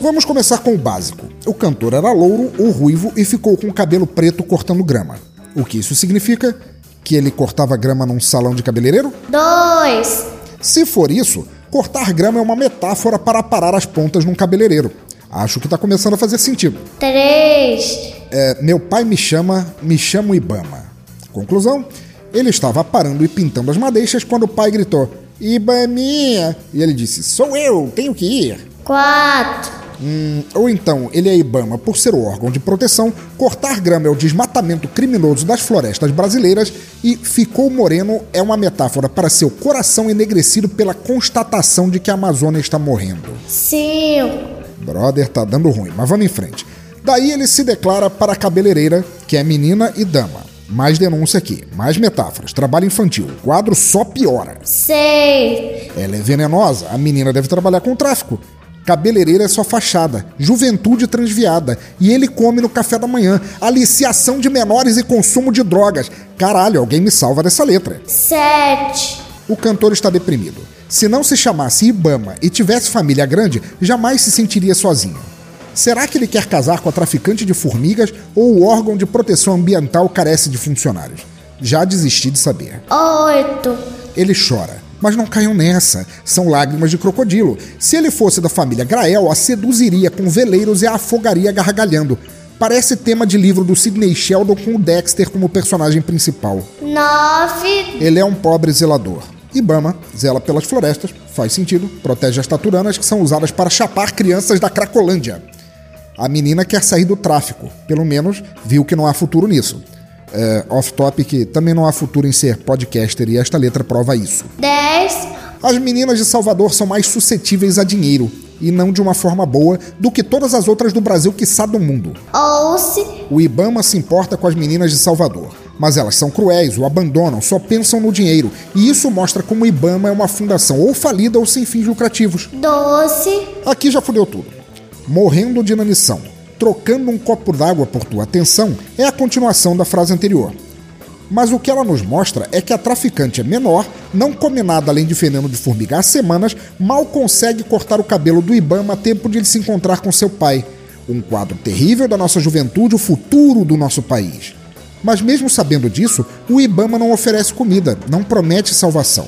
Vamos 0.00 0.24
começar 0.24 0.58
com 0.58 0.74
o 0.74 0.78
básico. 0.78 1.26
O 1.46 1.54
cantor 1.54 1.94
era 1.94 2.10
louro 2.10 2.52
ou 2.58 2.70
ruivo 2.70 3.12
e 3.16 3.24
ficou 3.24 3.56
com 3.56 3.68
o 3.68 3.72
cabelo 3.72 4.06
preto 4.06 4.42
cortando 4.42 4.82
grama. 4.82 5.16
O 5.54 5.64
que 5.64 5.78
isso 5.78 5.94
significa? 5.94 6.56
Que 7.04 7.14
ele 7.14 7.30
cortava 7.30 7.76
grama 7.76 8.04
num 8.04 8.18
salão 8.18 8.54
de 8.54 8.62
cabeleireiro? 8.62 9.12
Dois. 9.28 10.26
Se 10.60 10.84
for 10.84 11.10
isso, 11.10 11.46
cortar 11.70 12.12
grama 12.12 12.40
é 12.40 12.42
uma 12.42 12.56
metáfora 12.56 13.18
para 13.18 13.42
parar 13.42 13.74
as 13.74 13.86
pontas 13.86 14.24
num 14.24 14.34
cabeleireiro. 14.34 14.90
Acho 15.30 15.60
que 15.60 15.68
tá 15.68 15.78
começando 15.78 16.14
a 16.14 16.16
fazer 16.16 16.38
sentido. 16.38 16.76
Três. 16.98 17.96
É, 18.32 18.60
meu 18.60 18.80
pai 18.80 19.04
me 19.04 19.16
chama, 19.16 19.72
me 19.80 19.96
chamo 19.96 20.34
Ibama. 20.34 20.89
Conclusão: 21.32 21.84
ele 22.32 22.50
estava 22.50 22.82
parando 22.84 23.24
e 23.24 23.28
pintando 23.28 23.70
as 23.70 23.76
madeixas 23.76 24.24
quando 24.24 24.44
o 24.44 24.48
pai 24.48 24.70
gritou: 24.70 25.10
Ibaminha! 25.40 26.56
E 26.72 26.82
ele 26.82 26.92
disse: 26.92 27.22
Sou 27.22 27.56
eu, 27.56 27.92
tenho 27.94 28.14
que 28.14 28.26
ir. 28.26 28.68
Quatro. 28.84 29.80
Hum, 30.02 30.42
ou 30.54 30.68
então, 30.68 31.10
ele 31.12 31.28
é 31.28 31.36
Ibama 31.36 31.76
por 31.76 31.96
ser 31.96 32.14
o 32.14 32.24
órgão 32.24 32.50
de 32.50 32.58
proteção, 32.58 33.12
cortar 33.36 33.80
grama 33.80 34.06
é 34.06 34.10
o 34.10 34.14
desmatamento 34.14 34.88
criminoso 34.88 35.44
das 35.44 35.60
florestas 35.60 36.10
brasileiras 36.10 36.72
e 37.04 37.16
ficou 37.16 37.68
moreno 37.68 38.22
é 38.32 38.40
uma 38.40 38.56
metáfora 38.56 39.10
para 39.10 39.28
seu 39.28 39.50
coração 39.50 40.08
enegrecido 40.08 40.70
pela 40.70 40.94
constatação 40.94 41.90
de 41.90 42.00
que 42.00 42.10
a 42.10 42.14
Amazônia 42.14 42.60
está 42.60 42.78
morrendo. 42.78 43.28
Cinco. 43.46 44.60
Brother, 44.78 45.28
tá 45.28 45.44
dando 45.44 45.68
ruim, 45.68 45.92
mas 45.94 46.08
vamos 46.08 46.24
em 46.24 46.30
frente. 46.30 46.66
Daí 47.04 47.30
ele 47.30 47.46
se 47.46 47.62
declara 47.62 48.08
para 48.08 48.32
a 48.32 48.36
cabeleireira, 48.36 49.04
que 49.26 49.36
é 49.36 49.44
menina 49.44 49.92
e 49.96 50.04
dama. 50.04 50.49
Mais 50.70 51.00
denúncia 51.00 51.38
aqui, 51.38 51.64
mais 51.74 51.96
metáforas, 51.96 52.52
trabalho 52.52 52.86
infantil, 52.86 53.26
o 53.26 53.42
quadro 53.42 53.74
só 53.74 54.04
piora. 54.04 54.58
Seis. 54.62 55.90
Ela 55.96 56.16
é 56.16 56.20
venenosa, 56.20 56.88
a 56.90 56.96
menina 56.96 57.32
deve 57.32 57.48
trabalhar 57.48 57.80
com 57.80 57.96
tráfico. 57.96 58.40
Cabeleireira 58.86 59.44
é 59.44 59.48
só 59.48 59.64
fachada, 59.64 60.24
juventude 60.38 61.08
transviada, 61.08 61.76
e 61.98 62.12
ele 62.12 62.28
come 62.28 62.60
no 62.60 62.68
café 62.68 62.98
da 62.98 63.08
manhã, 63.08 63.40
aliciação 63.60 64.38
de 64.38 64.48
menores 64.48 64.96
e 64.96 65.02
consumo 65.02 65.52
de 65.52 65.62
drogas. 65.64 66.10
Caralho, 66.38 66.78
alguém 66.78 67.00
me 67.00 67.10
salva 67.10 67.42
dessa 67.42 67.64
letra. 67.64 68.00
Sete. 68.06 69.20
O 69.48 69.56
cantor 69.56 69.92
está 69.92 70.08
deprimido. 70.08 70.60
Se 70.88 71.08
não 71.08 71.24
se 71.24 71.36
chamasse 71.36 71.86
Ibama 71.86 72.36
e 72.40 72.48
tivesse 72.48 72.90
família 72.90 73.26
grande, 73.26 73.60
jamais 73.80 74.20
se 74.22 74.30
sentiria 74.30 74.74
sozinho. 74.74 75.18
Será 75.74 76.06
que 76.06 76.18
ele 76.18 76.26
quer 76.26 76.46
casar 76.46 76.80
com 76.80 76.88
a 76.88 76.92
traficante 76.92 77.44
de 77.44 77.54
formigas 77.54 78.12
ou 78.34 78.58
o 78.58 78.66
órgão 78.66 78.96
de 78.96 79.06
proteção 79.06 79.54
ambiental 79.54 80.08
carece 80.08 80.48
de 80.48 80.58
funcionários? 80.58 81.22
Já 81.60 81.84
desisti 81.84 82.30
de 82.30 82.38
saber. 82.38 82.82
Oito. 82.90 83.76
Ele 84.16 84.34
chora. 84.34 84.78
Mas 85.00 85.16
não 85.16 85.26
caiam 85.26 85.54
nessa. 85.54 86.06
São 86.24 86.48
lágrimas 86.48 86.90
de 86.90 86.98
crocodilo. 86.98 87.56
Se 87.78 87.96
ele 87.96 88.10
fosse 88.10 88.40
da 88.40 88.48
família 88.48 88.84
Grael, 88.84 89.30
a 89.30 89.34
seduziria 89.34 90.10
com 90.10 90.28
veleiros 90.28 90.82
e 90.82 90.86
a 90.86 90.94
afogaria 90.94 91.50
gargalhando. 91.52 92.18
Parece 92.58 92.96
tema 92.96 93.26
de 93.26 93.38
livro 93.38 93.64
do 93.64 93.74
Sidney 93.74 94.14
Sheldon 94.14 94.54
com 94.54 94.74
o 94.74 94.78
Dexter 94.78 95.30
como 95.30 95.48
personagem 95.48 96.02
principal. 96.02 96.62
Nove. 96.82 97.96
Ele 97.98 98.18
é 98.18 98.24
um 98.24 98.34
pobre 98.34 98.70
zelador. 98.70 99.22
Ibama 99.54 99.96
zela 100.16 100.40
pelas 100.40 100.64
florestas, 100.64 101.10
faz 101.34 101.52
sentido, 101.52 101.88
protege 102.02 102.38
as 102.38 102.46
taturanas 102.46 102.98
que 102.98 103.04
são 103.04 103.20
usadas 103.22 103.50
para 103.50 103.70
chapar 103.70 104.12
crianças 104.12 104.60
da 104.60 104.68
Cracolândia. 104.68 105.42
A 106.20 106.28
menina 106.28 106.66
quer 106.66 106.82
sair 106.82 107.06
do 107.06 107.16
tráfico, 107.16 107.70
pelo 107.88 108.04
menos 108.04 108.42
viu 108.62 108.84
que 108.84 108.94
não 108.94 109.06
há 109.06 109.14
futuro 109.14 109.46
nisso. 109.46 109.82
É, 110.34 110.66
Off-topic, 110.68 111.46
também 111.46 111.72
não 111.72 111.86
há 111.86 111.92
futuro 111.92 112.26
em 112.26 112.32
ser 112.32 112.58
podcaster 112.58 113.26
e 113.30 113.38
esta 113.38 113.56
letra 113.56 113.82
prova 113.82 114.14
isso. 114.14 114.44
Dez. 114.58 115.16
As 115.62 115.78
meninas 115.78 116.18
de 116.18 116.26
Salvador 116.26 116.74
são 116.74 116.86
mais 116.86 117.06
suscetíveis 117.06 117.78
a 117.78 117.84
dinheiro, 117.84 118.30
e 118.60 118.70
não 118.70 118.92
de 118.92 119.00
uma 119.00 119.14
forma 119.14 119.46
boa, 119.46 119.78
do 119.98 120.10
que 120.10 120.22
todas 120.22 120.52
as 120.52 120.68
outras 120.68 120.92
do 120.92 121.00
Brasil, 121.00 121.32
quiçá 121.32 121.64
do 121.64 121.80
mundo. 121.80 122.12
Onze. 122.34 123.02
O 123.30 123.40
Ibama 123.40 123.82
se 123.82 123.96
importa 123.96 124.36
com 124.36 124.46
as 124.46 124.54
meninas 124.54 124.90
de 124.90 124.98
Salvador. 124.98 125.56
Mas 125.78 125.96
elas 125.96 126.16
são 126.16 126.30
cruéis, 126.30 126.76
o 126.76 126.84
abandonam, 126.84 127.40
só 127.40 127.58
pensam 127.58 127.98
no 127.98 128.12
dinheiro. 128.12 128.52
E 128.74 128.90
isso 128.90 129.10
mostra 129.10 129.42
como 129.42 129.64
o 129.64 129.66
Ibama 129.66 130.10
é 130.10 130.12
uma 130.12 130.28
fundação 130.28 130.78
ou 130.78 130.92
falida 130.92 131.38
ou 131.38 131.46
sem 131.46 131.64
fins 131.64 131.86
lucrativos. 131.86 132.50
Doce. 132.52 133.48
Aqui 133.64 133.90
já 133.90 134.02
fudeu 134.02 134.26
tudo. 134.26 134.59
Morrendo 135.10 135.64
de 135.64 135.72
inanição, 135.72 136.20
trocando 136.56 137.10
um 137.10 137.18
copo 137.18 137.52
d'água 137.52 137.84
por 137.84 138.04
tua 138.04 138.22
atenção 138.22 138.78
é 138.96 139.04
a 139.04 139.10
continuação 139.10 139.76
da 139.76 139.84
frase 139.84 140.12
anterior. 140.12 140.52
Mas 141.28 141.50
o 141.50 141.58
que 141.58 141.68
ela 141.68 141.82
nos 141.82 142.00
mostra 142.00 142.48
é 142.52 142.60
que 142.60 142.72
a 142.72 142.78
traficante 142.78 143.40
é 143.40 143.44
menor, 143.44 143.84
não 144.14 144.32
come 144.32 144.62
nada 144.62 144.92
além 144.92 145.04
de 145.04 145.14
veneno 145.14 145.48
de 145.48 145.56
formiga 145.56 145.98
há 145.98 146.02
semanas, 146.04 146.56
mal 146.78 147.04
consegue 147.04 147.64
cortar 147.64 147.98
o 147.98 148.04
cabelo 148.04 148.40
do 148.40 148.54
Ibama 148.54 148.92
a 148.92 148.96
tempo 148.96 149.28
de 149.28 149.38
ele 149.38 149.46
se 149.46 149.58
encontrar 149.58 149.98
com 149.98 150.12
seu 150.12 150.30
pai. 150.30 150.64
Um 151.08 151.20
quadro 151.20 151.56
terrível 151.56 152.06
da 152.06 152.16
nossa 152.16 152.38
juventude, 152.38 152.94
o 152.94 152.98
futuro 152.98 153.64
do 153.64 153.76
nosso 153.76 154.02
país. 154.02 154.54
Mas 155.02 155.20
mesmo 155.20 155.50
sabendo 155.50 155.90
disso, 155.90 156.24
o 156.48 156.60
Ibama 156.60 157.00
não 157.00 157.10
oferece 157.10 157.52
comida, 157.52 157.98
não 158.08 158.22
promete 158.22 158.72
salvação. 158.72 159.26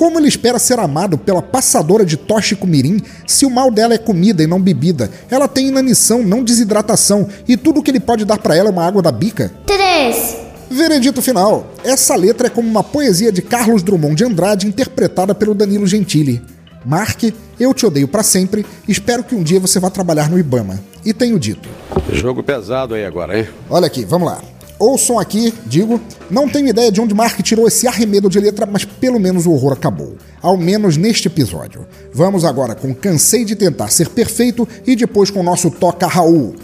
Como 0.00 0.18
ele 0.18 0.28
espera 0.28 0.58
ser 0.58 0.78
amado 0.78 1.18
pela 1.18 1.42
passadora 1.42 2.06
de 2.06 2.16
tóxico 2.16 2.66
mirim 2.66 3.02
se 3.26 3.44
o 3.44 3.50
mal 3.50 3.70
dela 3.70 3.92
é 3.92 3.98
comida 3.98 4.42
e 4.42 4.46
não 4.46 4.58
bebida? 4.58 5.10
Ela 5.30 5.46
tem 5.46 5.68
inanição, 5.68 6.22
não 6.22 6.42
desidratação, 6.42 7.28
e 7.46 7.54
tudo 7.54 7.82
que 7.82 7.90
ele 7.90 8.00
pode 8.00 8.24
dar 8.24 8.38
para 8.38 8.56
ela 8.56 8.70
é 8.70 8.72
uma 8.72 8.86
água 8.86 9.02
da 9.02 9.12
bica? 9.12 9.52
3. 9.66 10.36
Veredito 10.70 11.20
final. 11.20 11.66
Essa 11.84 12.16
letra 12.16 12.46
é 12.46 12.50
como 12.50 12.66
uma 12.66 12.82
poesia 12.82 13.30
de 13.30 13.42
Carlos 13.42 13.82
Drummond 13.82 14.14
de 14.14 14.24
Andrade 14.24 14.66
interpretada 14.66 15.34
pelo 15.34 15.54
Danilo 15.54 15.86
Gentili. 15.86 16.40
Marque, 16.82 17.34
eu 17.58 17.74
te 17.74 17.84
odeio 17.84 18.08
para 18.08 18.22
sempre, 18.22 18.64
espero 18.88 19.22
que 19.22 19.34
um 19.34 19.42
dia 19.42 19.60
você 19.60 19.78
vá 19.78 19.90
trabalhar 19.90 20.30
no 20.30 20.38
Ibama. 20.38 20.80
E 21.04 21.12
tenho 21.12 21.38
dito. 21.38 21.68
Jogo 22.10 22.42
pesado 22.42 22.94
aí 22.94 23.04
agora, 23.04 23.38
hein? 23.38 23.48
Olha 23.68 23.86
aqui, 23.86 24.06
vamos 24.06 24.28
lá. 24.28 24.40
Ouçam 24.80 25.18
aqui, 25.18 25.52
digo, 25.66 26.00
não 26.30 26.48
tenho 26.48 26.68
ideia 26.68 26.90
de 26.90 27.02
onde 27.02 27.14
Mark 27.14 27.38
tirou 27.42 27.68
esse 27.68 27.86
arremedo 27.86 28.30
de 28.30 28.40
letra, 28.40 28.64
mas 28.64 28.82
pelo 28.82 29.20
menos 29.20 29.44
o 29.44 29.52
horror 29.52 29.74
acabou. 29.74 30.16
Ao 30.40 30.56
menos 30.56 30.96
neste 30.96 31.28
episódio. 31.28 31.86
Vamos 32.14 32.46
agora 32.46 32.74
com 32.74 32.94
Cansei 32.94 33.44
de 33.44 33.54
Tentar 33.54 33.88
Ser 33.88 34.08
Perfeito 34.08 34.66
e 34.86 34.96
depois 34.96 35.30
com 35.30 35.40
o 35.40 35.42
nosso 35.42 35.70
Toca 35.70 36.06
Raul. 36.06 36.54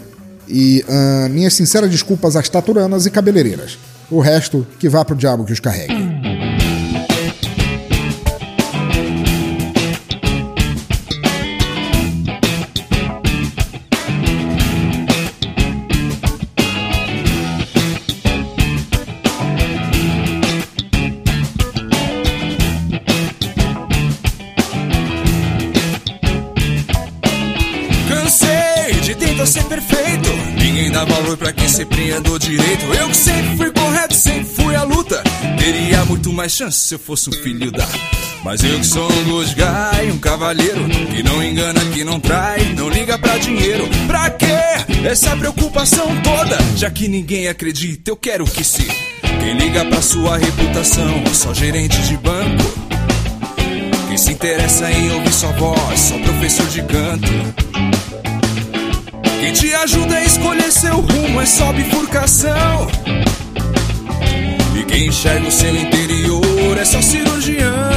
E 0.47 0.83
uh, 0.89 1.29
minhas 1.29 1.53
sinceras 1.53 1.91
desculpas 1.91 2.35
às 2.35 2.49
taturanas 2.49 3.05
e 3.05 3.11
cabeleireiras. 3.11 3.77
O 4.09 4.19
resto, 4.19 4.65
que 4.79 4.89
vá 4.89 5.05
pro 5.05 5.15
diabo 5.15 5.45
que 5.45 5.53
os 5.53 5.59
carregue. 5.59 5.93
Valor 31.27 31.37
pra 31.37 31.51
quem 31.51 31.67
sempre 31.67 32.11
andou 32.11 32.39
direito. 32.39 32.85
Eu 32.85 33.09
que 33.09 33.17
sempre 33.17 33.57
fui 33.57 33.71
correto, 33.71 34.15
sempre 34.15 34.45
fui 34.45 34.75
a 34.75 34.83
luta. 34.83 35.21
Teria 35.59 36.05
muito 36.05 36.31
mais 36.31 36.53
chance 36.53 36.77
se 36.77 36.95
eu 36.95 36.99
fosse 36.99 37.29
um 37.29 37.33
filho 37.33 37.69
da. 37.69 37.85
Mas 38.43 38.63
eu 38.63 38.79
que 38.79 38.85
sou 38.85 39.11
um 39.11 39.23
good 39.25 39.53
guy, 39.55 40.11
um 40.11 40.19
cavalheiro 40.19 40.87
que 41.13 41.21
não 41.23 41.43
engana, 41.43 41.79
que 41.93 42.03
não 42.05 42.19
trai, 42.19 42.73
não 42.77 42.87
liga 42.89 43.17
pra 43.17 43.37
dinheiro. 43.37 43.87
Pra 44.07 44.29
quê? 44.29 44.45
Essa 45.05 45.35
preocupação 45.35 46.07
toda, 46.21 46.57
já 46.77 46.89
que 46.89 47.09
ninguém 47.09 47.49
acredita, 47.49 48.11
eu 48.11 48.15
quero 48.15 48.45
que 48.45 48.63
se. 48.63 48.87
Quem 49.21 49.57
liga 49.57 49.83
pra 49.85 50.01
sua 50.01 50.37
reputação, 50.37 51.25
só 51.33 51.53
gerente 51.53 52.01
de 52.03 52.15
banco. 52.17 52.63
Quem 54.07 54.17
se 54.17 54.31
interessa 54.31 54.89
em 54.89 55.11
ouvir 55.11 55.33
sua 55.33 55.51
voz, 55.53 55.99
só 55.99 56.17
professor 56.19 56.67
de 56.67 56.81
canto. 56.83 58.06
Quem 59.39 59.53
te 59.53 59.73
ajuda 59.73 60.15
a 60.15 60.23
escolher 60.23 60.71
seu 60.71 60.99
rumo 60.99 61.41
é 61.41 61.45
só 61.45 61.71
bifurcação. 61.71 62.87
E 64.75 64.83
quem 64.83 65.07
enxerga 65.07 65.47
o 65.47 65.51
seu 65.51 65.75
interior 65.75 66.77
é 66.77 66.85
só 66.85 67.01
cirurgião. 67.01 67.96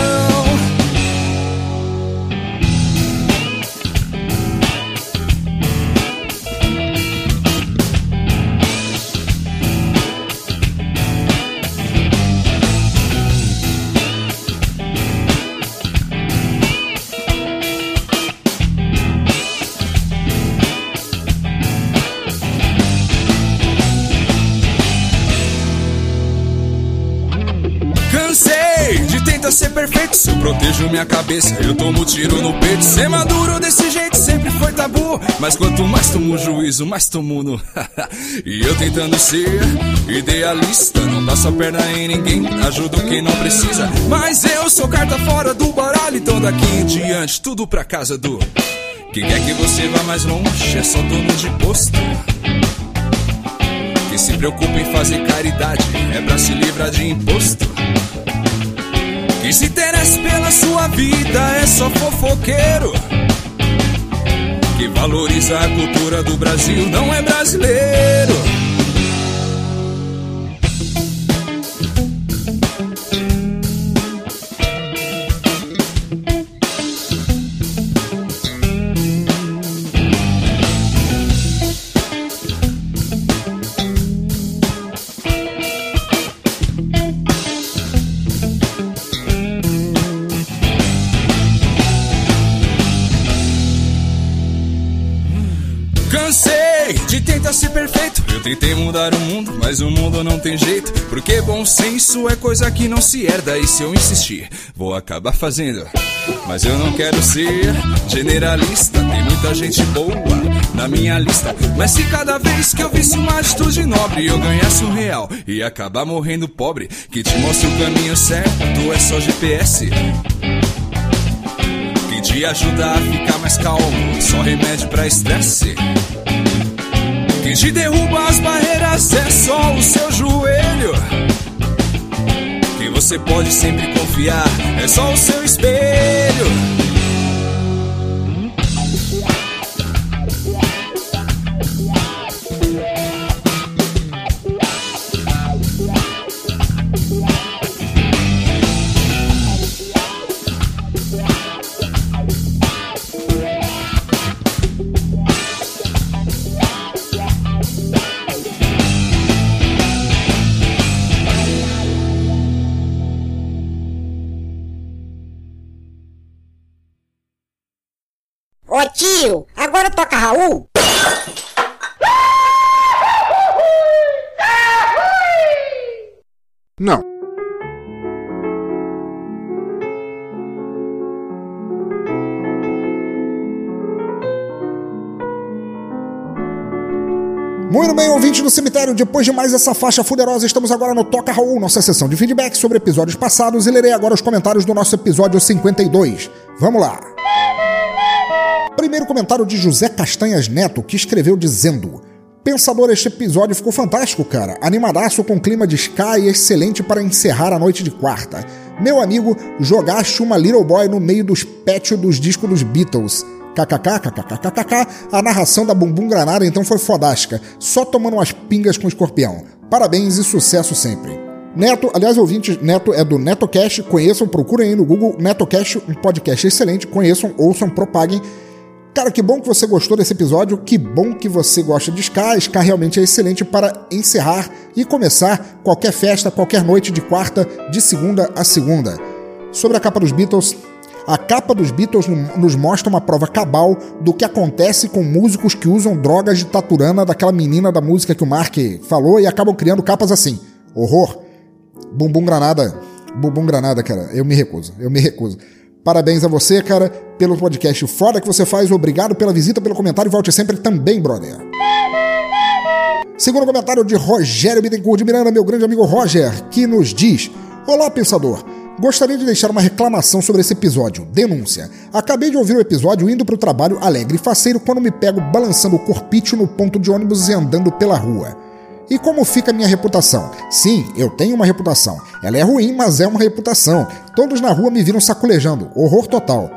De 29.50 29.52
tentar 29.52 29.52
ser 29.52 29.70
perfeito. 29.70 30.16
Se 30.16 30.30
eu 30.30 30.36
protejo 30.36 30.88
minha 30.88 31.04
cabeça, 31.04 31.54
eu 31.60 31.74
tomo 31.74 32.04
tiro 32.04 32.40
no 32.40 32.58
peito. 32.60 32.84
Ser 32.84 33.08
maduro 33.08 33.58
desse 33.58 33.90
jeito 33.90 34.16
sempre 34.16 34.50
foi 34.52 34.72
tabu. 34.72 35.20
Mas 35.38 35.56
quanto 35.56 35.82
mais 35.84 36.10
tomo 36.10 36.38
juízo, 36.38 36.86
mais 36.86 37.08
tomo 37.08 37.42
no. 37.42 37.60
e 38.46 38.62
eu 38.62 38.74
tentando 38.76 39.18
ser 39.18 39.60
idealista. 40.08 41.00
Não 41.00 41.26
passo 41.26 41.48
a 41.48 41.52
perna 41.52 41.80
em 41.92 42.08
ninguém, 42.08 42.46
ajudo 42.66 43.02
quem 43.08 43.22
não 43.22 43.32
precisa. 43.36 43.90
Mas 44.08 44.44
eu 44.44 44.70
sou 44.70 44.88
carta 44.88 45.18
fora 45.18 45.52
do 45.52 45.72
baralho. 45.72 46.16
Então 46.16 46.40
daqui 46.40 46.66
em 46.66 46.86
diante, 46.86 47.40
tudo 47.40 47.66
pra 47.66 47.84
casa 47.84 48.16
do. 48.16 48.38
Quem 49.12 49.26
quer 49.26 49.44
que 49.44 49.52
você 49.54 49.88
vá 49.88 50.02
mais 50.04 50.24
longe 50.24 50.78
é 50.78 50.82
só 50.82 50.98
dono 50.98 51.32
de 51.34 51.50
posto. 51.64 51.98
Quem 54.08 54.18
se 54.18 54.36
preocupa 54.36 54.78
em 54.78 54.92
fazer 54.92 55.26
caridade 55.26 55.84
é 56.14 56.20
pra 56.22 56.38
se 56.38 56.52
livrar 56.52 56.90
de 56.90 57.08
imposto. 57.08 57.79
Quem 59.50 59.58
se 59.58 59.66
interessa 59.66 60.16
pela 60.20 60.48
sua 60.52 60.86
vida 60.86 61.40
é 61.60 61.66
só 61.66 61.90
fofoqueiro. 61.90 62.92
Quem 64.78 64.88
valoriza 64.92 65.58
a 65.58 65.68
cultura 65.68 66.22
do 66.22 66.36
Brasil 66.36 66.88
não 66.88 67.12
é 67.12 67.20
brasileiro. 67.20 68.59
Não 100.24 100.38
tem 100.38 100.56
jeito. 100.56 100.92
Porque 101.08 101.40
bom 101.42 101.64
senso 101.64 102.28
é 102.28 102.36
coisa 102.36 102.70
que 102.70 102.88
não 102.88 103.00
se 103.00 103.26
herda. 103.26 103.58
E 103.58 103.66
se 103.66 103.82
eu 103.82 103.94
insistir, 103.94 104.48
vou 104.74 104.94
acabar 104.94 105.32
fazendo. 105.32 105.86
Mas 106.46 106.64
eu 106.64 106.76
não 106.78 106.92
quero 106.92 107.22
ser 107.22 107.74
generalista. 108.08 108.98
Tem 108.98 109.22
muita 109.22 109.54
gente 109.54 109.82
boa 109.86 110.14
na 110.74 110.88
minha 110.88 111.18
lista. 111.18 111.54
Mas 111.76 111.92
se 111.92 112.02
cada 112.04 112.38
vez 112.38 112.74
que 112.74 112.82
eu 112.82 112.90
visse 112.90 113.16
uma 113.16 113.38
atitude 113.38 113.86
nobre 113.86 114.26
eu 114.26 114.38
ganhasse 114.38 114.84
um 114.84 114.92
real 114.92 115.28
e 115.46 115.62
acabar 115.62 116.04
morrendo 116.04 116.48
pobre, 116.48 116.88
que 117.10 117.22
te 117.22 117.36
mostre 117.38 117.68
o 117.68 117.78
caminho 117.78 118.16
certo 118.16 118.92
é 118.92 118.98
só 118.98 119.20
GPS. 119.20 119.90
Te 122.30 122.44
ajuda 122.44 122.92
a 122.92 122.96
ficar 122.96 123.38
mais 123.38 123.58
calmo, 123.58 124.22
só 124.22 124.40
remédio 124.40 124.86
pra 124.88 125.04
estresse. 125.04 125.74
Te 127.54 127.72
derruba 127.72 128.28
as 128.28 128.38
barreiras 128.38 129.12
é 129.12 129.28
só 129.28 129.74
o 129.74 129.82
seu 129.82 130.10
joelho. 130.12 130.92
Quem 132.78 132.90
você 132.90 133.18
pode 133.18 133.52
sempre 133.52 133.92
confiar 133.92 134.46
é 134.82 134.86
só 134.86 135.12
o 135.12 135.16
seu 135.16 135.44
espelho. 135.44 136.79
Muito 187.70 187.94
bem, 187.94 188.08
ouvinte 188.08 188.42
do 188.42 188.50
cemitério, 188.50 188.92
depois 188.92 189.24
de 189.24 189.30
mais 189.30 189.54
essa 189.54 189.72
faixa 189.72 190.02
fuderosa, 190.02 190.44
estamos 190.44 190.72
agora 190.72 190.92
no 190.92 191.04
Toca 191.04 191.30
Raul, 191.30 191.60
nossa 191.60 191.80
sessão 191.80 192.08
de 192.08 192.16
feedback 192.16 192.56
sobre 192.56 192.78
episódios 192.78 193.14
passados 193.14 193.64
e 193.64 193.70
lerei 193.70 193.92
agora 193.92 194.12
os 194.12 194.20
comentários 194.20 194.64
do 194.64 194.74
nosso 194.74 194.96
episódio 194.96 195.40
52. 195.40 196.28
Vamos 196.58 196.80
lá! 196.80 196.98
Primeiro 198.76 199.06
comentário 199.06 199.46
de 199.46 199.56
José 199.56 199.88
Castanhas 199.88 200.48
Neto, 200.48 200.82
que 200.82 200.96
escreveu 200.96 201.36
dizendo: 201.36 202.02
Pensador, 202.42 202.90
este 202.90 203.06
episódio 203.06 203.54
ficou 203.54 203.70
fantástico, 203.70 204.24
cara. 204.24 204.58
Animadaço 204.60 205.22
com 205.22 205.38
clima 205.38 205.64
de 205.64 205.76
Sky 205.76 206.22
e 206.22 206.28
excelente 206.28 206.82
para 206.82 207.00
encerrar 207.00 207.52
a 207.52 207.58
noite 207.58 207.84
de 207.84 207.92
quarta. 207.92 208.44
Meu 208.80 209.00
amigo, 209.00 209.36
jogaste 209.60 210.24
uma 210.24 210.36
Little 210.36 210.64
Boy 210.64 210.88
no 210.88 210.98
meio 210.98 211.22
dos 211.22 211.44
patch 211.44 211.92
dos 211.92 212.18
discos 212.18 212.50
dos 212.50 212.64
Beatles. 212.64 213.24
KKK, 213.54 214.86
a 215.12 215.22
narração 215.22 215.66
da 215.66 215.74
Bumbum 215.74 216.08
Granada 216.08 216.46
então 216.46 216.64
foi 216.64 216.78
fodástica, 216.78 217.40
só 217.58 217.84
tomando 217.84 218.14
umas 218.14 218.32
pingas 218.32 218.78
com 218.78 218.86
o 218.86 218.88
escorpião. 218.88 219.42
Parabéns 219.68 220.16
e 220.16 220.24
sucesso 220.24 220.74
sempre. 220.74 221.30
Neto, 221.54 221.90
aliás, 221.92 222.16
ouvintes, 222.16 222.60
Neto 222.62 222.94
é 222.94 223.04
do 223.04 223.18
NetoCast, 223.18 223.82
conheçam, 223.84 224.26
procurem 224.26 224.70
aí 224.70 224.76
no 224.76 224.84
Google 224.84 225.16
NetoCast, 225.18 225.82
um 225.88 225.94
podcast 225.94 226.46
excelente, 226.46 226.86
conheçam, 226.86 227.34
ouçam, 227.36 227.68
propaguem. 227.68 228.22
Cara, 228.94 229.10
que 229.10 229.22
bom 229.22 229.40
que 229.40 229.48
você 229.48 229.66
gostou 229.66 229.96
desse 229.96 230.12
episódio, 230.12 230.58
que 230.58 230.76
bom 230.78 231.12
que 231.14 231.28
você 231.28 231.62
gosta 231.62 231.90
de 231.92 232.00
Ska. 232.00 232.36
Ska 232.38 232.60
realmente 232.60 233.00
é 233.00 233.02
excelente 233.02 233.44
para 233.44 233.86
encerrar 233.90 234.50
e 234.76 234.84
começar 234.84 235.60
qualquer 235.62 235.92
festa, 235.92 236.30
qualquer 236.30 236.64
noite 236.64 236.92
de 236.92 237.00
quarta, 237.00 237.46
de 237.70 237.80
segunda 237.80 238.30
a 238.34 238.44
segunda. 238.44 238.96
Sobre 239.52 239.76
a 239.76 239.80
capa 239.80 240.00
dos 240.00 240.12
Beatles, 240.12 240.56
a 241.10 241.18
capa 241.18 241.52
dos 241.52 241.72
Beatles 241.72 242.06
nos 242.36 242.54
mostra 242.54 242.88
uma 242.88 243.00
prova 243.00 243.26
cabal 243.26 243.76
do 244.00 244.14
que 244.14 244.24
acontece 244.24 244.88
com 244.88 245.02
músicos 245.02 245.54
que 245.54 245.68
usam 245.68 245.96
drogas 245.96 246.38
de 246.38 246.46
taturana 246.46 247.04
daquela 247.04 247.32
menina 247.32 247.72
da 247.72 247.80
música 247.80 248.14
que 248.14 248.22
o 248.22 248.26
Mark 248.26 248.54
falou 248.88 249.18
e 249.18 249.26
acabam 249.26 249.52
criando 249.52 249.82
capas 249.82 250.12
assim. 250.12 250.38
Horror. 250.72 251.18
Bumbum 251.92 252.24
Granada. 252.24 252.78
Bumbum 253.16 253.44
Granada, 253.44 253.82
cara. 253.82 254.08
Eu 254.12 254.24
me 254.24 254.36
recuso. 254.36 254.72
Eu 254.78 254.88
me 254.88 255.00
recuso. 255.00 255.36
Parabéns 255.82 256.22
a 256.22 256.28
você, 256.28 256.62
cara, 256.62 256.88
pelo 257.18 257.36
podcast 257.36 257.84
foda 257.88 258.20
que 258.20 258.26
você 258.28 258.46
faz. 258.46 258.70
Obrigado 258.70 259.16
pela 259.16 259.32
visita, 259.32 259.60
pelo 259.60 259.74
comentário 259.74 260.12
volte 260.12 260.30
sempre 260.30 260.58
também, 260.58 261.00
brother. 261.00 261.38
Segundo 263.18 263.46
comentário 263.46 263.84
de 263.84 263.96
Rogério 263.96 264.62
Bittencourt 264.62 264.98
de 264.98 265.04
Miranda, 265.04 265.32
meu 265.32 265.42
grande 265.42 265.64
amigo 265.64 265.84
Roger, 265.84 266.30
que 266.50 266.68
nos 266.68 266.94
diz: 266.94 267.32
Olá, 267.66 267.90
pensador. 267.90 268.44
Gostaria 268.80 269.18
de 269.18 269.26
deixar 269.26 269.50
uma 269.50 269.60
reclamação 269.60 270.22
sobre 270.22 270.40
esse 270.40 270.54
episódio. 270.54 271.04
Denúncia. 271.04 271.70
Acabei 271.92 272.30
de 272.30 272.38
ouvir 272.38 272.56
o 272.56 272.60
episódio 272.60 273.10
indo 273.10 273.26
para 273.26 273.34
o 273.34 273.38
trabalho 273.38 273.78
alegre 273.78 274.16
e 274.16 274.18
faceiro 274.18 274.58
quando 274.58 274.80
me 274.80 274.90
pego 274.90 275.20
balançando 275.20 275.76
o 275.76 275.78
corpício 275.78 276.34
no 276.34 276.48
ponto 276.48 276.78
de 276.78 276.90
ônibus 276.90 277.28
e 277.28 277.34
andando 277.34 277.70
pela 277.70 277.98
rua. 277.98 278.34
E 278.88 278.98
como 278.98 279.22
fica 279.22 279.50
a 279.50 279.54
minha 279.54 279.68
reputação? 279.68 280.30
Sim, 280.50 280.90
eu 280.96 281.10
tenho 281.10 281.34
uma 281.34 281.44
reputação. 281.44 282.00
Ela 282.22 282.38
é 282.38 282.42
ruim, 282.42 282.72
mas 282.72 283.00
é 283.00 283.06
uma 283.06 283.20
reputação. 283.20 283.86
Todos 284.16 284.40
na 284.40 284.50
rua 284.50 284.70
me 284.70 284.82
viram 284.82 284.98
sacolejando. 284.98 285.70
Horror 285.76 286.06
total. 286.06 286.50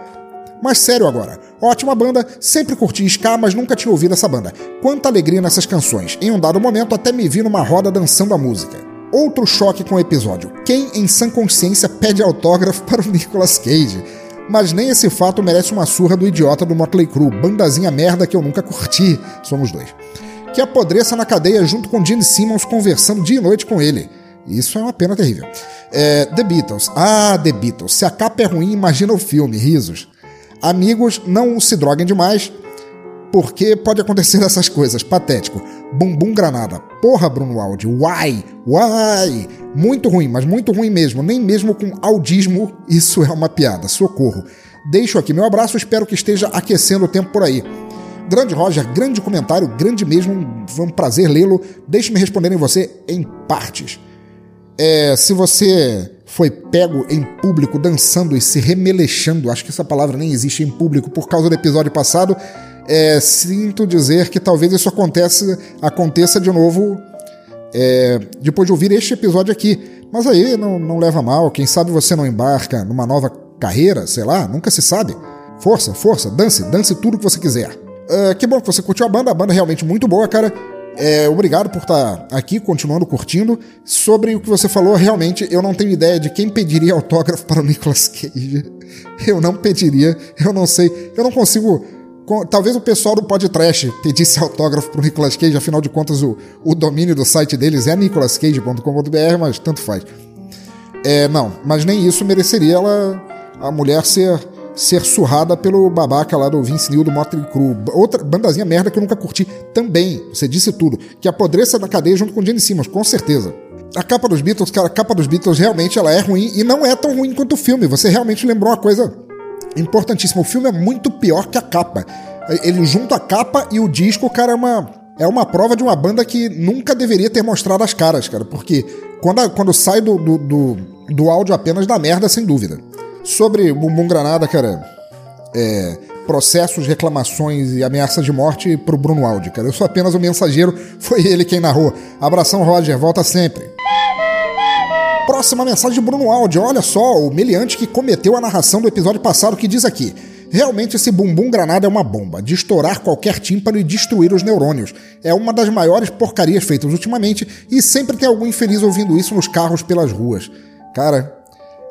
Mas 0.62 0.78
sério 0.78 1.06
agora, 1.06 1.38
ótima 1.62 1.94
banda, 1.94 2.26
sempre 2.40 2.74
curti 2.74 3.06
ska, 3.06 3.38
mas 3.38 3.54
nunca 3.54 3.76
tinha 3.76 3.92
ouvido 3.92 4.14
essa 4.14 4.30
banda. 4.30 4.54
Quanta 4.82 5.10
alegria 5.10 5.42
nessas 5.42 5.66
canções. 5.66 6.18
Em 6.22 6.32
um 6.32 6.40
dado 6.40 6.58
momento 6.58 6.96
até 6.96 7.12
me 7.12 7.28
vi 7.28 7.44
numa 7.44 7.62
roda 7.62 7.92
dançando 7.92 8.34
a 8.34 8.38
música. 8.38 8.93
Outro 9.14 9.46
choque 9.46 9.84
com 9.84 9.94
o 9.94 10.00
episódio. 10.00 10.52
Quem 10.66 10.90
em 10.96 11.08
sã 11.08 11.30
consciência 11.30 11.88
pede 11.88 12.24
autógrafo 12.24 12.82
para 12.90 13.00
o 13.00 13.06
Nicolas 13.06 13.60
Cage? 13.60 14.04
Mas 14.50 14.74
nem 14.74 14.90
esse 14.90 15.08
fato 15.08 15.44
merece 15.44 15.72
uma 15.72 15.86
surra 15.86 16.18
do 16.18 16.28
idiota 16.28 16.66
do 16.66 16.74
Motley 16.74 17.06
Crue, 17.06 17.30
bandazinha 17.30 17.92
merda 17.92 18.26
que 18.26 18.36
eu 18.36 18.42
nunca 18.42 18.64
curti. 18.64 19.20
Somos 19.44 19.72
dois. 19.72 19.94
Que 20.52 20.60
apodreça 20.60 21.16
na 21.16 21.26
cadeia 21.26 21.64
junto 21.64 21.90
com 21.90 22.04
Gene 22.04 22.24
Simmons 22.24 22.66
conversando 22.66 23.24
dia 23.24 23.38
e 23.38 23.42
noite 23.42 23.68
com 23.68 23.80
ele. 23.80 24.10
Isso 24.48 24.80
é 24.80 24.82
uma 24.82 24.92
pena 24.92 25.16
terrível. 25.16 25.48
É, 25.92 26.26
The 26.26 26.44
Beatles. 26.44 26.90
Ah, 26.96 27.40
The 27.42 27.52
Beatles. 27.52 27.94
Se 27.94 28.06
a 28.06 28.10
capa 28.10 28.42
é 28.42 28.46
ruim, 28.46 28.72
imagina 28.72 29.14
o 29.14 29.18
filme. 29.20 29.58
Risos. 29.58 30.10
Amigos, 30.60 31.22
não 31.28 31.60
se 31.60 31.76
droguem 31.76 32.06
demais, 32.06 32.52
porque 33.32 33.76
pode 33.76 34.02
acontecer 34.02 34.42
essas 34.44 34.68
coisas. 34.68 35.04
Patético. 35.04 35.62
Bumbum 35.98 36.34
Granada. 36.34 36.80
Porra, 37.02 37.30
Bruno 37.30 37.60
Aldi. 37.60 37.88
Uai! 37.88 38.44
Uai! 38.66 39.48
Muito 39.76 40.10
ruim, 40.10 40.28
mas 40.28 40.46
muito 40.46 40.72
ruim 40.72 40.90
mesmo. 40.90 41.22
Nem 41.22 41.40
mesmo 41.40 41.76
com 41.76 41.92
audismo 42.02 42.72
isso 42.90 43.24
é 43.24 43.30
uma 43.30 43.50
piada. 43.50 43.88
Socorro. 43.88 44.44
Deixo 44.90 45.18
aqui 45.18 45.34
meu 45.34 45.46
abraço, 45.46 45.78
espero 45.78 46.06
que 46.06 46.16
esteja 46.16 46.48
aquecendo 46.48 47.06
o 47.06 47.08
tempo 47.08 47.32
por 47.32 47.44
aí. 47.44 47.64
Grande 48.30 48.54
Roger, 48.54 48.92
grande 48.94 49.22
comentário, 49.22 49.68
grande 49.78 50.06
mesmo. 50.06 50.66
Foi 50.68 50.86
um 50.86 50.90
prazer 50.90 51.30
lê-lo. 51.30 51.62
Deixe-me 51.88 52.20
responder 52.20 52.52
em 52.52 52.58
você 52.58 52.90
em 53.08 53.24
partes. 53.48 54.00
É, 54.78 55.16
se 55.16 55.34
você 55.34 56.10
foi 56.26 56.50
pego 56.50 57.06
em 57.10 57.22
público 57.22 57.78
dançando 57.78 58.36
e 58.36 58.42
se 58.42 58.60
remeleixando, 58.60 59.52
acho 59.52 59.64
que 59.64 59.70
essa 59.70 59.84
palavra 59.84 60.18
nem 60.18 60.32
existe 60.32 60.64
em 60.64 60.70
público 60.70 61.12
por 61.12 61.28
causa 61.28 61.48
do 61.48 61.54
episódio 61.54 61.92
passado, 61.92 62.36
é, 62.88 63.20
sinto 63.20 63.88
dizer 63.88 64.30
que 64.30 64.40
talvez 64.40 64.72
isso 64.74 64.90
aconteça, 64.90 65.58
aconteça 65.82 66.40
de 66.40 66.52
novo 66.52 67.00
é, 67.74 68.20
depois 68.42 68.66
de 68.66 68.72
ouvir 68.72 68.92
este 68.92 69.14
episódio 69.14 69.52
aqui. 69.52 70.04
Mas 70.12 70.28
aí 70.28 70.56
não, 70.56 70.78
não 70.78 71.00
leva 71.00 71.22
mal, 71.22 71.50
quem 71.50 71.66
sabe 71.66 71.92
você 71.92 72.16
não 72.16 72.26
embarca 72.26 72.84
numa 72.84 73.06
nova 73.06 73.32
carreira, 73.60 74.06
sei 74.06 74.24
lá, 74.24 74.48
nunca 74.48 74.70
se 74.70 74.82
sabe. 74.82 75.16
Força, 75.60 75.94
força, 75.94 76.30
dance, 76.30 76.64
dance 76.64 76.94
tudo 76.96 77.18
que 77.18 77.24
você 77.24 77.40
quiser. 77.40 77.72
Uh, 77.72 78.36
que 78.38 78.46
bom 78.46 78.60
que 78.60 78.68
você 78.68 78.82
curtiu 78.82 79.06
a 79.06 79.10
banda, 79.10 79.32
a 79.32 79.34
banda 79.34 79.54
é 79.54 79.56
realmente 79.56 79.86
muito 79.86 80.08
boa, 80.08 80.28
cara. 80.28 80.54
É, 80.96 81.28
obrigado 81.28 81.70
por 81.70 81.80
estar 81.80 82.28
aqui, 82.32 82.60
continuando 82.60 83.06
curtindo. 83.06 83.60
Sobre 83.84 84.36
o 84.36 84.40
que 84.40 84.50
você 84.50 84.70
falou, 84.70 84.94
realmente 84.96 85.48
eu 85.50 85.62
não 85.62 85.74
tenho 85.74 85.90
ideia 85.90 86.20
de 86.20 86.30
quem 86.30 86.50
pediria 86.50 86.94
autógrafo 86.94 87.46
para 87.46 87.62
o 87.62 87.64
Nicolas 87.64 88.08
Cage. 88.08 88.72
Eu 89.26 89.42
não 89.42 89.56
pediria, 89.56 90.16
eu 90.38 90.54
não 90.54 90.68
sei, 90.68 91.14
eu 91.16 91.24
não 91.24 91.32
consigo. 91.32 91.86
Talvez 92.50 92.76
o 92.76 92.82
pessoal 92.82 93.16
do 93.16 93.24
podcast 93.24 93.92
pedisse 94.02 94.40
autógrafo 94.40 94.90
para 94.90 95.02
o 95.02 95.04
Nicolas 95.04 95.36
Cage, 95.36 95.58
afinal 95.58 95.82
de 95.82 95.90
contas 95.90 96.24
o, 96.24 96.38
o 96.64 96.74
domínio 96.74 97.14
do 97.14 97.26
site 97.26 97.58
deles 97.58 97.86
é 97.86 97.96
nicolascage.com.br, 97.96 99.38
mas 99.40 99.60
tanto 99.60 99.82
faz. 99.82 100.06
É, 101.04 101.28
não, 101.28 101.52
mas 101.66 101.84
nem 101.84 102.08
isso 102.08 102.24
mereceria 102.24 102.76
ela, 102.76 103.22
a 103.60 103.72
mulher 103.72 104.06
ser 104.06 104.40
ser 104.76 105.04
surrada 105.04 105.56
pelo 105.56 105.90
babaca 105.90 106.36
lá 106.36 106.50
do 106.50 106.62
Vince 106.64 106.90
Neil 106.90 107.04
do 107.04 107.12
Motley 107.12 107.44
Crue. 107.52 107.76
Outra 107.94 108.24
bandazinha 108.24 108.66
merda 108.66 108.90
que 108.90 108.98
eu 108.98 109.02
nunca 109.02 109.16
curti 109.16 109.46
também. 109.74 110.24
Você 110.34 110.48
disse 110.48 110.72
tudo. 110.74 110.98
Que 111.22 111.28
apodreça 111.28 111.78
na 111.78 111.88
cadeia 111.88 112.16
junto 112.16 112.34
com 112.34 112.44
Gene 112.44 112.60
Simmons, 112.60 112.88
com 112.88 113.04
certeza. 113.04 113.54
A 113.96 114.02
capa 114.02 114.28
dos 114.28 114.42
Beatles, 114.42 114.72
cara, 114.72 114.88
a 114.88 114.90
capa 114.90 115.14
dos 115.14 115.28
Beatles 115.28 115.60
realmente 115.60 116.00
ela 116.00 116.12
é 116.12 116.20
ruim 116.20 116.52
e 116.56 116.64
não 116.64 116.84
é 116.84 116.96
tão 116.96 117.16
ruim 117.16 117.34
quanto 117.34 117.54
o 117.54 117.58
filme. 117.58 117.86
Você 117.86 118.10
realmente 118.10 118.48
lembrou 118.48 118.72
uma 118.72 118.78
coisa 118.78 119.14
importantíssima. 119.76 120.42
O 120.42 120.46
filme 120.46 120.70
é 120.70 120.72
muito 120.72 121.12
pior 121.12 121.48
que 121.48 121.58
a 121.58 121.62
capa. 121.62 122.06
Ele 122.64 122.86
junta 122.86 123.16
a 123.16 123.20
capa 123.20 123.68
e 123.72 123.80
o 123.80 123.88
disco, 123.88 124.30
cara, 124.30 124.52
é 124.52 124.56
uma, 124.56 124.90
é 125.18 125.28
uma 125.28 125.46
prova 125.46 125.76
de 125.76 125.84
uma 125.84 125.96
banda 125.96 126.24
que 126.26 126.50
nunca 126.50 126.94
deveria 126.94 127.30
ter 127.30 127.42
mostrado 127.42 127.84
as 127.84 127.94
caras, 127.94 128.28
cara. 128.28 128.44
Porque 128.44 128.84
quando, 129.22 129.50
quando 129.52 129.74
sai 129.74 130.02
do, 130.02 130.18
do, 130.18 130.38
do, 130.38 130.78
do 131.10 131.30
áudio 131.30 131.56
apenas 131.56 131.88
dá 131.88 131.98
merda, 131.98 132.28
sem 132.28 132.46
dúvida. 132.46 132.80
Sobre 133.24 133.72
Bumbum 133.72 134.08
Granada, 134.08 134.48
cara, 134.48 134.84
é, 135.56 135.98
processos, 136.28 136.88
reclamações 136.88 137.72
e 137.72 137.84
ameaças 137.84 138.26
de 138.26 138.32
morte 138.32 138.76
pro 138.76 138.98
Bruno 138.98 139.26
Aldi, 139.26 139.52
cara. 139.52 139.68
Eu 139.68 139.74
sou 139.74 139.86
apenas 139.86 140.14
o 140.14 140.20
mensageiro, 140.20 140.78
foi 141.00 141.26
ele 141.26 141.46
quem 141.46 141.60
narrou. 141.60 141.94
Abração, 142.20 142.64
Roger, 142.64 142.98
volta 142.98 143.24
sempre. 143.24 143.70
Próxima 145.26 145.64
mensagem 145.64 145.96
de 145.96 146.02
Bruno 146.02 146.30
Aldi. 146.30 146.60
Olha 146.60 146.82
só, 146.82 147.18
o 147.18 147.34
meliante 147.34 147.78
que 147.78 147.88
cometeu 147.88 148.36
a 148.36 148.42
narração 148.42 148.82
do 148.82 148.90
episódio 148.90 149.22
passado 149.22 149.56
que 149.56 149.70
diz 149.70 149.86
aqui. 149.86 150.14
Realmente 150.52 150.98
esse 150.98 151.12
bumbum 151.12 151.50
granada 151.50 151.88
é 151.88 151.90
uma 151.90 152.04
bomba, 152.04 152.42
de 152.42 152.54
estourar 152.54 153.00
qualquer 153.00 153.40
tímpano 153.40 153.78
e 153.78 153.84
destruir 153.84 154.34
os 154.34 154.44
neurônios. 154.44 154.94
É 155.24 155.34
uma 155.34 155.54
das 155.54 155.70
maiores 155.70 156.10
porcarias 156.10 156.66
feitas 156.66 156.92
ultimamente 156.92 157.48
e 157.72 157.82
sempre 157.82 158.18
tem 158.18 158.28
algum 158.28 158.46
infeliz 158.46 158.84
ouvindo 158.84 159.18
isso 159.18 159.34
nos 159.34 159.48
carros 159.48 159.82
pelas 159.82 160.12
ruas. 160.12 160.52
Cara, 160.94 161.43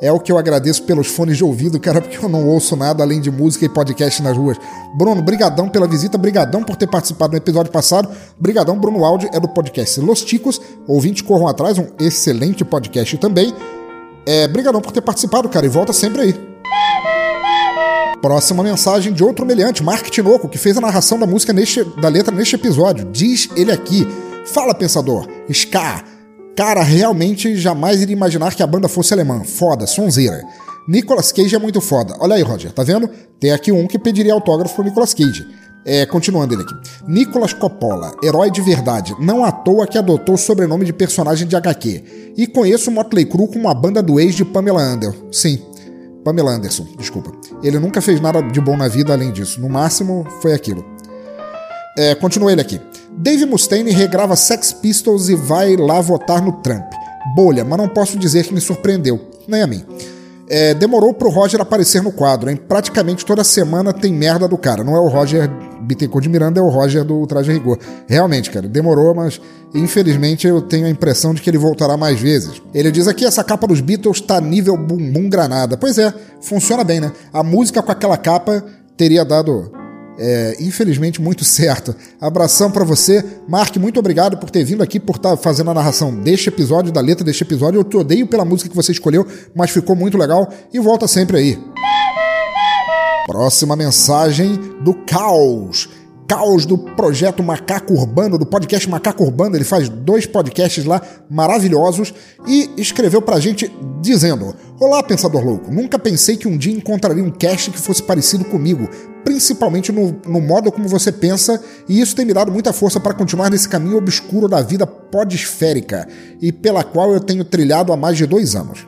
é 0.02 0.10
o 0.10 0.18
que 0.18 0.32
eu 0.32 0.36
agradeço 0.36 0.82
pelos 0.82 1.06
fones 1.06 1.36
de 1.36 1.44
ouvido, 1.44 1.78
cara, 1.78 2.00
porque 2.00 2.18
eu 2.22 2.28
não 2.28 2.44
ouço 2.48 2.74
nada 2.74 3.04
além 3.04 3.20
de 3.20 3.30
música 3.30 3.64
e 3.64 3.68
podcast 3.68 4.20
nas 4.20 4.36
ruas. 4.36 4.58
Bruno, 4.96 5.22
brigadão 5.22 5.68
pela 5.68 5.86
visita, 5.86 6.18
brigadão 6.18 6.64
por 6.64 6.74
ter 6.74 6.88
participado 6.88 7.30
no 7.30 7.38
episódio 7.38 7.70
passado. 7.70 8.10
Brigadão, 8.36 8.76
Bruno 8.76 9.04
Áudio 9.04 9.30
é 9.32 9.38
do 9.38 9.48
podcast 9.48 10.00
Los 10.00 10.24
Ticos. 10.24 10.60
Ouvintes 10.88 11.22
corram 11.22 11.46
atrás, 11.46 11.78
um 11.78 11.86
excelente 12.00 12.64
podcast 12.64 13.16
também. 13.18 13.54
É, 14.26 14.48
brigadão 14.48 14.80
por 14.80 14.90
ter 14.90 15.02
participado, 15.02 15.48
cara, 15.48 15.66
e 15.66 15.68
volta 15.68 15.92
sempre 15.92 16.22
aí. 16.22 16.52
Próxima 18.20 18.64
mensagem 18.64 19.12
de 19.12 19.22
outro 19.22 19.46
meliante, 19.46 19.84
Mark 19.84 20.10
Tinoco, 20.10 20.48
que 20.48 20.58
fez 20.58 20.76
a 20.76 20.80
narração 20.80 21.16
da 21.16 21.28
música 21.28 21.52
neste, 21.52 21.84
da 22.00 22.08
letra 22.08 22.34
neste 22.34 22.56
episódio. 22.56 23.08
Diz 23.12 23.48
ele 23.54 23.70
aqui: 23.70 24.04
Fala, 24.46 24.74
pensador, 24.74 25.28
Ska. 25.48 26.11
Cara, 26.56 26.82
realmente 26.82 27.56
jamais 27.56 28.02
iria 28.02 28.14
imaginar 28.14 28.54
que 28.54 28.62
a 28.62 28.66
banda 28.66 28.88
fosse 28.88 29.14
alemã. 29.14 29.42
Foda, 29.44 29.86
sonzeira. 29.86 30.42
Nicolas 30.86 31.32
Cage 31.32 31.54
é 31.54 31.58
muito 31.58 31.80
foda. 31.80 32.14
Olha 32.18 32.34
aí, 32.34 32.42
Roger, 32.42 32.72
tá 32.72 32.82
vendo? 32.82 33.08
Tem 33.40 33.52
aqui 33.52 33.72
um 33.72 33.86
que 33.86 33.98
pediria 33.98 34.34
autógrafo 34.34 34.74
pro 34.74 34.84
Nicolas 34.84 35.14
Cage. 35.14 35.46
É, 35.84 36.06
continuando 36.06 36.54
ele 36.54 36.62
aqui. 36.62 36.74
Nicolas 37.08 37.52
Coppola, 37.52 38.12
herói 38.22 38.50
de 38.50 38.60
verdade, 38.60 39.16
não 39.18 39.44
à 39.44 39.50
toa 39.50 39.86
que 39.86 39.98
adotou 39.98 40.36
o 40.36 40.38
sobrenome 40.38 40.84
de 40.84 40.92
personagem 40.92 41.46
de 41.46 41.56
HQ. 41.56 42.34
E 42.36 42.46
conheço 42.46 42.90
o 42.90 42.92
Motley 42.92 43.24
Crue 43.24 43.48
como 43.48 43.68
a 43.68 43.74
banda 43.74 44.00
do 44.00 44.20
ex 44.20 44.34
de 44.34 44.44
Pamela 44.44 44.80
Anderson. 44.80 45.26
Sim, 45.32 45.60
Pamela 46.24 46.52
Anderson, 46.52 46.86
desculpa. 46.96 47.32
Ele 47.64 47.78
nunca 47.80 48.00
fez 48.00 48.20
nada 48.20 48.40
de 48.40 48.60
bom 48.60 48.76
na 48.76 48.86
vida 48.86 49.12
além 49.12 49.32
disso. 49.32 49.60
No 49.60 49.68
máximo, 49.68 50.24
foi 50.40 50.52
aquilo. 50.52 50.84
É, 51.98 52.14
continua 52.14 52.52
ele 52.52 52.60
aqui. 52.60 52.80
Dave 53.18 53.46
Mustaine 53.46 53.90
regrava 53.92 54.34
Sex 54.36 54.72
Pistols 54.72 55.28
e 55.28 55.34
vai 55.34 55.76
lá 55.76 56.00
votar 56.00 56.42
no 56.42 56.52
Trump. 56.52 56.92
Bolha, 57.34 57.64
mas 57.64 57.78
não 57.78 57.88
posso 57.88 58.18
dizer 58.18 58.44
que 58.44 58.54
me 58.54 58.60
surpreendeu. 58.60 59.20
Nem 59.46 59.62
a 59.62 59.66
mim. 59.66 59.84
É, 60.48 60.74
demorou 60.74 61.14
pro 61.14 61.30
Roger 61.30 61.60
aparecer 61.60 62.02
no 62.02 62.12
quadro, 62.12 62.50
hein? 62.50 62.56
Praticamente 62.56 63.24
toda 63.24 63.42
semana 63.44 63.92
tem 63.92 64.12
merda 64.12 64.46
do 64.48 64.58
cara. 64.58 64.84
Não 64.84 64.94
é 64.94 65.00
o 65.00 65.08
Roger 65.08 65.48
Bittencourt 65.82 66.22
de 66.22 66.28
Miranda, 66.28 66.60
é 66.60 66.62
o 66.62 66.68
Roger 66.68 67.04
do 67.04 67.26
Traje 67.26 67.52
Rigor. 67.52 67.78
Realmente, 68.06 68.50
cara, 68.50 68.68
demorou, 68.68 69.14
mas 69.14 69.40
infelizmente 69.74 70.46
eu 70.46 70.60
tenho 70.60 70.86
a 70.86 70.90
impressão 70.90 71.32
de 71.32 71.40
que 71.40 71.48
ele 71.48 71.58
voltará 71.58 71.96
mais 71.96 72.20
vezes. 72.20 72.60
Ele 72.74 72.90
diz 72.90 73.08
aqui: 73.08 73.24
essa 73.24 73.42
capa 73.42 73.66
dos 73.66 73.80
Beatles 73.80 74.20
tá 74.20 74.40
nível 74.40 74.76
bumbum 74.76 75.28
granada. 75.28 75.76
Pois 75.76 75.96
é, 75.96 76.12
funciona 76.40 76.84
bem, 76.84 77.00
né? 77.00 77.12
A 77.32 77.42
música 77.42 77.80
com 77.82 77.92
aquela 77.92 78.16
capa 78.16 78.62
teria 78.96 79.24
dado 79.24 79.72
é, 80.18 80.56
infelizmente 80.60 81.20
muito 81.20 81.44
certo. 81.44 81.94
Abração 82.20 82.70
para 82.70 82.84
você, 82.84 83.24
Mark. 83.48 83.76
Muito 83.76 83.98
obrigado 83.98 84.36
por 84.36 84.50
ter 84.50 84.64
vindo 84.64 84.82
aqui, 84.82 85.00
por 85.00 85.16
estar 85.16 85.30
tá 85.30 85.36
fazendo 85.36 85.70
a 85.70 85.74
narração 85.74 86.14
deste 86.14 86.48
episódio, 86.48 86.92
da 86.92 87.00
letra 87.00 87.24
deste 87.24 87.42
episódio. 87.42 87.80
Eu 87.80 87.84
te 87.84 87.96
odeio 87.96 88.26
pela 88.26 88.44
música 88.44 88.68
que 88.70 88.76
você 88.76 88.92
escolheu, 88.92 89.26
mas 89.54 89.70
ficou 89.70 89.96
muito 89.96 90.18
legal 90.18 90.48
e 90.72 90.78
volta 90.78 91.06
sempre 91.08 91.38
aí. 91.38 91.58
Próxima 93.26 93.76
mensagem 93.76 94.58
do 94.82 94.94
Caos. 95.06 95.88
Caos 96.32 96.64
do 96.64 96.78
projeto 96.78 97.42
Macaco 97.42 97.92
Urbano, 97.92 98.38
do 98.38 98.46
podcast 98.46 98.88
Macaco 98.88 99.22
Urbano. 99.22 99.54
Ele 99.54 99.64
faz 99.64 99.90
dois 99.90 100.24
podcasts 100.24 100.82
lá 100.82 101.02
maravilhosos 101.28 102.14
e 102.48 102.70
escreveu 102.78 103.20
pra 103.20 103.38
gente 103.38 103.70
dizendo: 104.00 104.56
Olá, 104.80 105.02
pensador 105.02 105.44
louco. 105.44 105.70
Nunca 105.70 105.98
pensei 105.98 106.38
que 106.38 106.48
um 106.48 106.56
dia 106.56 106.72
encontraria 106.72 107.22
um 107.22 107.30
cast 107.30 107.70
que 107.70 107.78
fosse 107.78 108.02
parecido 108.02 108.46
comigo, 108.46 108.88
principalmente 109.22 109.92
no, 109.92 110.18
no 110.26 110.40
modo 110.40 110.72
como 110.72 110.88
você 110.88 111.12
pensa, 111.12 111.62
e 111.86 112.00
isso 112.00 112.16
tem 112.16 112.24
me 112.24 112.32
dado 112.32 112.50
muita 112.50 112.72
força 112.72 112.98
para 112.98 113.12
continuar 113.12 113.50
nesse 113.50 113.68
caminho 113.68 113.98
obscuro 113.98 114.48
da 114.48 114.62
vida 114.62 114.86
podesférica 114.86 116.08
e 116.40 116.50
pela 116.50 116.82
qual 116.82 117.12
eu 117.12 117.20
tenho 117.20 117.44
trilhado 117.44 117.92
há 117.92 117.96
mais 117.96 118.16
de 118.16 118.24
dois 118.24 118.56
anos. 118.56 118.86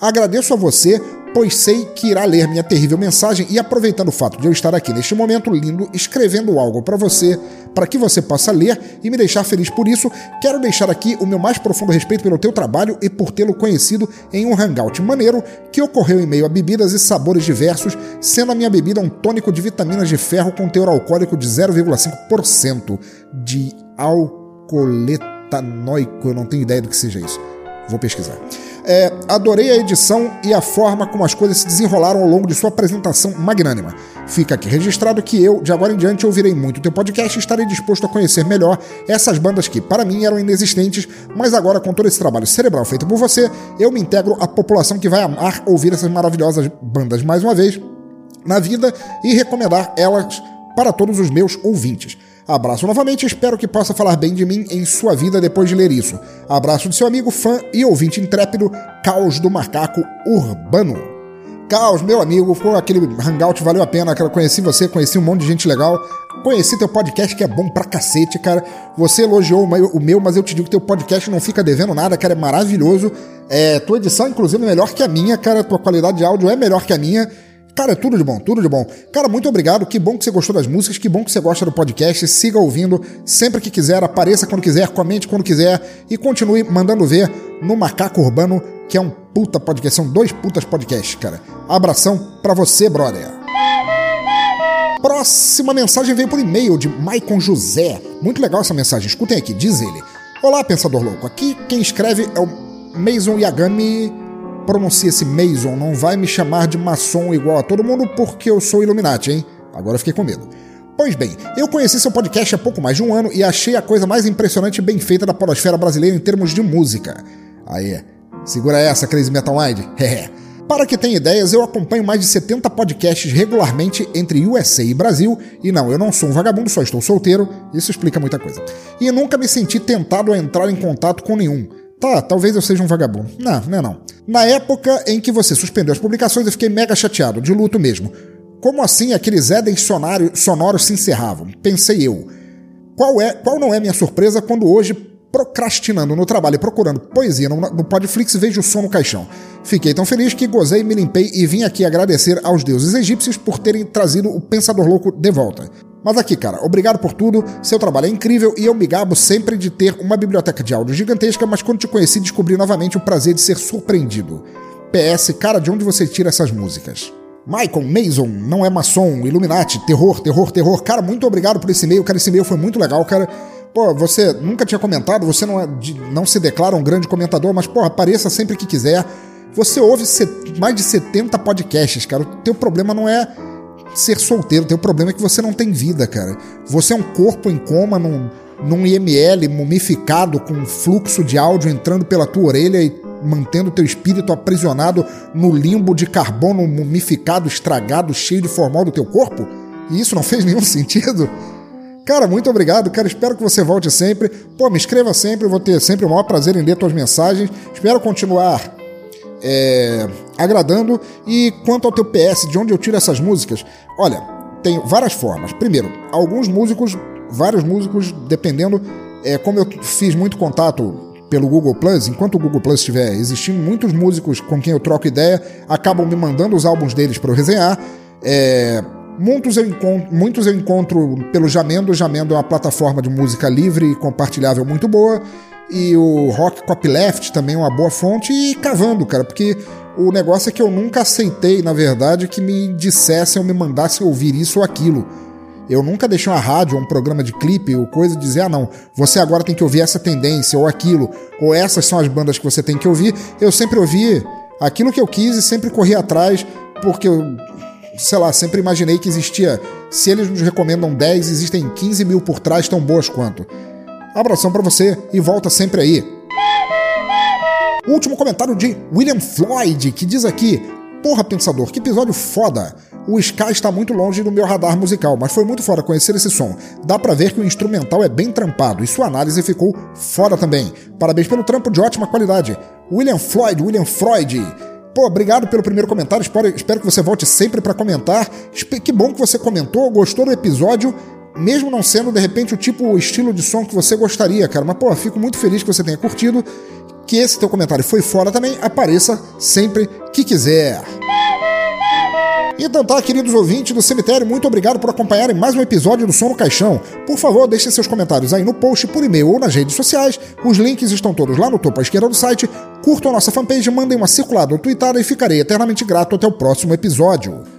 Agradeço 0.00 0.54
a 0.54 0.56
você 0.56 1.02
pois 1.36 1.54
sei 1.54 1.84
que 1.94 2.08
irá 2.08 2.24
ler 2.24 2.48
minha 2.48 2.64
terrível 2.64 2.96
mensagem 2.96 3.46
e 3.50 3.58
aproveitando 3.58 4.08
o 4.08 4.12
fato 4.12 4.40
de 4.40 4.46
eu 4.46 4.52
estar 4.52 4.74
aqui 4.74 4.90
neste 4.90 5.14
momento 5.14 5.50
lindo 5.50 5.86
escrevendo 5.92 6.58
algo 6.58 6.80
para 6.80 6.96
você, 6.96 7.38
para 7.74 7.86
que 7.86 7.98
você 7.98 8.22
possa 8.22 8.50
ler 8.50 8.98
e 9.04 9.10
me 9.10 9.18
deixar 9.18 9.44
feliz 9.44 9.68
por 9.68 9.86
isso, 9.86 10.10
quero 10.40 10.58
deixar 10.58 10.90
aqui 10.90 11.14
o 11.20 11.26
meu 11.26 11.38
mais 11.38 11.58
profundo 11.58 11.92
respeito 11.92 12.22
pelo 12.22 12.38
teu 12.38 12.52
trabalho 12.52 12.96
e 13.02 13.10
por 13.10 13.30
tê-lo 13.30 13.52
conhecido 13.52 14.08
em 14.32 14.46
um 14.46 14.58
hangout 14.58 15.02
maneiro 15.02 15.44
que 15.70 15.82
ocorreu 15.82 16.20
em 16.20 16.26
meio 16.26 16.46
a 16.46 16.48
bebidas 16.48 16.94
e 16.94 16.98
sabores 16.98 17.44
diversos, 17.44 17.98
sendo 18.18 18.52
a 18.52 18.54
minha 18.54 18.70
bebida 18.70 18.98
um 18.98 19.10
tônico 19.10 19.52
de 19.52 19.60
vitaminas 19.60 20.08
de 20.08 20.16
ferro 20.16 20.52
com 20.52 20.70
teor 20.70 20.88
alcoólico 20.88 21.36
de 21.36 21.46
0,5% 21.46 22.98
de 23.44 23.72
alcooletanoico, 23.98 26.28
eu 26.28 26.34
não 26.34 26.46
tenho 26.46 26.62
ideia 26.62 26.80
do 26.80 26.88
que 26.88 26.96
seja 26.96 27.20
isso. 27.20 27.38
Vou 27.88 27.98
pesquisar. 27.98 28.36
É, 28.88 29.12
adorei 29.28 29.70
a 29.70 29.76
edição 29.76 30.30
e 30.44 30.54
a 30.54 30.60
forma 30.60 31.08
como 31.08 31.24
as 31.24 31.34
coisas 31.34 31.58
se 31.58 31.66
desenrolaram 31.66 32.22
ao 32.22 32.28
longo 32.28 32.46
de 32.46 32.54
sua 32.54 32.68
apresentação 32.68 33.32
magnânima. 33.32 33.92
Fica 34.28 34.54
aqui 34.54 34.68
registrado 34.68 35.20
que 35.22 35.42
eu, 35.42 35.60
de 35.60 35.72
agora 35.72 35.92
em 35.92 35.96
diante, 35.96 36.24
ouvirei 36.24 36.54
muito 36.54 36.80
teu 36.80 36.92
podcast 36.92 37.36
e 37.36 37.40
estarei 37.40 37.66
disposto 37.66 38.06
a 38.06 38.08
conhecer 38.08 38.44
melhor 38.44 38.78
essas 39.08 39.38
bandas 39.38 39.66
que, 39.66 39.80
para 39.80 40.04
mim, 40.04 40.24
eram 40.24 40.38
inexistentes, 40.38 41.08
mas 41.34 41.52
agora, 41.52 41.80
com 41.80 41.92
todo 41.92 42.06
esse 42.06 42.18
trabalho 42.18 42.46
cerebral 42.46 42.84
feito 42.84 43.04
por 43.06 43.18
você, 43.18 43.50
eu 43.78 43.90
me 43.90 44.00
integro 44.00 44.36
à 44.40 44.46
população 44.46 44.98
que 44.98 45.08
vai 45.08 45.22
amar 45.22 45.62
ouvir 45.66 45.92
essas 45.92 46.10
maravilhosas 46.10 46.70
bandas 46.80 47.22
mais 47.24 47.42
uma 47.42 47.54
vez 47.54 47.80
na 48.44 48.60
vida 48.60 48.94
e 49.24 49.34
recomendar 49.34 49.92
elas 49.96 50.40
para 50.76 50.92
todos 50.92 51.18
os 51.18 51.30
meus 51.30 51.58
ouvintes. 51.64 52.16
Abraço 52.48 52.86
novamente 52.86 53.24
e 53.24 53.26
espero 53.26 53.58
que 53.58 53.66
possa 53.66 53.92
falar 53.92 54.14
bem 54.16 54.32
de 54.32 54.46
mim 54.46 54.64
em 54.70 54.84
sua 54.84 55.16
vida 55.16 55.40
depois 55.40 55.68
de 55.68 55.74
ler 55.74 55.90
isso. 55.90 56.18
Abraço 56.48 56.88
de 56.88 56.94
seu 56.94 57.06
amigo, 57.06 57.30
fã 57.30 57.60
e 57.74 57.84
ouvinte 57.84 58.20
intrépido, 58.20 58.70
Caos 59.02 59.40
do 59.40 59.50
Macaco 59.50 60.00
Urbano. 60.24 61.16
Caos, 61.68 62.00
meu 62.02 62.22
amigo, 62.22 62.54
foi 62.54 62.76
aquele 62.76 63.00
hangout, 63.00 63.60
valeu 63.64 63.82
a 63.82 63.86
pena, 63.86 64.14
cara. 64.14 64.30
Conheci 64.30 64.60
você, 64.60 64.86
conheci 64.86 65.18
um 65.18 65.22
monte 65.22 65.40
de 65.40 65.48
gente 65.48 65.66
legal. 65.66 65.98
Conheci 66.44 66.78
teu 66.78 66.88
podcast 66.88 67.34
que 67.34 67.42
é 67.42 67.48
bom 67.48 67.68
pra 67.68 67.82
cacete, 67.82 68.38
cara. 68.38 68.62
Você 68.96 69.22
elogiou 69.22 69.64
o 69.64 70.00
meu, 70.00 70.20
mas 70.20 70.36
eu 70.36 70.44
te 70.44 70.54
digo 70.54 70.66
que 70.66 70.70
teu 70.70 70.80
podcast 70.80 71.28
não 71.28 71.40
fica 71.40 71.64
devendo 71.64 71.92
nada, 71.92 72.16
cara. 72.16 72.34
É 72.34 72.36
maravilhoso. 72.36 73.10
É, 73.48 73.80
tua 73.80 73.96
edição, 73.96 74.28
inclusive, 74.28 74.62
é 74.62 74.66
melhor 74.66 74.90
que 74.90 75.02
a 75.02 75.08
minha, 75.08 75.36
cara. 75.36 75.64
Tua 75.64 75.80
qualidade 75.80 76.18
de 76.18 76.24
áudio 76.24 76.48
é 76.48 76.54
melhor 76.54 76.84
que 76.84 76.92
a 76.92 76.98
minha. 76.98 77.28
Cara, 77.76 77.92
é 77.92 77.94
tudo 77.94 78.16
de 78.16 78.24
bom, 78.24 78.40
tudo 78.40 78.62
de 78.62 78.68
bom. 78.70 78.86
Cara, 79.12 79.28
muito 79.28 79.46
obrigado. 79.50 79.84
Que 79.84 79.98
bom 79.98 80.16
que 80.16 80.24
você 80.24 80.30
gostou 80.30 80.56
das 80.56 80.66
músicas, 80.66 80.96
que 80.96 81.10
bom 81.10 81.22
que 81.22 81.30
você 81.30 81.38
gosta 81.40 81.62
do 81.62 81.70
podcast. 81.70 82.26
Siga 82.26 82.58
ouvindo 82.58 83.02
sempre 83.22 83.60
que 83.60 83.70
quiser, 83.70 84.02
apareça 84.02 84.46
quando 84.46 84.62
quiser, 84.62 84.88
comente 84.88 85.28
quando 85.28 85.44
quiser 85.44 86.06
e 86.08 86.16
continue 86.16 86.64
mandando 86.64 87.04
ver 87.04 87.30
no 87.60 87.76
Macaco 87.76 88.22
Urbano, 88.22 88.62
que 88.88 88.96
é 88.96 89.00
um 89.00 89.10
puta 89.10 89.60
podcast. 89.60 89.94
São 89.94 90.10
dois 90.10 90.32
putas 90.32 90.64
podcasts, 90.64 91.16
cara. 91.16 91.38
Abração 91.68 92.38
pra 92.42 92.54
você, 92.54 92.88
brother. 92.88 93.28
Próxima 95.02 95.74
mensagem 95.74 96.14
veio 96.14 96.28
por 96.28 96.40
e-mail 96.40 96.78
de 96.78 96.88
Maicon 96.88 97.38
José. 97.38 98.00
Muito 98.22 98.40
legal 98.40 98.62
essa 98.62 98.72
mensagem. 98.72 99.06
Escutem 99.06 99.36
aqui, 99.36 99.52
diz 99.52 99.82
ele. 99.82 100.02
Olá, 100.42 100.64
pensador 100.64 101.02
louco. 101.02 101.26
Aqui 101.26 101.54
quem 101.68 101.82
escreve 101.82 102.26
é 102.34 102.40
o 102.40 102.48
Mason 102.98 103.38
Yagami 103.38 104.25
pronuncia 104.66 105.08
esse 105.08 105.24
Mason, 105.24 105.76
não 105.76 105.94
vai 105.94 106.16
me 106.16 106.26
chamar 106.26 106.66
de 106.66 106.76
maçom 106.76 107.32
igual 107.32 107.58
a 107.58 107.62
todo 107.62 107.84
mundo 107.84 108.06
porque 108.16 108.50
eu 108.50 108.60
sou 108.60 108.82
Illuminati, 108.82 109.30
hein? 109.30 109.46
Agora 109.72 109.98
fiquei 109.98 110.12
com 110.12 110.24
medo. 110.24 110.48
Pois 110.96 111.14
bem, 111.14 111.36
eu 111.56 111.68
conheci 111.68 112.00
seu 112.00 112.10
podcast 112.10 112.54
há 112.54 112.58
pouco 112.58 112.80
mais 112.80 112.96
de 112.96 113.02
um 113.02 113.14
ano 113.14 113.30
e 113.32 113.44
achei 113.44 113.76
a 113.76 113.82
coisa 113.82 114.06
mais 114.06 114.26
impressionante 114.26 114.78
e 114.78 114.82
bem 114.82 114.98
feita 114.98 115.24
da 115.24 115.34
podosfera 115.34 115.76
brasileira 115.76 116.16
em 116.16 116.20
termos 116.20 116.52
de 116.52 116.62
música. 116.62 117.22
Aí, 117.66 118.02
segura 118.44 118.78
essa, 118.78 119.06
Crazy 119.06 119.30
Metal 119.30 119.54
Mind. 119.54 119.78
Para 120.66 120.84
que 120.84 120.98
tenha 120.98 121.16
ideias, 121.16 121.52
eu 121.52 121.62
acompanho 121.62 122.02
mais 122.02 122.20
de 122.20 122.26
70 122.26 122.68
podcasts 122.70 123.30
regularmente 123.30 124.08
entre 124.12 124.44
USA 124.44 124.82
e 124.82 124.92
Brasil, 124.92 125.38
e 125.62 125.70
não, 125.70 125.92
eu 125.92 125.98
não 125.98 126.10
sou 126.10 126.28
um 126.28 126.32
vagabundo, 126.32 126.68
só 126.68 126.82
estou 126.82 127.00
solteiro, 127.00 127.48
isso 127.72 127.90
explica 127.90 128.18
muita 128.18 128.36
coisa. 128.36 128.60
E 129.00 129.12
nunca 129.12 129.38
me 129.38 129.46
senti 129.46 129.78
tentado 129.78 130.32
a 130.32 130.38
entrar 130.38 130.68
em 130.68 130.74
contato 130.74 131.22
com 131.22 131.36
nenhum. 131.36 131.68
Tá, 132.00 132.20
talvez 132.20 132.54
eu 132.54 132.62
seja 132.62 132.82
um 132.82 132.86
vagabundo. 132.86 133.30
Não, 133.38 133.60
não 133.60 133.78
é 133.78 133.82
não. 133.82 134.00
Na 134.26 134.44
época 134.44 135.04
em 135.06 135.20
que 135.20 135.32
você 135.32 135.54
suspendeu 135.54 135.92
as 135.92 135.98
publicações, 135.98 136.46
eu 136.46 136.52
fiquei 136.52 136.68
mega 136.68 136.94
chateado, 136.94 137.40
de 137.40 137.52
luto 137.52 137.78
mesmo. 137.78 138.12
Como 138.60 138.82
assim 138.82 139.12
aqueles 139.12 139.50
Éden 139.50 139.76
sonoros 139.76 140.84
se 140.84 140.92
encerravam? 140.92 141.48
Pensei 141.62 142.06
eu. 142.06 142.26
Qual, 142.96 143.20
é, 143.20 143.32
qual 143.32 143.58
não 143.58 143.72
é 143.72 143.78
minha 143.78 143.92
surpresa 143.92 144.42
quando 144.42 144.66
hoje, 144.66 144.94
procrastinando 145.30 146.16
no 146.16 146.26
trabalho 146.26 146.56
e 146.56 146.58
procurando 146.58 147.00
poesia 147.00 147.48
no, 147.48 147.60
no 147.60 147.84
Podflix, 147.84 148.34
vejo 148.36 148.60
o 148.60 148.64
som 148.64 148.82
no 148.82 148.88
caixão? 148.88 149.28
Fiquei 149.62 149.92
tão 149.92 150.04
feliz 150.04 150.32
que 150.32 150.46
gozei, 150.46 150.82
me 150.82 150.94
limpei 150.94 151.30
e 151.34 151.46
vim 151.46 151.62
aqui 151.62 151.84
agradecer 151.84 152.40
aos 152.42 152.64
deuses 152.64 152.94
egípcios 152.94 153.36
por 153.36 153.58
terem 153.58 153.84
trazido 153.84 154.30
o 154.30 154.40
Pensador 154.40 154.86
Louco 154.86 155.12
de 155.12 155.30
volta. 155.30 155.70
Mas 156.06 156.18
aqui, 156.18 156.36
cara, 156.36 156.64
obrigado 156.64 157.00
por 157.00 157.12
tudo, 157.12 157.44
seu 157.60 157.80
trabalho 157.80 158.06
é 158.06 158.08
incrível 158.08 158.54
e 158.56 158.64
eu 158.64 158.72
me 158.72 158.86
gabo 158.86 159.16
sempre 159.16 159.56
de 159.56 159.70
ter 159.70 159.96
uma 159.98 160.16
biblioteca 160.16 160.62
de 160.62 160.72
áudio 160.72 160.94
gigantesca, 160.94 161.44
mas 161.46 161.62
quando 161.62 161.80
te 161.80 161.88
conheci 161.88 162.20
descobri 162.20 162.56
novamente 162.56 162.96
o 162.96 163.00
prazer 163.00 163.34
de 163.34 163.40
ser 163.40 163.56
surpreendido. 163.56 164.44
PS, 164.92 165.34
cara, 165.36 165.58
de 165.58 165.68
onde 165.68 165.84
você 165.84 166.06
tira 166.06 166.28
essas 166.28 166.52
músicas? 166.52 167.12
Michael 167.44 167.82
Mason, 167.82 168.26
não 168.28 168.64
é 168.64 168.70
maçom, 168.70 169.26
Illuminati, 169.26 169.84
terror, 169.84 170.20
terror, 170.20 170.52
terror. 170.52 170.80
Cara, 170.84 171.02
muito 171.02 171.26
obrigado 171.26 171.58
por 171.58 171.68
esse 171.70 171.86
e-mail, 171.86 172.04
cara, 172.04 172.18
esse 172.18 172.30
e-mail 172.30 172.44
foi 172.44 172.56
muito 172.56 172.78
legal, 172.78 173.04
cara. 173.04 173.28
Pô, 173.74 173.92
você 173.92 174.32
nunca 174.32 174.64
tinha 174.64 174.78
comentado, 174.78 175.26
você 175.26 175.44
não, 175.44 175.60
é 175.60 175.66
de, 175.66 175.92
não 176.12 176.24
se 176.24 176.38
declara 176.38 176.76
um 176.76 176.84
grande 176.84 177.08
comentador, 177.08 177.52
mas, 177.52 177.66
pô, 177.66 177.82
apareça 177.82 178.30
sempre 178.30 178.56
que 178.56 178.64
quiser. 178.64 179.04
Você 179.54 179.80
ouve 179.80 180.06
set, 180.06 180.30
mais 180.56 180.72
de 180.76 180.84
70 180.84 181.36
podcasts, 181.40 182.06
cara. 182.06 182.22
O 182.22 182.26
teu 182.44 182.54
problema 182.54 182.94
não 182.94 183.08
é 183.08 183.26
ser 183.98 184.18
solteiro. 184.18 184.66
O 184.72 184.78
problema 184.78 185.10
é 185.10 185.14
que 185.14 185.22
você 185.22 185.40
não 185.40 185.52
tem 185.52 185.72
vida, 185.72 186.06
cara. 186.06 186.36
Você 186.66 186.92
é 186.92 186.96
um 186.96 187.02
corpo 187.02 187.50
em 187.50 187.56
coma 187.56 187.98
num, 187.98 188.28
num 188.64 188.86
IML 188.86 189.48
mumificado 189.48 190.40
com 190.40 190.64
fluxo 190.64 191.24
de 191.24 191.38
áudio 191.38 191.70
entrando 191.70 192.04
pela 192.04 192.26
tua 192.26 192.44
orelha 192.44 192.82
e 192.82 192.94
mantendo 193.22 193.70
teu 193.70 193.84
espírito 193.84 194.32
aprisionado 194.32 195.04
no 195.34 195.54
limbo 195.54 195.94
de 195.94 196.06
carbono 196.06 196.66
mumificado, 196.66 197.48
estragado, 197.48 198.12
cheio 198.12 198.42
de 198.42 198.48
formal 198.48 198.84
do 198.84 198.92
teu 198.92 199.04
corpo? 199.04 199.46
E 199.90 200.00
isso 200.00 200.14
não 200.14 200.22
fez 200.22 200.44
nenhum 200.44 200.62
sentido? 200.62 201.28
Cara, 202.04 202.28
muito 202.28 202.48
obrigado, 202.48 202.88
cara. 202.90 203.08
Espero 203.08 203.36
que 203.36 203.42
você 203.42 203.64
volte 203.64 203.90
sempre. 203.90 204.28
Pô, 204.28 204.70
me 204.70 204.76
escreva 204.76 205.12
sempre, 205.12 205.44
eu 205.44 205.50
vou 205.50 205.58
ter 205.58 205.80
sempre 205.80 206.06
o 206.06 206.08
maior 206.08 206.22
prazer 206.22 206.54
em 206.56 206.62
ler 206.62 206.76
tuas 206.76 206.92
mensagens. 206.92 207.50
Espero 207.74 207.98
continuar 207.98 208.76
é, 209.42 210.08
agradando. 210.38 211.00
E 211.26 211.52
quanto 211.64 211.86
ao 211.86 211.92
teu 211.92 212.04
PS, 212.04 212.48
de 212.48 212.58
onde 212.58 212.72
eu 212.72 212.78
tiro 212.78 212.96
essas 212.96 213.20
músicas? 213.20 213.64
Olha, 213.98 214.20
tem 214.62 214.80
várias 214.84 215.12
formas. 215.12 215.52
Primeiro, 215.52 215.90
alguns 216.10 216.48
músicos, 216.48 216.96
vários 217.30 217.62
músicos, 217.62 218.12
dependendo, 218.28 218.80
é, 219.24 219.38
como 219.38 219.58
eu 219.58 219.66
fiz 219.82 220.14
muito 220.14 220.36
contato 220.36 221.06
pelo 221.28 221.48
Google 221.48 221.74
Plus, 221.74 222.06
enquanto 222.08 222.36
o 222.36 222.38
Google 222.38 222.60
Plus 222.60 222.80
estiver 222.80 223.12
existindo, 223.12 223.58
muitos 223.58 223.92
músicos 223.92 224.40
com 224.40 224.60
quem 224.60 224.72
eu 224.72 224.80
troco 224.80 225.06
ideia 225.06 225.42
acabam 225.68 226.06
me 226.06 226.14
mandando 226.14 226.54
os 226.54 226.64
álbuns 226.64 226.94
deles 226.94 227.18
para 227.18 227.30
eu 227.30 227.34
resenhar. 227.34 227.78
É, 228.22 228.82
muitos, 229.18 229.56
eu 229.56 229.66
encontro, 229.66 230.14
muitos 230.14 230.46
eu 230.46 230.54
encontro 230.54 231.16
pelo 231.32 231.48
Jamendo. 231.48 231.92
O 231.92 231.94
Jamendo 231.94 232.34
é 232.34 232.36
uma 232.36 232.44
plataforma 232.44 233.02
de 233.02 233.10
música 233.10 233.48
livre 233.48 233.90
e 233.92 233.94
compartilhável 233.94 234.64
muito 234.64 234.86
boa. 234.86 235.20
E 235.70 235.96
o 235.96 236.30
Rock 236.30 236.64
Copyleft 236.64 237.32
também 237.32 237.56
é 237.56 237.58
uma 237.58 237.70
boa 237.70 237.90
fonte. 237.90 238.32
E 238.32 238.54
cavando, 238.54 239.04
cara, 239.04 239.24
porque 239.24 239.56
o 239.96 240.12
negócio 240.12 240.48
é 240.48 240.52
que 240.52 240.60
eu 240.60 240.70
nunca 240.70 241.02
aceitei, 241.02 241.62
na 241.62 241.72
verdade, 241.72 242.28
que 242.28 242.40
me 242.40 242.72
dissessem 242.74 243.40
ou 243.40 243.46
me 243.46 243.52
mandassem 243.52 244.06
ouvir 244.06 244.34
isso 244.34 244.58
ou 244.58 244.64
aquilo. 244.64 245.06
Eu 245.68 245.82
nunca 245.82 246.06
deixei 246.06 246.32
uma 246.32 246.38
rádio, 246.38 246.78
um 246.78 246.86
programa 246.86 247.24
de 247.24 247.32
clipe 247.32 247.74
ou 247.74 247.86
coisa 247.86 248.14
dizer, 248.14 248.42
ah 248.42 248.48
não, 248.48 248.68
você 248.94 249.18
agora 249.18 249.42
tem 249.42 249.54
que 249.54 249.64
ouvir 249.64 249.80
essa 249.80 249.98
tendência 249.98 250.56
ou 250.58 250.66
aquilo, 250.66 251.10
ou 251.40 251.52
essas 251.52 251.86
são 251.86 251.98
as 251.98 252.06
bandas 252.06 252.38
que 252.38 252.44
você 252.44 252.62
tem 252.62 252.78
que 252.78 252.86
ouvir. 252.86 253.14
Eu 253.40 253.50
sempre 253.50 253.78
ouvi 253.78 254.24
aquilo 254.60 254.92
que 254.92 255.00
eu 255.00 255.06
quis 255.06 255.36
e 255.36 255.42
sempre 255.42 255.70
corri 255.70 255.94
atrás, 255.94 256.46
porque 256.82 257.08
eu, 257.08 257.36
sei 257.96 258.18
lá, 258.18 258.32
sempre 258.32 258.60
imaginei 258.60 258.98
que 258.98 259.08
existia, 259.08 259.60
se 259.90 260.10
eles 260.10 260.28
nos 260.28 260.40
recomendam 260.40 260.94
10, 260.94 261.30
existem 261.30 261.68
15 261.68 262.04
mil 262.04 262.20
por 262.20 262.38
trás 262.38 262.68
tão 262.68 262.80
boas 262.80 263.08
quanto. 263.08 263.44
Abração 264.14 264.52
para 264.52 264.62
você 264.62 264.96
e 265.12 265.18
volta 265.18 265.50
sempre 265.50 265.80
aí. 265.80 266.16
Último 267.88 268.16
comentário 268.16 268.56
de 268.56 268.76
William 268.92 269.20
Floyd, 269.20 269.92
que 269.92 270.04
diz 270.04 270.24
aqui: 270.24 270.60
Porra, 271.02 271.22
pensador, 271.22 271.70
que 271.70 271.78
episódio 271.78 272.12
foda! 272.12 272.74
O 273.06 273.20
Sky 273.20 273.52
está 273.52 273.70
muito 273.70 273.92
longe 273.92 274.24
do 274.24 274.32
meu 274.32 274.44
radar 274.44 274.76
musical, 274.76 275.16
mas 275.16 275.32
foi 275.32 275.44
muito 275.44 275.62
foda 275.62 275.80
conhecer 275.80 276.16
esse 276.16 276.28
som. 276.28 276.56
Dá 276.84 276.98
pra 276.98 277.14
ver 277.14 277.32
que 277.32 277.40
o 277.40 277.44
instrumental 277.44 278.02
é 278.02 278.08
bem 278.08 278.32
trampado 278.32 278.82
e 278.82 278.86
sua 278.86 279.06
análise 279.06 279.40
ficou 279.44 279.72
foda 279.94 280.36
também. 280.36 280.72
Parabéns 280.98 281.28
pelo 281.28 281.44
trampo 281.44 281.70
de 281.70 281.80
ótima 281.80 282.08
qualidade. 282.08 282.58
William 282.90 283.18
Floyd, 283.18 283.62
William 283.62 283.84
Freud. 283.84 284.44
Pô, 284.92 285.06
obrigado 285.06 285.46
pelo 285.46 285.62
primeiro 285.62 285.86
comentário. 285.86 286.22
Espero, 286.22 286.48
espero 286.48 286.80
que 286.80 286.86
você 286.86 287.00
volte 287.00 287.24
sempre 287.24 287.60
para 287.60 287.74
comentar. 287.74 288.28
Que 288.82 288.90
bom 288.90 289.12
que 289.12 289.20
você 289.20 289.38
comentou, 289.38 289.88
gostou 289.92 290.24
do 290.24 290.32
episódio, 290.32 290.92
mesmo 291.36 291.70
não 291.70 291.84
sendo 291.84 292.10
de 292.10 292.18
repente 292.18 292.54
o 292.54 292.56
tipo, 292.56 292.84
o 292.84 292.98
estilo 292.98 293.32
de 293.32 293.42
som 293.42 293.64
que 293.64 293.74
você 293.74 293.94
gostaria, 293.94 294.48
cara. 294.48 294.64
Mas, 294.64 294.76
pô, 294.76 294.92
fico 294.96 295.20
muito 295.20 295.38
feliz 295.38 295.62
que 295.62 295.72
você 295.72 295.84
tenha 295.84 295.96
curtido. 295.96 296.44
Que 297.06 297.18
esse 297.18 297.38
teu 297.38 297.48
comentário 297.48 297.84
foi 297.84 298.02
fora 298.02 298.32
também. 298.32 298.58
Apareça 298.60 299.20
sempre 299.38 299.88
que 300.12 300.24
quiser. 300.24 300.82
Então 302.58 302.82
tá, 302.82 303.00
queridos 303.02 303.34
ouvintes 303.34 303.74
do 303.74 303.82
cemitério, 303.82 304.26
muito 304.26 304.48
obrigado 304.48 304.78
por 304.78 304.88
acompanharem 304.88 305.36
mais 305.36 305.54
um 305.54 305.60
episódio 305.60 306.06
do 306.06 306.12
Som 306.12 306.30
no 306.30 306.34
Caixão. 306.34 306.80
Por 307.06 307.18
favor, 307.18 307.46
deixem 307.46 307.70
seus 307.70 307.86
comentários 307.86 308.32
aí 308.32 308.42
no 308.42 308.54
post, 308.54 308.86
por 308.86 309.04
e-mail 309.04 309.28
ou 309.30 309.38
nas 309.38 309.54
redes 309.54 309.76
sociais. 309.76 310.18
Os 310.42 310.56
links 310.56 310.90
estão 310.90 311.12
todos 311.12 311.36
lá 311.36 311.50
no 311.50 311.58
topo 311.58 311.80
à 311.80 311.82
esquerda 311.82 312.08
do 312.08 312.14
site. 312.14 312.48
Curtam 312.82 313.10
a 313.10 313.14
nossa 313.14 313.30
fanpage, 313.30 313.70
mandem 313.70 313.98
uma 313.98 314.06
circulada 314.06 314.54
ou 314.54 314.58
tweetada 314.58 314.98
e 314.98 315.04
ficarei 315.04 315.40
eternamente 315.40 315.84
grato 315.84 316.16
até 316.16 316.26
o 316.26 316.32
próximo 316.32 316.72
episódio. 316.72 317.55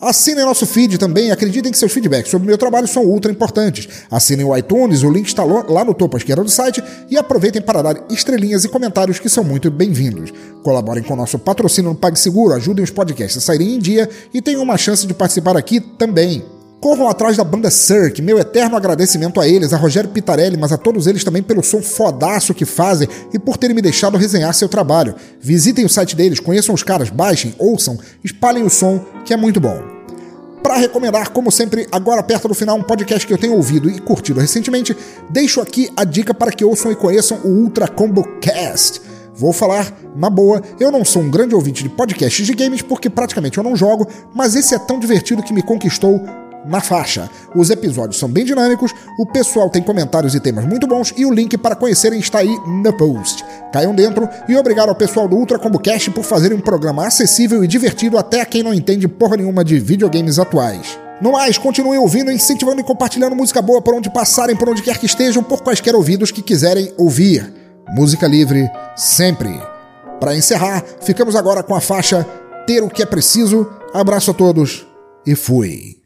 Assinem 0.00 0.44
nosso 0.44 0.66
feed 0.66 0.98
também 0.98 1.30
acreditem 1.30 1.72
que 1.72 1.78
seus 1.78 1.92
feedbacks 1.92 2.30
sobre 2.30 2.46
o 2.46 2.48
meu 2.48 2.58
trabalho 2.58 2.86
são 2.86 3.04
ultra 3.04 3.32
importantes. 3.32 3.88
Assinem 4.10 4.44
o 4.44 4.56
iTunes, 4.56 5.02
o 5.02 5.10
link 5.10 5.26
está 5.26 5.42
lá 5.42 5.84
no 5.84 5.94
topo 5.94 6.16
à 6.16 6.18
esquerda 6.18 6.44
do 6.44 6.50
site 6.50 6.82
e 7.10 7.16
aproveitem 7.16 7.62
para 7.62 7.82
dar 7.82 8.04
estrelinhas 8.10 8.64
e 8.64 8.68
comentários 8.68 9.18
que 9.18 9.28
são 9.28 9.42
muito 9.42 9.70
bem-vindos. 9.70 10.32
Colaborem 10.62 11.02
com 11.02 11.14
o 11.14 11.16
nosso 11.16 11.38
patrocínio 11.38 11.92
no 11.92 11.96
PagSeguro, 11.96 12.54
ajudem 12.54 12.84
os 12.84 12.90
podcasts 12.90 13.38
a 13.38 13.40
saírem 13.40 13.74
em 13.74 13.78
dia 13.78 14.08
e 14.34 14.42
tenham 14.42 14.62
uma 14.62 14.76
chance 14.76 15.06
de 15.06 15.14
participar 15.14 15.56
aqui 15.56 15.80
também. 15.80 16.55
Corram 16.80 17.08
atrás 17.08 17.36
da 17.36 17.42
banda 17.42 17.70
Cirque, 17.70 18.20
meu 18.20 18.38
eterno 18.38 18.76
agradecimento 18.76 19.40
a 19.40 19.48
eles, 19.48 19.72
a 19.72 19.78
Rogério 19.78 20.10
Pitarelli, 20.10 20.58
mas 20.58 20.72
a 20.72 20.76
todos 20.76 21.06
eles 21.06 21.24
também 21.24 21.42
pelo 21.42 21.62
som 21.62 21.80
fodaço 21.80 22.52
que 22.52 22.66
fazem 22.66 23.08
e 23.32 23.38
por 23.38 23.56
terem 23.56 23.74
me 23.74 23.80
deixado 23.80 24.18
resenhar 24.18 24.52
seu 24.52 24.68
trabalho. 24.68 25.14
Visitem 25.40 25.86
o 25.86 25.88
site 25.88 26.14
deles, 26.14 26.38
conheçam 26.38 26.74
os 26.74 26.82
caras, 26.82 27.08
baixem, 27.08 27.54
ouçam, 27.58 27.98
espalhem 28.22 28.62
o 28.62 28.70
som, 28.70 29.02
que 29.24 29.32
é 29.32 29.36
muito 29.36 29.58
bom. 29.58 29.82
Para 30.62 30.76
recomendar, 30.76 31.30
como 31.30 31.50
sempre, 31.50 31.88
agora 31.90 32.22
perto 32.22 32.48
do 32.48 32.54
final, 32.54 32.76
um 32.76 32.82
podcast 32.82 33.26
que 33.26 33.32
eu 33.32 33.38
tenho 33.38 33.54
ouvido 33.54 33.88
e 33.88 33.98
curtido 33.98 34.38
recentemente, 34.38 34.94
deixo 35.30 35.62
aqui 35.62 35.90
a 35.96 36.04
dica 36.04 36.34
para 36.34 36.52
que 36.52 36.64
ouçam 36.64 36.92
e 36.92 36.96
conheçam 36.96 37.38
o 37.42 37.48
Ultra 37.48 37.88
Combo 37.88 38.22
Cast. 38.40 39.00
Vou 39.34 39.52
falar 39.52 39.92
na 40.14 40.28
boa, 40.28 40.62
eu 40.78 40.90
não 40.90 41.04
sou 41.04 41.22
um 41.22 41.30
grande 41.30 41.54
ouvinte 41.54 41.82
de 41.82 41.88
podcasts 41.88 42.46
de 42.46 42.54
games 42.54 42.82
porque 42.82 43.08
praticamente 43.08 43.58
eu 43.58 43.64
não 43.64 43.76
jogo, 43.76 44.06
mas 44.34 44.54
esse 44.54 44.74
é 44.74 44.78
tão 44.78 44.98
divertido 44.98 45.42
que 45.42 45.52
me 45.52 45.62
conquistou 45.62 46.20
na 46.66 46.80
faixa. 46.80 47.30
Os 47.54 47.70
episódios 47.70 48.18
são 48.18 48.28
bem 48.28 48.44
dinâmicos, 48.44 48.92
o 49.18 49.26
pessoal 49.26 49.70
tem 49.70 49.82
comentários 49.82 50.34
e 50.34 50.40
temas 50.40 50.64
muito 50.64 50.86
bons 50.86 51.12
e 51.16 51.24
o 51.24 51.32
link 51.32 51.56
para 51.56 51.76
conhecerem 51.76 52.18
está 52.18 52.40
aí 52.40 52.56
no 52.66 52.92
post. 52.96 53.44
Caiam 53.72 53.94
dentro 53.94 54.28
e 54.48 54.56
obrigado 54.56 54.88
ao 54.88 54.94
pessoal 54.94 55.28
do 55.28 55.36
Ultra 55.36 55.58
Combo 55.58 55.78
Cast 55.78 56.10
por 56.10 56.24
fazerem 56.24 56.56
um 56.56 56.60
programa 56.60 57.06
acessível 57.06 57.62
e 57.62 57.68
divertido 57.68 58.18
até 58.18 58.40
a 58.40 58.46
quem 58.46 58.62
não 58.62 58.74
entende 58.74 59.08
porra 59.08 59.36
nenhuma 59.36 59.64
de 59.64 59.78
videogames 59.78 60.38
atuais. 60.38 60.98
No 61.20 61.32
mais, 61.32 61.56
continuem 61.56 61.98
ouvindo, 61.98 62.30
incentivando 62.30 62.80
e 62.80 62.84
compartilhando 62.84 63.34
música 63.34 63.62
boa 63.62 63.80
por 63.80 63.94
onde 63.94 64.10
passarem, 64.10 64.54
por 64.54 64.68
onde 64.68 64.82
quer 64.82 64.98
que 64.98 65.06
estejam, 65.06 65.42
por 65.42 65.62
quaisquer 65.62 65.94
ouvidos 65.94 66.30
que 66.30 66.42
quiserem 66.42 66.92
ouvir. 66.98 67.50
Música 67.88 68.26
livre, 68.26 68.70
sempre. 68.94 69.58
Para 70.20 70.36
encerrar, 70.36 70.84
ficamos 71.00 71.34
agora 71.34 71.62
com 71.62 71.74
a 71.74 71.80
faixa 71.80 72.26
Ter 72.66 72.82
o 72.82 72.90
que 72.90 73.02
é 73.02 73.06
preciso. 73.06 73.70
Abraço 73.94 74.32
a 74.32 74.34
todos 74.34 74.84
e 75.24 75.36
fui. 75.36 76.05